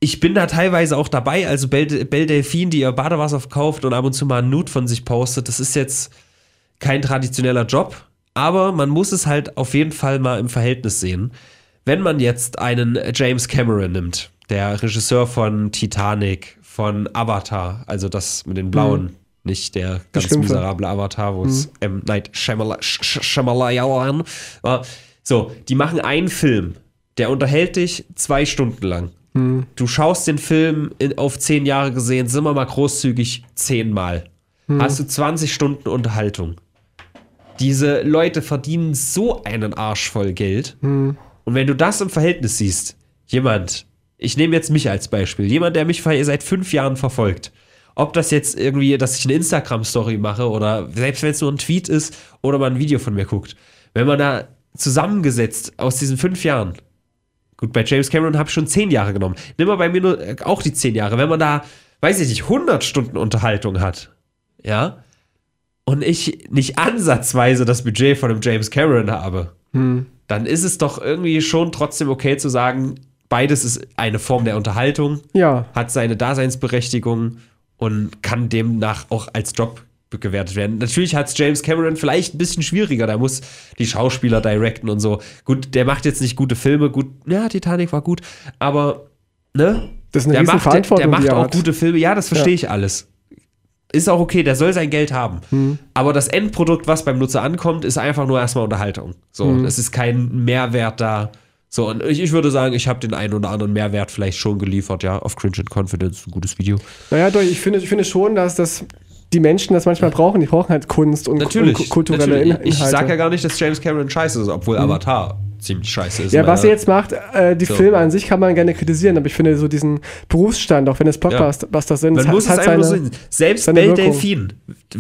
Ich 0.05 0.19
bin 0.19 0.35
da 0.35 0.47
teilweise 0.47 0.97
auch 0.97 1.07
dabei, 1.07 1.47
also 1.47 1.69
Belle, 1.69 2.05
Belle 2.05 2.27
Delphine, 2.27 2.71
die 2.71 2.81
ihr 2.81 2.91
Badewasser 2.91 3.39
verkauft 3.39 3.85
und 3.85 3.95
ab 3.95 4.05
und 4.05 4.13
zu 4.15 4.27
mal 4.27 4.43
ein 4.43 4.51
Nude 4.51 4.71
von 4.71 4.89
sich 4.89 5.05
postet, 5.05 5.47
das 5.47 5.61
ist 5.61 5.77
jetzt 5.77 6.13
kein 6.81 7.03
traditioneller 7.03 7.67
Job, 7.67 7.95
aber 8.35 8.73
man 8.73 8.89
muss 8.89 9.13
es 9.13 9.29
halt 9.29 9.57
auf 9.57 9.75
jeden 9.75 9.93
Fall 9.93 10.19
mal 10.19 10.41
im 10.41 10.49
Verhältnis 10.49 10.99
sehen. 10.99 11.31
Wenn 11.85 12.01
man 12.01 12.19
jetzt 12.19 12.59
einen 12.59 12.99
James 13.15 13.47
Cameron 13.47 13.93
nimmt, 13.93 14.31
der 14.51 14.83
Regisseur 14.83 15.29
von 15.29 15.71
Titanic, 15.71 16.59
von 16.63 17.09
Avatar, 17.13 17.85
also 17.87 18.09
das 18.09 18.45
mit 18.45 18.57
den 18.57 18.73
blauen, 18.73 19.15
nicht 19.45 19.77
der 19.77 20.01
ganz 20.13 20.27
miserable 20.43 20.89
Avatar, 20.89 21.37
wo 21.37 21.45
es 21.45 21.71
M. 21.79 22.03
Night 22.07 22.31
Shyamala- 22.35 22.81
Sh- 22.81 23.03
Sh- 23.03 23.23
Shyamalan 23.23 24.25
war. 24.63 24.85
So, 25.23 25.53
die 25.69 25.77
machen 25.77 26.01
einen 26.01 26.27
Film, 26.29 26.75
der 27.19 27.31
unterhält 27.31 27.77
dich 27.77 28.05
zwei 28.17 28.45
Stunden 28.47 28.85
lang. 28.85 29.11
Du 29.77 29.87
schaust 29.87 30.27
den 30.27 30.39
Film 30.39 30.91
in, 30.99 31.17
auf 31.19 31.39
zehn 31.39 31.65
Jahre 31.67 31.93
gesehen, 31.93 32.29
sind 32.29 32.45
wir 32.45 32.53
mal 32.53 32.65
großzügig, 32.67 33.45
zehnmal. 33.55 34.25
Hast 34.79 34.99
du 35.01 35.07
20 35.07 35.53
Stunden 35.53 35.89
Unterhaltung. 35.89 36.57
Diese 37.61 38.03
Leute 38.03 38.43
verdienen 38.43 38.95
so 38.95 39.43
einen 39.45 39.75
Arsch 39.75 40.11
voll 40.11 40.33
Geld. 40.33 40.77
Und 41.45 41.55
wenn 41.55 41.67
du 41.67 41.75
das 41.75 42.01
im 42.01 42.11
Verhältnis 42.11 42.59
siehst, 42.59 42.97
jemand, 43.27 43.87
ich 44.19 44.37
nehme 44.37 44.55
jetzt 44.55 44.71
mich 44.71 44.89
als 44.89 45.09
Beispiel, 45.09 45.47
jemand, 45.47 45.77
der 45.77 45.85
mich 45.85 46.03
seit 46.03 46.43
fünf 46.43 46.73
Jahren 46.73 46.97
verfolgt, 46.97 47.53
ob 47.95 48.13
das 48.15 48.31
jetzt 48.31 48.59
irgendwie, 48.59 48.97
dass 48.97 49.19
ich 49.19 49.25
eine 49.27 49.35
Instagram-Story 49.35 50.17
mache 50.19 50.49
oder 50.49 50.89
selbst 50.93 51.23
wenn 51.23 51.31
es 51.33 51.41
nur 51.41 51.53
ein 51.53 51.59
Tweet 51.59 51.89
ist 51.89 52.17
oder 52.41 52.59
man 52.59 52.75
ein 52.75 52.79
Video 52.79 52.99
von 52.99 53.15
mir 53.15 53.27
guckt, 53.27 53.57
wenn 53.95 54.07
man 54.07 54.19
da 54.19 54.49
zusammengesetzt 54.77 55.79
aus 55.79 55.97
diesen 55.97 56.17
fünf 56.17 56.45
Jahren, 56.45 56.75
gut, 57.63 57.73
bei 57.73 57.85
James 57.85 58.11
Cameron 58.11 58.37
habe 58.37 58.49
ich 58.49 58.53
schon 58.55 58.67
zehn 58.67 58.91
Jahre 58.91 59.13
genommen, 59.15 59.37
nimm 59.57 59.69
mal 59.69 59.77
bei 59.77 59.89
mir 59.89 60.01
nur 60.03 60.21
äh, 60.21 60.37
auch 60.45 60.61
die 60.63 60.73
zehn 60.73 60.95
Jahre, 60.97 61.17
wenn 61.17 61.29
man 61.29 61.39
da, 61.41 61.63
weiß 62.01 62.21
ich 62.21 62.29
nicht, 62.29 62.43
100 62.43 62.83
Stunden 62.85 63.17
Unterhaltung 63.17 63.81
hat, 63.81 64.11
ja, 64.63 64.99
und 65.85 66.03
ich 66.03 66.49
nicht 66.51 66.79
ansatzweise 66.79 67.65
das 67.65 67.83
Budget 67.85 68.19
von 68.19 68.31
einem 68.31 68.41
James 68.43 68.71
Cameron 68.71 69.11
habe, 69.11 69.53
dann 69.73 70.45
ist 70.47 70.65
es 70.65 70.77
doch 70.79 71.01
irgendwie 71.01 71.41
schon 71.41 71.73
trotzdem 71.73 72.11
okay 72.11 72.37
zu 72.37 72.49
sagen, 72.51 72.97
beides 73.29 73.65
ist 73.65 73.87
eine 73.97 74.19
Form 74.19 74.45
der 74.45 74.57
Unterhaltung, 74.57 75.21
Ja. 75.33 75.65
hat 75.75 75.91
seine 75.91 76.17
Daseinsberechtigung 76.17 77.39
und 77.79 78.23
kann 78.23 78.49
demnach 78.51 79.07
auch 79.09 79.29
als 79.33 79.53
Job 79.57 79.83
gewertet 80.21 80.57
werden. 80.57 80.79
Natürlich 80.79 81.15
hat 81.15 81.29
es 81.29 81.37
James 81.39 81.63
Cameron 81.63 81.97
vielleicht 81.97 82.35
ein 82.35 82.39
bisschen 82.39 82.63
schwieriger, 82.63 83.07
da 83.07 83.17
muss 83.19 83.41
die 83.79 83.87
Schauspieler 83.87 84.41
directen 84.41 84.89
und 84.91 85.01
so. 85.01 85.21
Gut, 85.45 85.75
der 85.75 85.85
macht 85.85 86.05
jetzt 86.05 86.21
nicht 86.21 86.37
gute 86.37 86.57
Filme, 86.57 86.91
gut, 86.91 87.07
ja, 87.27 87.49
Titanic 87.49 87.93
war 87.93 88.03
gut, 88.03 88.21
aber 88.59 89.07
ne? 89.55 89.89
Das 90.13 90.25
ist 90.25 90.27
eine 90.29 90.35
der 90.35 90.43
macht, 90.45 90.55
der, 90.57 90.61
Verantwortung, 90.61 91.11
der 91.11 91.21
die 91.21 91.27
macht 91.27 91.35
auch 91.35 91.45
hat. 91.45 91.53
gute 91.53 91.73
Filme, 91.73 91.99
ja, 91.99 92.15
das 92.15 92.29
verstehe 92.29 92.55
ich 92.55 92.69
alles. 92.69 93.09
Ist 93.95 94.09
auch 94.09 94.21
okay, 94.21 94.43
der 94.43 94.57
soll 94.57 94.73
sein 94.73 94.89
Geld 94.89 95.13
haben. 95.13 95.41
Hm. 95.51 95.79
Aber 95.93 96.13
das 96.15 96.29
Endprodukt, 96.29 96.87
was 96.87 97.05
beim 97.05 97.19
Nutzer 97.19 97.43
ankommt, 97.43 97.85
ist 97.85 97.99
einfach 97.99 98.27
nur 98.27 98.41
erstmal 98.41 98.65
Unterhaltung. 98.65 99.15
So, 99.33 99.47
Hm. 99.49 99.65
es 99.67 99.79
ist 99.79 99.93
kein 99.93 100.45
Mehrwert 100.45 101.01
da. 101.01 101.31
So, 101.69 101.89
und 101.89 102.03
ich, 102.03 102.21
ich 102.21 102.33
würde 102.33 102.51
sagen, 102.51 102.75
ich 102.75 102.89
habe 102.89 103.01
den 103.01 103.15
einen 103.15 103.33
oder 103.35 103.51
anderen 103.51 103.73
Mehrwert 103.73 104.11
vielleicht 104.11 104.39
schon 104.39 104.59
geliefert, 104.59 105.03
ja, 105.03 105.19
auf 105.19 105.37
Cringe 105.37 105.59
and 105.59 105.71
Confidence, 105.75 106.27
ein 106.27 106.31
gutes 106.31 106.59
Video. 106.59 106.79
Naja, 107.11 107.31
doch, 107.31 107.41
ich 107.41 107.61
finde, 107.61 107.79
ich 107.79 107.89
finde 107.89 108.05
schon, 108.05 108.35
dass 108.35 108.55
das 108.55 108.85
die 109.33 109.41
Menschen 109.41 109.75
das 109.75 109.87
manchmal 109.87 110.11
brauchen. 110.11 110.41
Die 110.41 110.47
brauchen 110.47 110.69
halt 110.71 110.89
Kunst 110.89 111.29
und, 111.29 111.39
Natürlich. 111.39 111.79
und 111.79 111.89
kulturelle 111.89 112.27
natürlich. 112.27 112.43
In 112.43 112.51
Inhalte. 112.51 112.69
Ich 112.69 112.79
sage 112.79 113.09
ja 113.09 113.17
gar 113.17 113.31
nicht, 113.31 113.45
dass 113.45 113.59
James 113.59 113.81
Cameron 113.81 114.09
scheiße 114.11 114.41
ist, 114.43 114.49
obwohl 114.49 114.77
Mhm. 114.79 114.85
Avatar 114.85 115.39
ziemlich 115.59 115.89
scheiße 115.91 116.25
ist. 116.25 116.33
Ja, 116.33 116.45
was 116.45 116.65
er 116.65 116.71
jetzt 116.71 116.89
macht, 116.89 117.13
äh, 117.13 117.55
die 117.57 117.67
So. 117.67 117.75
Filme 117.75 117.97
an 117.97 118.11
sich 118.11 118.27
kann 118.27 118.41
man 118.41 118.53
gerne 118.57 118.75
kritisieren, 118.75 119.17
aber 119.17 119.27
ich 119.27 119.35
finde 119.35 119.57
so 119.57 119.69
diesen 119.69 120.01
Berufsstand, 120.29 120.89
auch 120.89 120.99
wenn 120.99 121.07
es 121.07 121.19
Blockbuster 121.19 121.97
sind, 121.97 122.15
Man 122.17 122.25
das 122.25 122.35
muss 122.35 122.45
es 122.47 122.59
einfach 122.59 122.75
nur 122.75 122.85
seine, 122.85 123.03
sehen. 123.05 123.11
Selbst 123.31 123.67
Belle. 123.73 123.95
Delphine. 123.95 124.49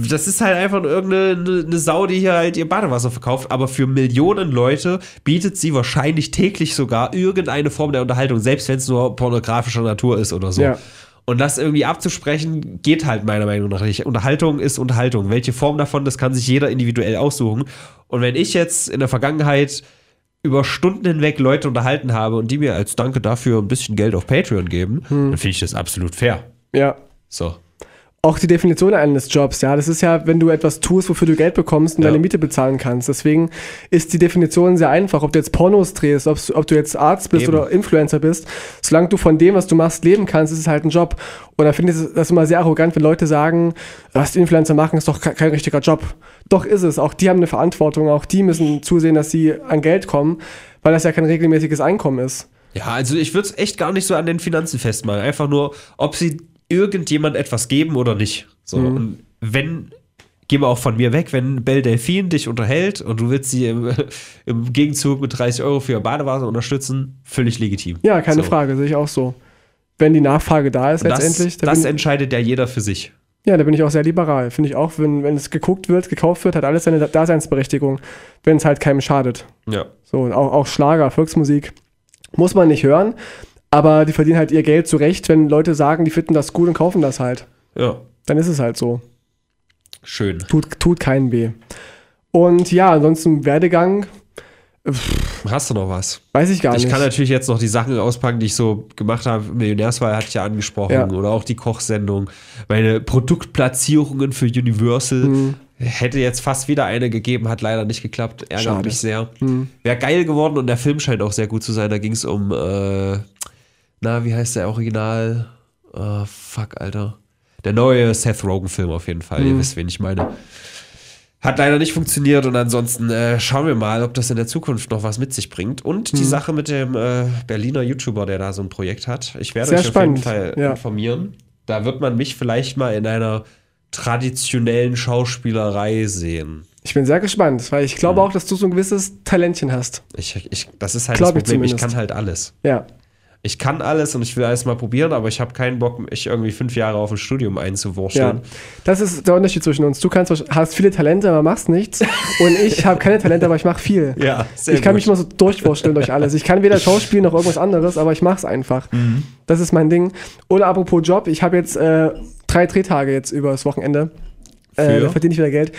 Das 0.08 0.28
ist 0.28 0.40
halt 0.40 0.56
einfach 0.56 0.80
nur 0.80 0.90
irgendeine 0.90 1.30
eine, 1.32 1.64
eine 1.66 1.78
Sau, 1.78 2.06
die 2.06 2.20
hier 2.20 2.34
halt 2.34 2.56
ihr 2.56 2.68
Badewasser 2.68 3.10
verkauft. 3.10 3.50
Aber 3.50 3.66
für 3.66 3.88
Millionen 3.88 4.52
Leute 4.52 5.00
bietet 5.24 5.56
sie 5.56 5.74
wahrscheinlich 5.74 6.30
täglich 6.30 6.76
sogar 6.76 7.12
irgendeine 7.12 7.70
Form 7.70 7.90
der 7.92 8.02
Unterhaltung, 8.02 8.38
selbst 8.38 8.68
wenn 8.68 8.78
es 8.78 8.86
nur 8.88 9.16
pornografischer 9.16 9.82
Natur 9.82 10.18
ist 10.18 10.32
oder 10.32 10.52
so. 10.52 10.62
Ja. 10.62 10.78
Und 11.24 11.40
das 11.40 11.56
irgendwie 11.58 11.84
abzusprechen, 11.84 12.82
geht 12.82 13.06
halt 13.06 13.24
meiner 13.24 13.46
Meinung 13.46 13.68
nach 13.68 13.80
nicht. 13.82 14.04
Unterhaltung 14.06 14.58
ist 14.58 14.78
Unterhaltung. 14.78 15.30
Welche 15.30 15.52
Form 15.52 15.78
davon, 15.78 16.04
das 16.04 16.18
kann 16.18 16.34
sich 16.34 16.46
jeder 16.48 16.68
individuell 16.68 17.16
aussuchen. 17.16 17.64
Und 18.08 18.20
wenn 18.22 18.34
ich 18.34 18.54
jetzt 18.54 18.88
in 18.88 18.98
der 18.98 19.08
Vergangenheit 19.08 19.82
über 20.42 20.64
Stunden 20.64 21.06
hinweg 21.06 21.38
Leute 21.38 21.68
unterhalten 21.68 22.12
habe 22.12 22.34
und 22.36 22.50
die 22.50 22.58
mir 22.58 22.74
als 22.74 22.96
Danke 22.96 23.20
dafür 23.20 23.60
ein 23.62 23.68
bisschen 23.68 23.94
Geld 23.94 24.16
auf 24.16 24.26
Patreon 24.26 24.68
geben, 24.68 25.02
Hm. 25.08 25.30
dann 25.30 25.38
finde 25.38 25.50
ich 25.50 25.60
das 25.60 25.74
absolut 25.74 26.14
fair. 26.16 26.44
ja. 26.74 26.96
So. 27.28 27.54
Auch 28.24 28.38
die 28.38 28.46
Definition 28.46 28.94
eines 28.94 29.34
Jobs, 29.34 29.62
ja, 29.62 29.74
das 29.74 29.88
ist 29.88 30.00
ja, 30.00 30.24
wenn 30.28 30.38
du 30.38 30.48
etwas 30.50 30.78
tust, 30.78 31.08
wofür 31.08 31.26
du 31.26 31.34
Geld 31.34 31.54
bekommst 31.54 31.96
und 31.96 32.04
Ja. 32.04 32.10
deine 32.10 32.20
Miete 32.20 32.38
bezahlen 32.38 32.78
kannst. 32.78 33.08
Deswegen 33.08 33.50
ist 33.90 34.12
die 34.12 34.20
Definition 34.20 34.76
sehr 34.76 34.90
einfach. 34.90 35.24
Ob 35.24 35.32
du 35.32 35.40
jetzt 35.40 35.50
Pornos 35.50 35.92
drehst, 35.92 36.28
ob, 36.28 36.66
du 36.68 36.74
jetzt 36.76 36.94
Arzt 36.96 37.30
bist 37.30 37.48
Eben. 37.48 37.54
oder 37.54 37.70
Influencer 37.70 38.20
bist, 38.20 38.46
solange 38.80 39.08
du 39.08 39.16
von 39.16 39.38
dem, 39.38 39.56
was 39.56 39.66
du 39.66 39.74
machst, 39.74 40.04
leben 40.04 40.24
kannst, 40.24 40.52
ist 40.52 40.60
es 40.60 40.68
halt 40.68 40.84
ein 40.84 40.90
Job. 40.90 41.16
Und 41.56 41.64
da 41.64 41.72
finde 41.72 41.92
ich 41.94 41.98
das 42.14 42.30
immer 42.30 42.46
sehr 42.46 42.60
arrogant, 42.60 42.94
wenn 42.94 43.02
Leute 43.02 43.26
sagen, 43.26 43.74
was 44.12 44.30
die 44.30 44.38
Influencer 44.38 44.74
machen, 44.74 44.98
ist 44.98 45.08
doch 45.08 45.20
ke- 45.20 45.34
kein 45.34 45.50
richtiger 45.50 45.80
Job. 45.80 46.04
Doch 46.48 46.64
ist 46.64 46.84
es. 46.84 47.00
Auch 47.00 47.14
die 47.14 47.28
haben 47.28 47.38
eine 47.38 47.48
Verantwortung, 47.48 48.08
auch 48.08 48.24
die 48.24 48.44
müssen 48.44 48.84
zusehen, 48.84 49.16
dass 49.16 49.32
sie 49.32 49.52
an 49.68 49.80
Geld 49.82 50.06
kommen, 50.06 50.38
weil 50.84 50.92
das 50.92 51.02
ja 51.02 51.10
kein 51.10 51.24
regelmäßiges 51.24 51.80
Einkommen 51.80 52.20
ist. 52.24 52.48
Ja, 52.74 52.84
also 52.84 53.16
ich 53.16 53.34
würde 53.34 53.48
es 53.48 53.58
echt 53.58 53.78
gar 53.78 53.90
nicht 53.90 54.06
so 54.06 54.14
an 54.14 54.26
den 54.26 54.38
Finanzen 54.38 54.78
festmachen. 54.78 55.20
Einfach 55.22 55.48
nur, 55.48 55.74
ob 55.98 56.14
sie 56.14 56.36
irgendjemand 56.72 57.36
etwas 57.36 57.68
geben 57.68 57.94
oder 57.96 58.14
nicht. 58.14 58.48
So, 58.64 58.78
Mhm. 58.78 58.96
und 58.96 59.18
wenn, 59.40 59.90
geh 60.48 60.58
mal 60.58 60.66
auch 60.68 60.78
von 60.78 60.96
mir 60.96 61.12
weg, 61.12 61.32
wenn 61.32 61.62
Belle 61.64 61.82
Delphine 61.82 62.28
dich 62.28 62.48
unterhält 62.48 63.00
und 63.00 63.20
du 63.20 63.30
willst 63.30 63.50
sie 63.50 63.66
im, 63.68 63.90
im 64.46 64.72
Gegenzug 64.72 65.20
mit 65.20 65.38
30 65.38 65.62
Euro 65.64 65.80
für 65.80 65.92
ihr 65.92 66.00
Badewasser 66.00 66.48
unterstützen, 66.48 67.20
völlig 67.24 67.58
legitim. 67.58 67.98
Ja, 68.02 68.20
keine 68.22 68.42
so. 68.42 68.48
Frage, 68.48 68.76
sehe 68.76 68.86
ich 68.86 68.96
auch 68.96 69.08
so. 69.08 69.34
Wenn 69.98 70.14
die 70.14 70.20
Nachfrage 70.20 70.70
da 70.70 70.92
ist 70.92 71.02
Und 71.04 71.10
das, 71.10 71.20
letztendlich, 71.20 71.56
das 71.58 71.80
bin, 71.82 71.90
entscheidet 71.90 72.32
ja 72.32 72.38
jeder 72.38 72.66
für 72.66 72.80
sich. 72.80 73.12
ja, 73.44 73.56
da 73.56 73.62
bin 73.64 73.74
ich 73.74 73.82
auch 73.82 73.90
sehr 73.90 74.02
liberal. 74.02 74.50
Finde 74.50 74.70
ich 74.70 74.74
auch, 74.76 74.92
wenn, 74.96 75.22
wenn 75.22 75.36
es 75.36 75.50
geguckt 75.50 75.88
wird, 75.88 76.08
gekauft 76.08 76.44
wird, 76.44 76.56
hat 76.56 76.64
alles 76.64 76.84
seine 76.84 76.98
Daseinsberechtigung, 77.06 78.00
wenn 78.44 78.56
es 78.56 78.64
halt 78.64 78.80
keinem 78.80 79.00
schadet. 79.00 79.44
Ja. 79.68 79.86
So, 80.02 80.20
und 80.22 80.32
auch, 80.32 80.52
auch 80.52 80.66
Schlager, 80.66 81.10
Volksmusik 81.10 81.72
muss 82.34 82.54
man 82.54 82.68
nicht 82.68 82.82
hören, 82.82 83.14
aber 83.72 84.04
die 84.04 84.12
verdienen 84.12 84.36
halt 84.36 84.52
ihr 84.52 84.62
Geld 84.62 84.86
zurecht, 84.86 85.28
wenn 85.28 85.48
Leute 85.48 85.74
sagen, 85.74 86.04
die 86.04 86.12
finden 86.12 86.34
das 86.34 86.52
gut 86.52 86.68
und 86.68 86.74
kaufen 86.74 87.02
das 87.02 87.18
halt. 87.18 87.46
Ja. 87.76 88.00
Dann 88.26 88.38
ist 88.38 88.46
es 88.46 88.60
halt 88.60 88.76
so. 88.76 89.00
Schön. 90.04 90.38
Tut, 90.38 90.78
tut 90.78 91.00
keinen 91.00 91.32
weh. 91.32 91.50
Und 92.30 92.70
ja, 92.70 92.92
ansonsten 92.92 93.44
Werdegang, 93.44 94.06
Hast 95.48 95.70
du 95.70 95.74
noch 95.74 95.88
was? 95.88 96.20
weiß 96.32 96.50
ich 96.50 96.60
gar 96.60 96.74
Ich 96.74 96.82
nicht. 96.82 96.90
kann 96.92 97.00
natürlich 97.00 97.30
jetzt 97.30 97.48
noch 97.48 97.58
die 97.58 97.68
Sachen 97.68 97.96
auspacken, 97.98 98.40
die 98.40 98.46
ich 98.46 98.56
so 98.56 98.88
gemacht 98.96 99.26
habe. 99.26 99.44
Millionärswahl 99.52 100.16
hatte 100.16 100.26
ich 100.28 100.34
ja 100.34 100.44
angesprochen. 100.44 100.92
Ja. 100.92 101.08
Oder 101.08 101.28
auch 101.30 101.44
die 101.44 101.54
Kochsendung. 101.54 102.28
Meine 102.68 103.00
Produktplatzierungen 103.00 104.32
für 104.32 104.46
Universal. 104.46 105.22
Hm. 105.22 105.54
Hätte 105.76 106.18
jetzt 106.18 106.40
fast 106.40 106.66
wieder 106.68 106.84
eine 106.84 107.10
gegeben, 107.10 107.48
hat 107.48 107.60
leider 107.60 107.84
nicht 107.84 108.02
geklappt. 108.02 108.42
Ärgert 108.48 108.64
Schade. 108.64 108.84
mich 108.88 108.98
sehr. 108.98 109.30
Hm. 109.38 109.68
Wäre 109.84 109.96
geil 109.98 110.24
geworden 110.24 110.58
und 110.58 110.66
der 110.66 110.76
Film 110.76 110.98
scheint 110.98 111.22
auch 111.22 111.32
sehr 111.32 111.46
gut 111.46 111.62
zu 111.62 111.72
sein. 111.72 111.88
Da 111.88 111.98
ging 111.98 112.12
es 112.12 112.24
um, 112.24 112.50
äh, 112.50 113.18
na, 114.02 114.24
wie 114.24 114.34
heißt 114.34 114.56
der 114.56 114.68
Original? 114.68 115.48
Oh, 115.92 116.24
fuck, 116.26 116.80
Alter. 116.80 117.18
Der 117.64 117.72
neue 117.72 118.12
Seth 118.14 118.44
Rogen-Film 118.44 118.90
auf 118.90 119.06
jeden 119.08 119.22
Fall. 119.22 119.38
Hm. 119.40 119.46
Ihr 119.46 119.58
wisst, 119.58 119.76
wen 119.76 119.88
ich 119.88 120.00
meine. 120.00 120.32
Hat 121.40 121.58
leider 121.58 121.78
nicht 121.78 121.92
funktioniert 121.92 122.46
und 122.46 122.54
ansonsten 122.54 123.10
äh, 123.10 123.40
schauen 123.40 123.66
wir 123.66 123.74
mal, 123.74 124.02
ob 124.04 124.14
das 124.14 124.30
in 124.30 124.36
der 124.36 124.46
Zukunft 124.46 124.90
noch 124.92 125.02
was 125.02 125.18
mit 125.18 125.32
sich 125.34 125.50
bringt. 125.50 125.84
Und 125.84 126.12
die 126.16 126.24
Sache 126.24 126.52
mit 126.52 126.68
dem 126.68 126.94
äh, 126.94 127.24
Berliner 127.48 127.82
YouTuber, 127.82 128.26
der 128.26 128.38
da 128.38 128.52
so 128.52 128.62
ein 128.62 128.68
Projekt 128.68 129.08
hat. 129.08 129.34
Ich 129.40 129.54
werde 129.56 129.70
Sehr 129.70 129.78
euch 129.80 129.86
spannend, 129.86 130.18
auf 130.24 130.32
jeden 130.32 130.52
Fall 130.52 130.54
ja. 130.56 130.70
informieren. 130.70 131.36
Da 131.66 131.84
wird 131.84 132.00
man 132.00 132.16
mich 132.16 132.36
vielleicht 132.36 132.76
mal 132.76 132.94
in 132.94 133.06
einer 133.06 133.44
traditionellen 133.90 134.96
Schauspielerei 134.96 136.06
sehen. 136.06 136.64
Ich 136.84 136.94
bin 136.94 137.06
sehr 137.06 137.20
gespannt, 137.20 137.70
weil 137.70 137.84
ich 137.84 137.96
glaube 137.96 138.20
Hm. 138.20 138.28
auch, 138.28 138.32
dass 138.32 138.46
du 138.46 138.54
so 138.56 138.66
ein 138.66 138.70
gewisses 138.70 139.12
Talentchen 139.24 139.70
hast. 139.72 140.02
Ich, 140.16 140.48
ich, 140.50 140.68
das 140.78 140.94
ist 140.94 141.08
halt 141.08 141.18
Glaub 141.18 141.34
das 141.34 141.42
ich 141.42 141.44
Problem. 141.44 141.64
Ich, 141.64 141.70
zumindest. 141.70 141.90
kann 141.92 141.96
halt 141.98 142.12
alles. 142.12 142.54
Ja. 142.64 142.86
Ich 143.44 143.58
kann 143.58 143.82
alles 143.82 144.14
und 144.14 144.22
ich 144.22 144.36
will 144.36 144.44
alles 144.44 144.64
mal 144.66 144.76
probieren, 144.76 145.12
aber 145.12 145.26
ich 145.26 145.40
habe 145.40 145.52
keinen 145.52 145.80
Bock, 145.80 145.98
mich 145.98 146.26
irgendwie 146.28 146.52
fünf 146.52 146.76
Jahre 146.76 146.98
auf 146.98 147.10
ein 147.10 147.16
Studium 147.16 147.56
Ja, 147.56 147.62
einzuwurschteln. 147.62 148.40
das 148.84 149.00
ist 149.00 149.26
der 149.26 149.34
Unterschied 149.34 149.64
zwischen 149.64 149.84
uns. 149.84 149.98
Du 149.98 150.08
kannst, 150.08 150.32
hast 150.48 150.76
viele 150.76 150.92
Talente, 150.92 151.28
aber 151.28 151.42
machst 151.42 151.68
nichts. 151.68 152.02
Und 152.38 152.56
ich 152.64 152.86
habe 152.86 153.00
keine 153.00 153.18
Talente, 153.18 153.46
aber 153.46 153.56
ich 153.56 153.64
mache 153.64 153.80
viel. 153.80 154.14
Ja, 154.22 154.46
sehr 154.54 154.74
ich 154.74 154.82
kann 154.82 154.92
gut. 154.92 154.98
mich 154.98 155.06
immer 155.06 155.16
so 155.16 155.24
durchwurschteln 155.24 155.92
durch 155.92 156.12
alles. 156.12 156.34
Ich 156.34 156.44
kann 156.44 156.62
weder 156.62 156.78
Schauspiel 156.78 157.20
noch 157.20 157.32
irgendwas 157.32 157.58
anderes, 157.58 157.98
aber 157.98 158.12
ich 158.12 158.22
mache 158.22 158.36
es 158.36 158.44
einfach. 158.44 158.90
Mhm. 158.92 159.24
Das 159.46 159.58
ist 159.58 159.72
mein 159.72 159.90
Ding. 159.90 160.12
Oder 160.48 160.68
apropos 160.68 161.02
Job, 161.04 161.26
ich 161.26 161.42
habe 161.42 161.56
jetzt 161.56 161.76
äh, 161.76 162.10
drei 162.46 162.66
Drehtage 162.66 163.12
jetzt 163.12 163.32
übers 163.32 163.64
Wochenende. 163.64 164.12
Äh, 164.76 165.00
da 165.00 165.08
verdiene 165.10 165.32
ich 165.32 165.38
wieder 165.38 165.50
Geld. 165.50 165.72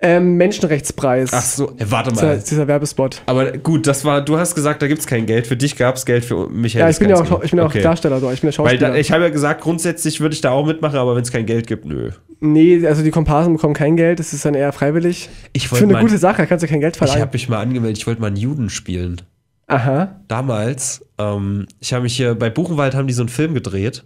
Ähm, 0.00 0.36
Menschenrechtspreis. 0.36 1.30
Ach 1.32 1.42
so, 1.42 1.70
äh, 1.76 1.86
warte 1.88 2.12
dieser, 2.12 2.26
mal. 2.26 2.38
dieser 2.38 2.68
Werbespot. 2.68 3.22
Aber 3.26 3.50
gut, 3.52 3.86
das 3.88 4.04
war, 4.04 4.20
du 4.24 4.38
hast 4.38 4.54
gesagt, 4.54 4.80
da 4.80 4.86
gibt 4.86 5.00
es 5.00 5.06
kein 5.08 5.26
Geld. 5.26 5.48
Für 5.48 5.56
dich 5.56 5.76
gab 5.76 5.96
es 5.96 6.06
Geld, 6.06 6.24
für 6.24 6.48
mich 6.48 6.74
Ja, 6.74 6.82
hätte 6.82 6.92
ich 6.92 6.98
bin 7.00 7.10
ja 7.10 7.16
auch, 7.16 7.42
ich 7.42 7.50
bin 7.50 7.58
ja 7.58 7.66
auch. 7.66 7.72
Darsteller. 7.72 8.16
Ich 8.32 8.40
bin 8.40 8.48
Weil 8.48 8.52
Schauspieler. 8.52 8.90
da, 8.90 8.94
ich 8.94 9.10
habe 9.10 9.24
ja 9.24 9.30
gesagt, 9.30 9.60
grundsätzlich 9.60 10.20
würde 10.20 10.34
ich 10.34 10.40
da 10.40 10.50
auch 10.52 10.64
mitmachen, 10.66 10.98
aber 10.98 11.16
wenn 11.16 11.22
es 11.22 11.32
kein 11.32 11.46
Geld 11.46 11.66
gibt, 11.66 11.84
nö. 11.84 12.10
nee, 12.38 12.86
also 12.86 13.02
die 13.02 13.10
Komparsen 13.10 13.54
bekommen 13.54 13.74
kein 13.74 13.96
Geld. 13.96 14.20
Das 14.20 14.32
ist 14.32 14.44
dann 14.44 14.54
eher 14.54 14.72
freiwillig. 14.72 15.28
Ich 15.52 15.68
Für 15.68 15.82
eine 15.82 15.98
gute 15.98 16.18
Sache 16.18 16.46
kannst 16.46 16.62
du 16.62 16.68
kein 16.68 16.80
Geld 16.80 16.94
ich 16.94 16.98
verlangen. 16.98 17.20
habe 17.22 17.32
mich 17.32 17.48
mal 17.48 17.58
angemeldet, 17.60 17.98
ich 17.98 18.06
wollte 18.06 18.20
mal 18.20 18.28
einen 18.28 18.36
Juden 18.36 18.70
spielen. 18.70 19.22
Aha. 19.66 20.20
Damals, 20.28 21.04
ähm, 21.18 21.66
ich 21.80 21.92
habe 21.92 22.04
mich 22.04 22.16
hier, 22.16 22.34
bei 22.36 22.50
Buchenwald 22.50 22.94
haben 22.94 23.08
die 23.08 23.14
so 23.14 23.22
einen 23.22 23.28
Film 23.28 23.52
gedreht. 23.54 24.04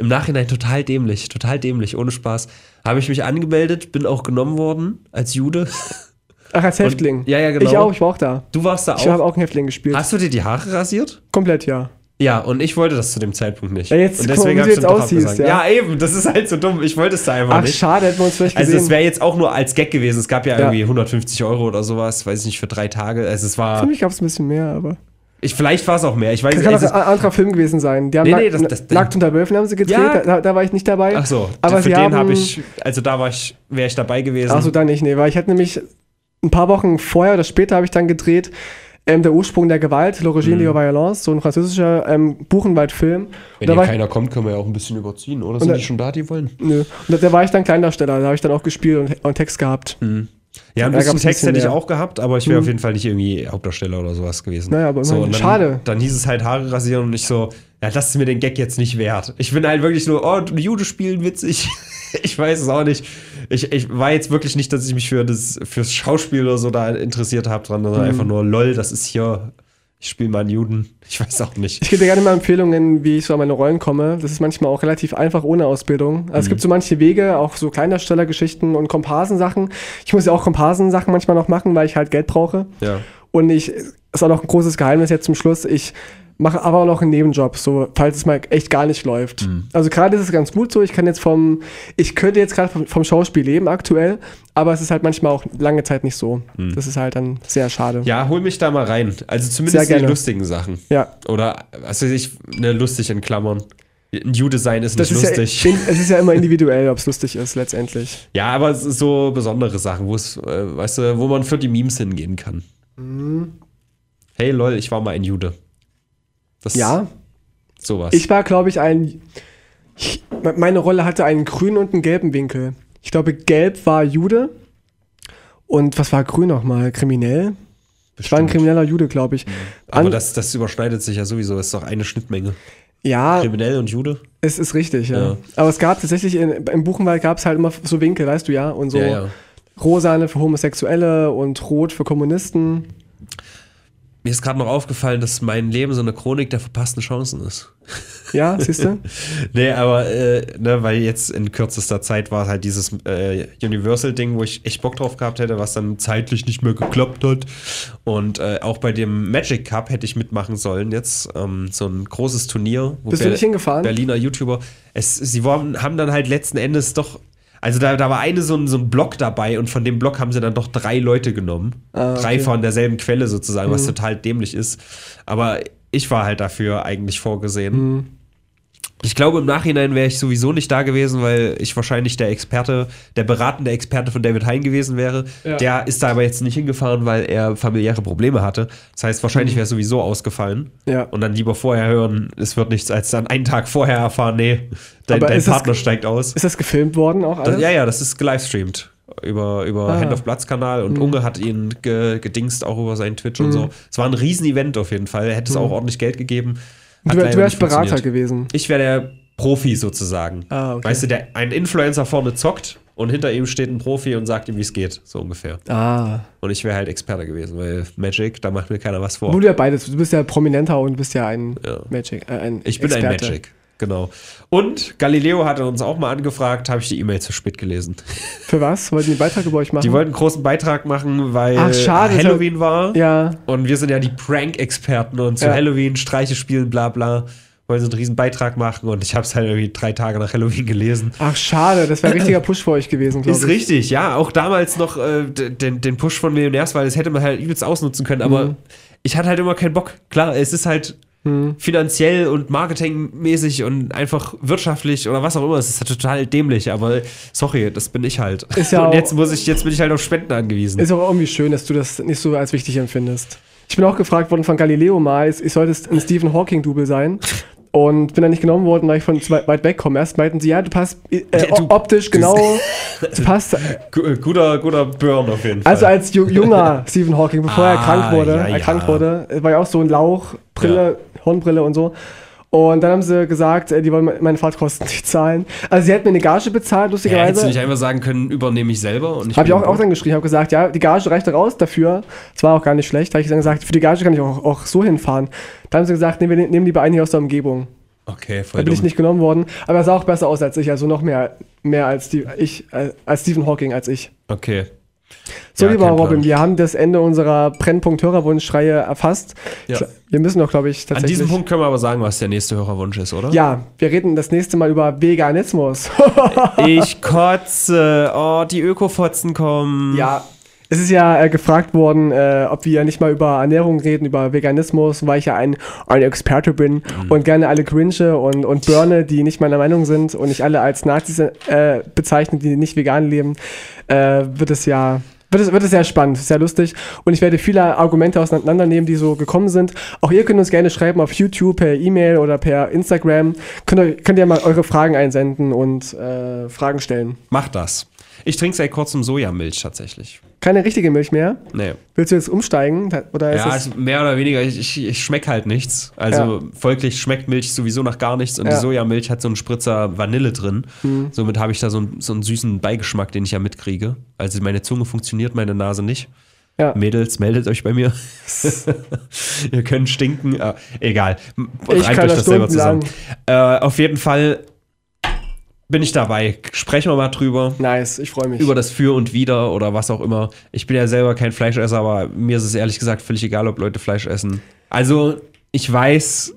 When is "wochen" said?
36.68-36.98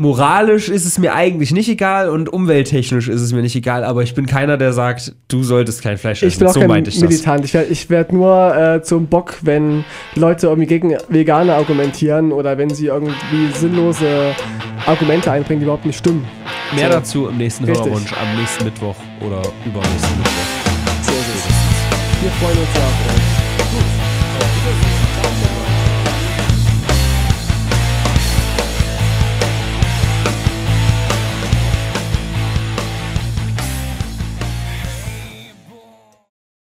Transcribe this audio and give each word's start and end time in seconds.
moralisch 0.00 0.70
ist 0.70 0.86
es 0.86 0.98
mir 0.98 1.14
eigentlich 1.14 1.52
nicht 1.52 1.68
egal 1.68 2.08
und 2.08 2.32
umwelttechnisch 2.32 3.08
ist 3.08 3.20
es 3.20 3.32
mir 3.34 3.42
nicht 3.42 3.54
egal, 3.54 3.84
aber 3.84 4.02
ich 4.02 4.14
bin 4.14 4.24
keiner, 4.24 4.56
der 4.56 4.72
sagt, 4.72 5.14
du 5.28 5.42
solltest 5.42 5.82
kein 5.82 5.98
Fleisch 5.98 6.22
essen. 6.22 6.32
Ich 6.32 6.38
bin 6.38 6.48
auch 6.48 6.54
so 6.54 6.60
kein 6.60 6.68
meinte 6.70 6.88
ich 6.88 6.98
das. 6.98 7.08
Militant. 7.08 7.44
Ich 7.44 7.52
werde 7.52 7.70
werd 7.90 8.12
nur 8.12 8.56
äh, 8.56 8.82
zum 8.82 9.08
Bock, 9.08 9.36
wenn 9.42 9.84
Leute 10.14 10.46
irgendwie 10.46 10.66
gegen 10.66 10.96
Veganer 11.10 11.54
argumentieren 11.56 12.32
oder 12.32 12.56
wenn 12.56 12.70
sie 12.70 12.86
irgendwie 12.86 13.52
sinnlose 13.54 14.34
Argumente 14.86 15.30
einbringen, 15.30 15.60
die 15.60 15.64
überhaupt 15.64 15.84
nicht 15.84 15.98
stimmen. 15.98 16.26
Mehr 16.74 16.86
So. 16.86 16.92
dazu 16.92 17.28
im 17.28 17.36
nächsten 17.36 17.64
Richtig. 17.64 17.84
Hörerwunsch 17.84 18.12
am 18.14 18.40
nächsten 18.40 18.64
Mittwoch 18.64 18.96
oder 19.20 19.42
übernächsten 19.66 20.16
Mittwoch. 20.16 21.02
So 21.02 21.12
ist 21.12 21.28
es. 21.36 22.22
Wir 22.22 22.30
freuen 22.30 22.58
uns 22.58 22.68
ja 22.74 22.82
auf 22.82 23.09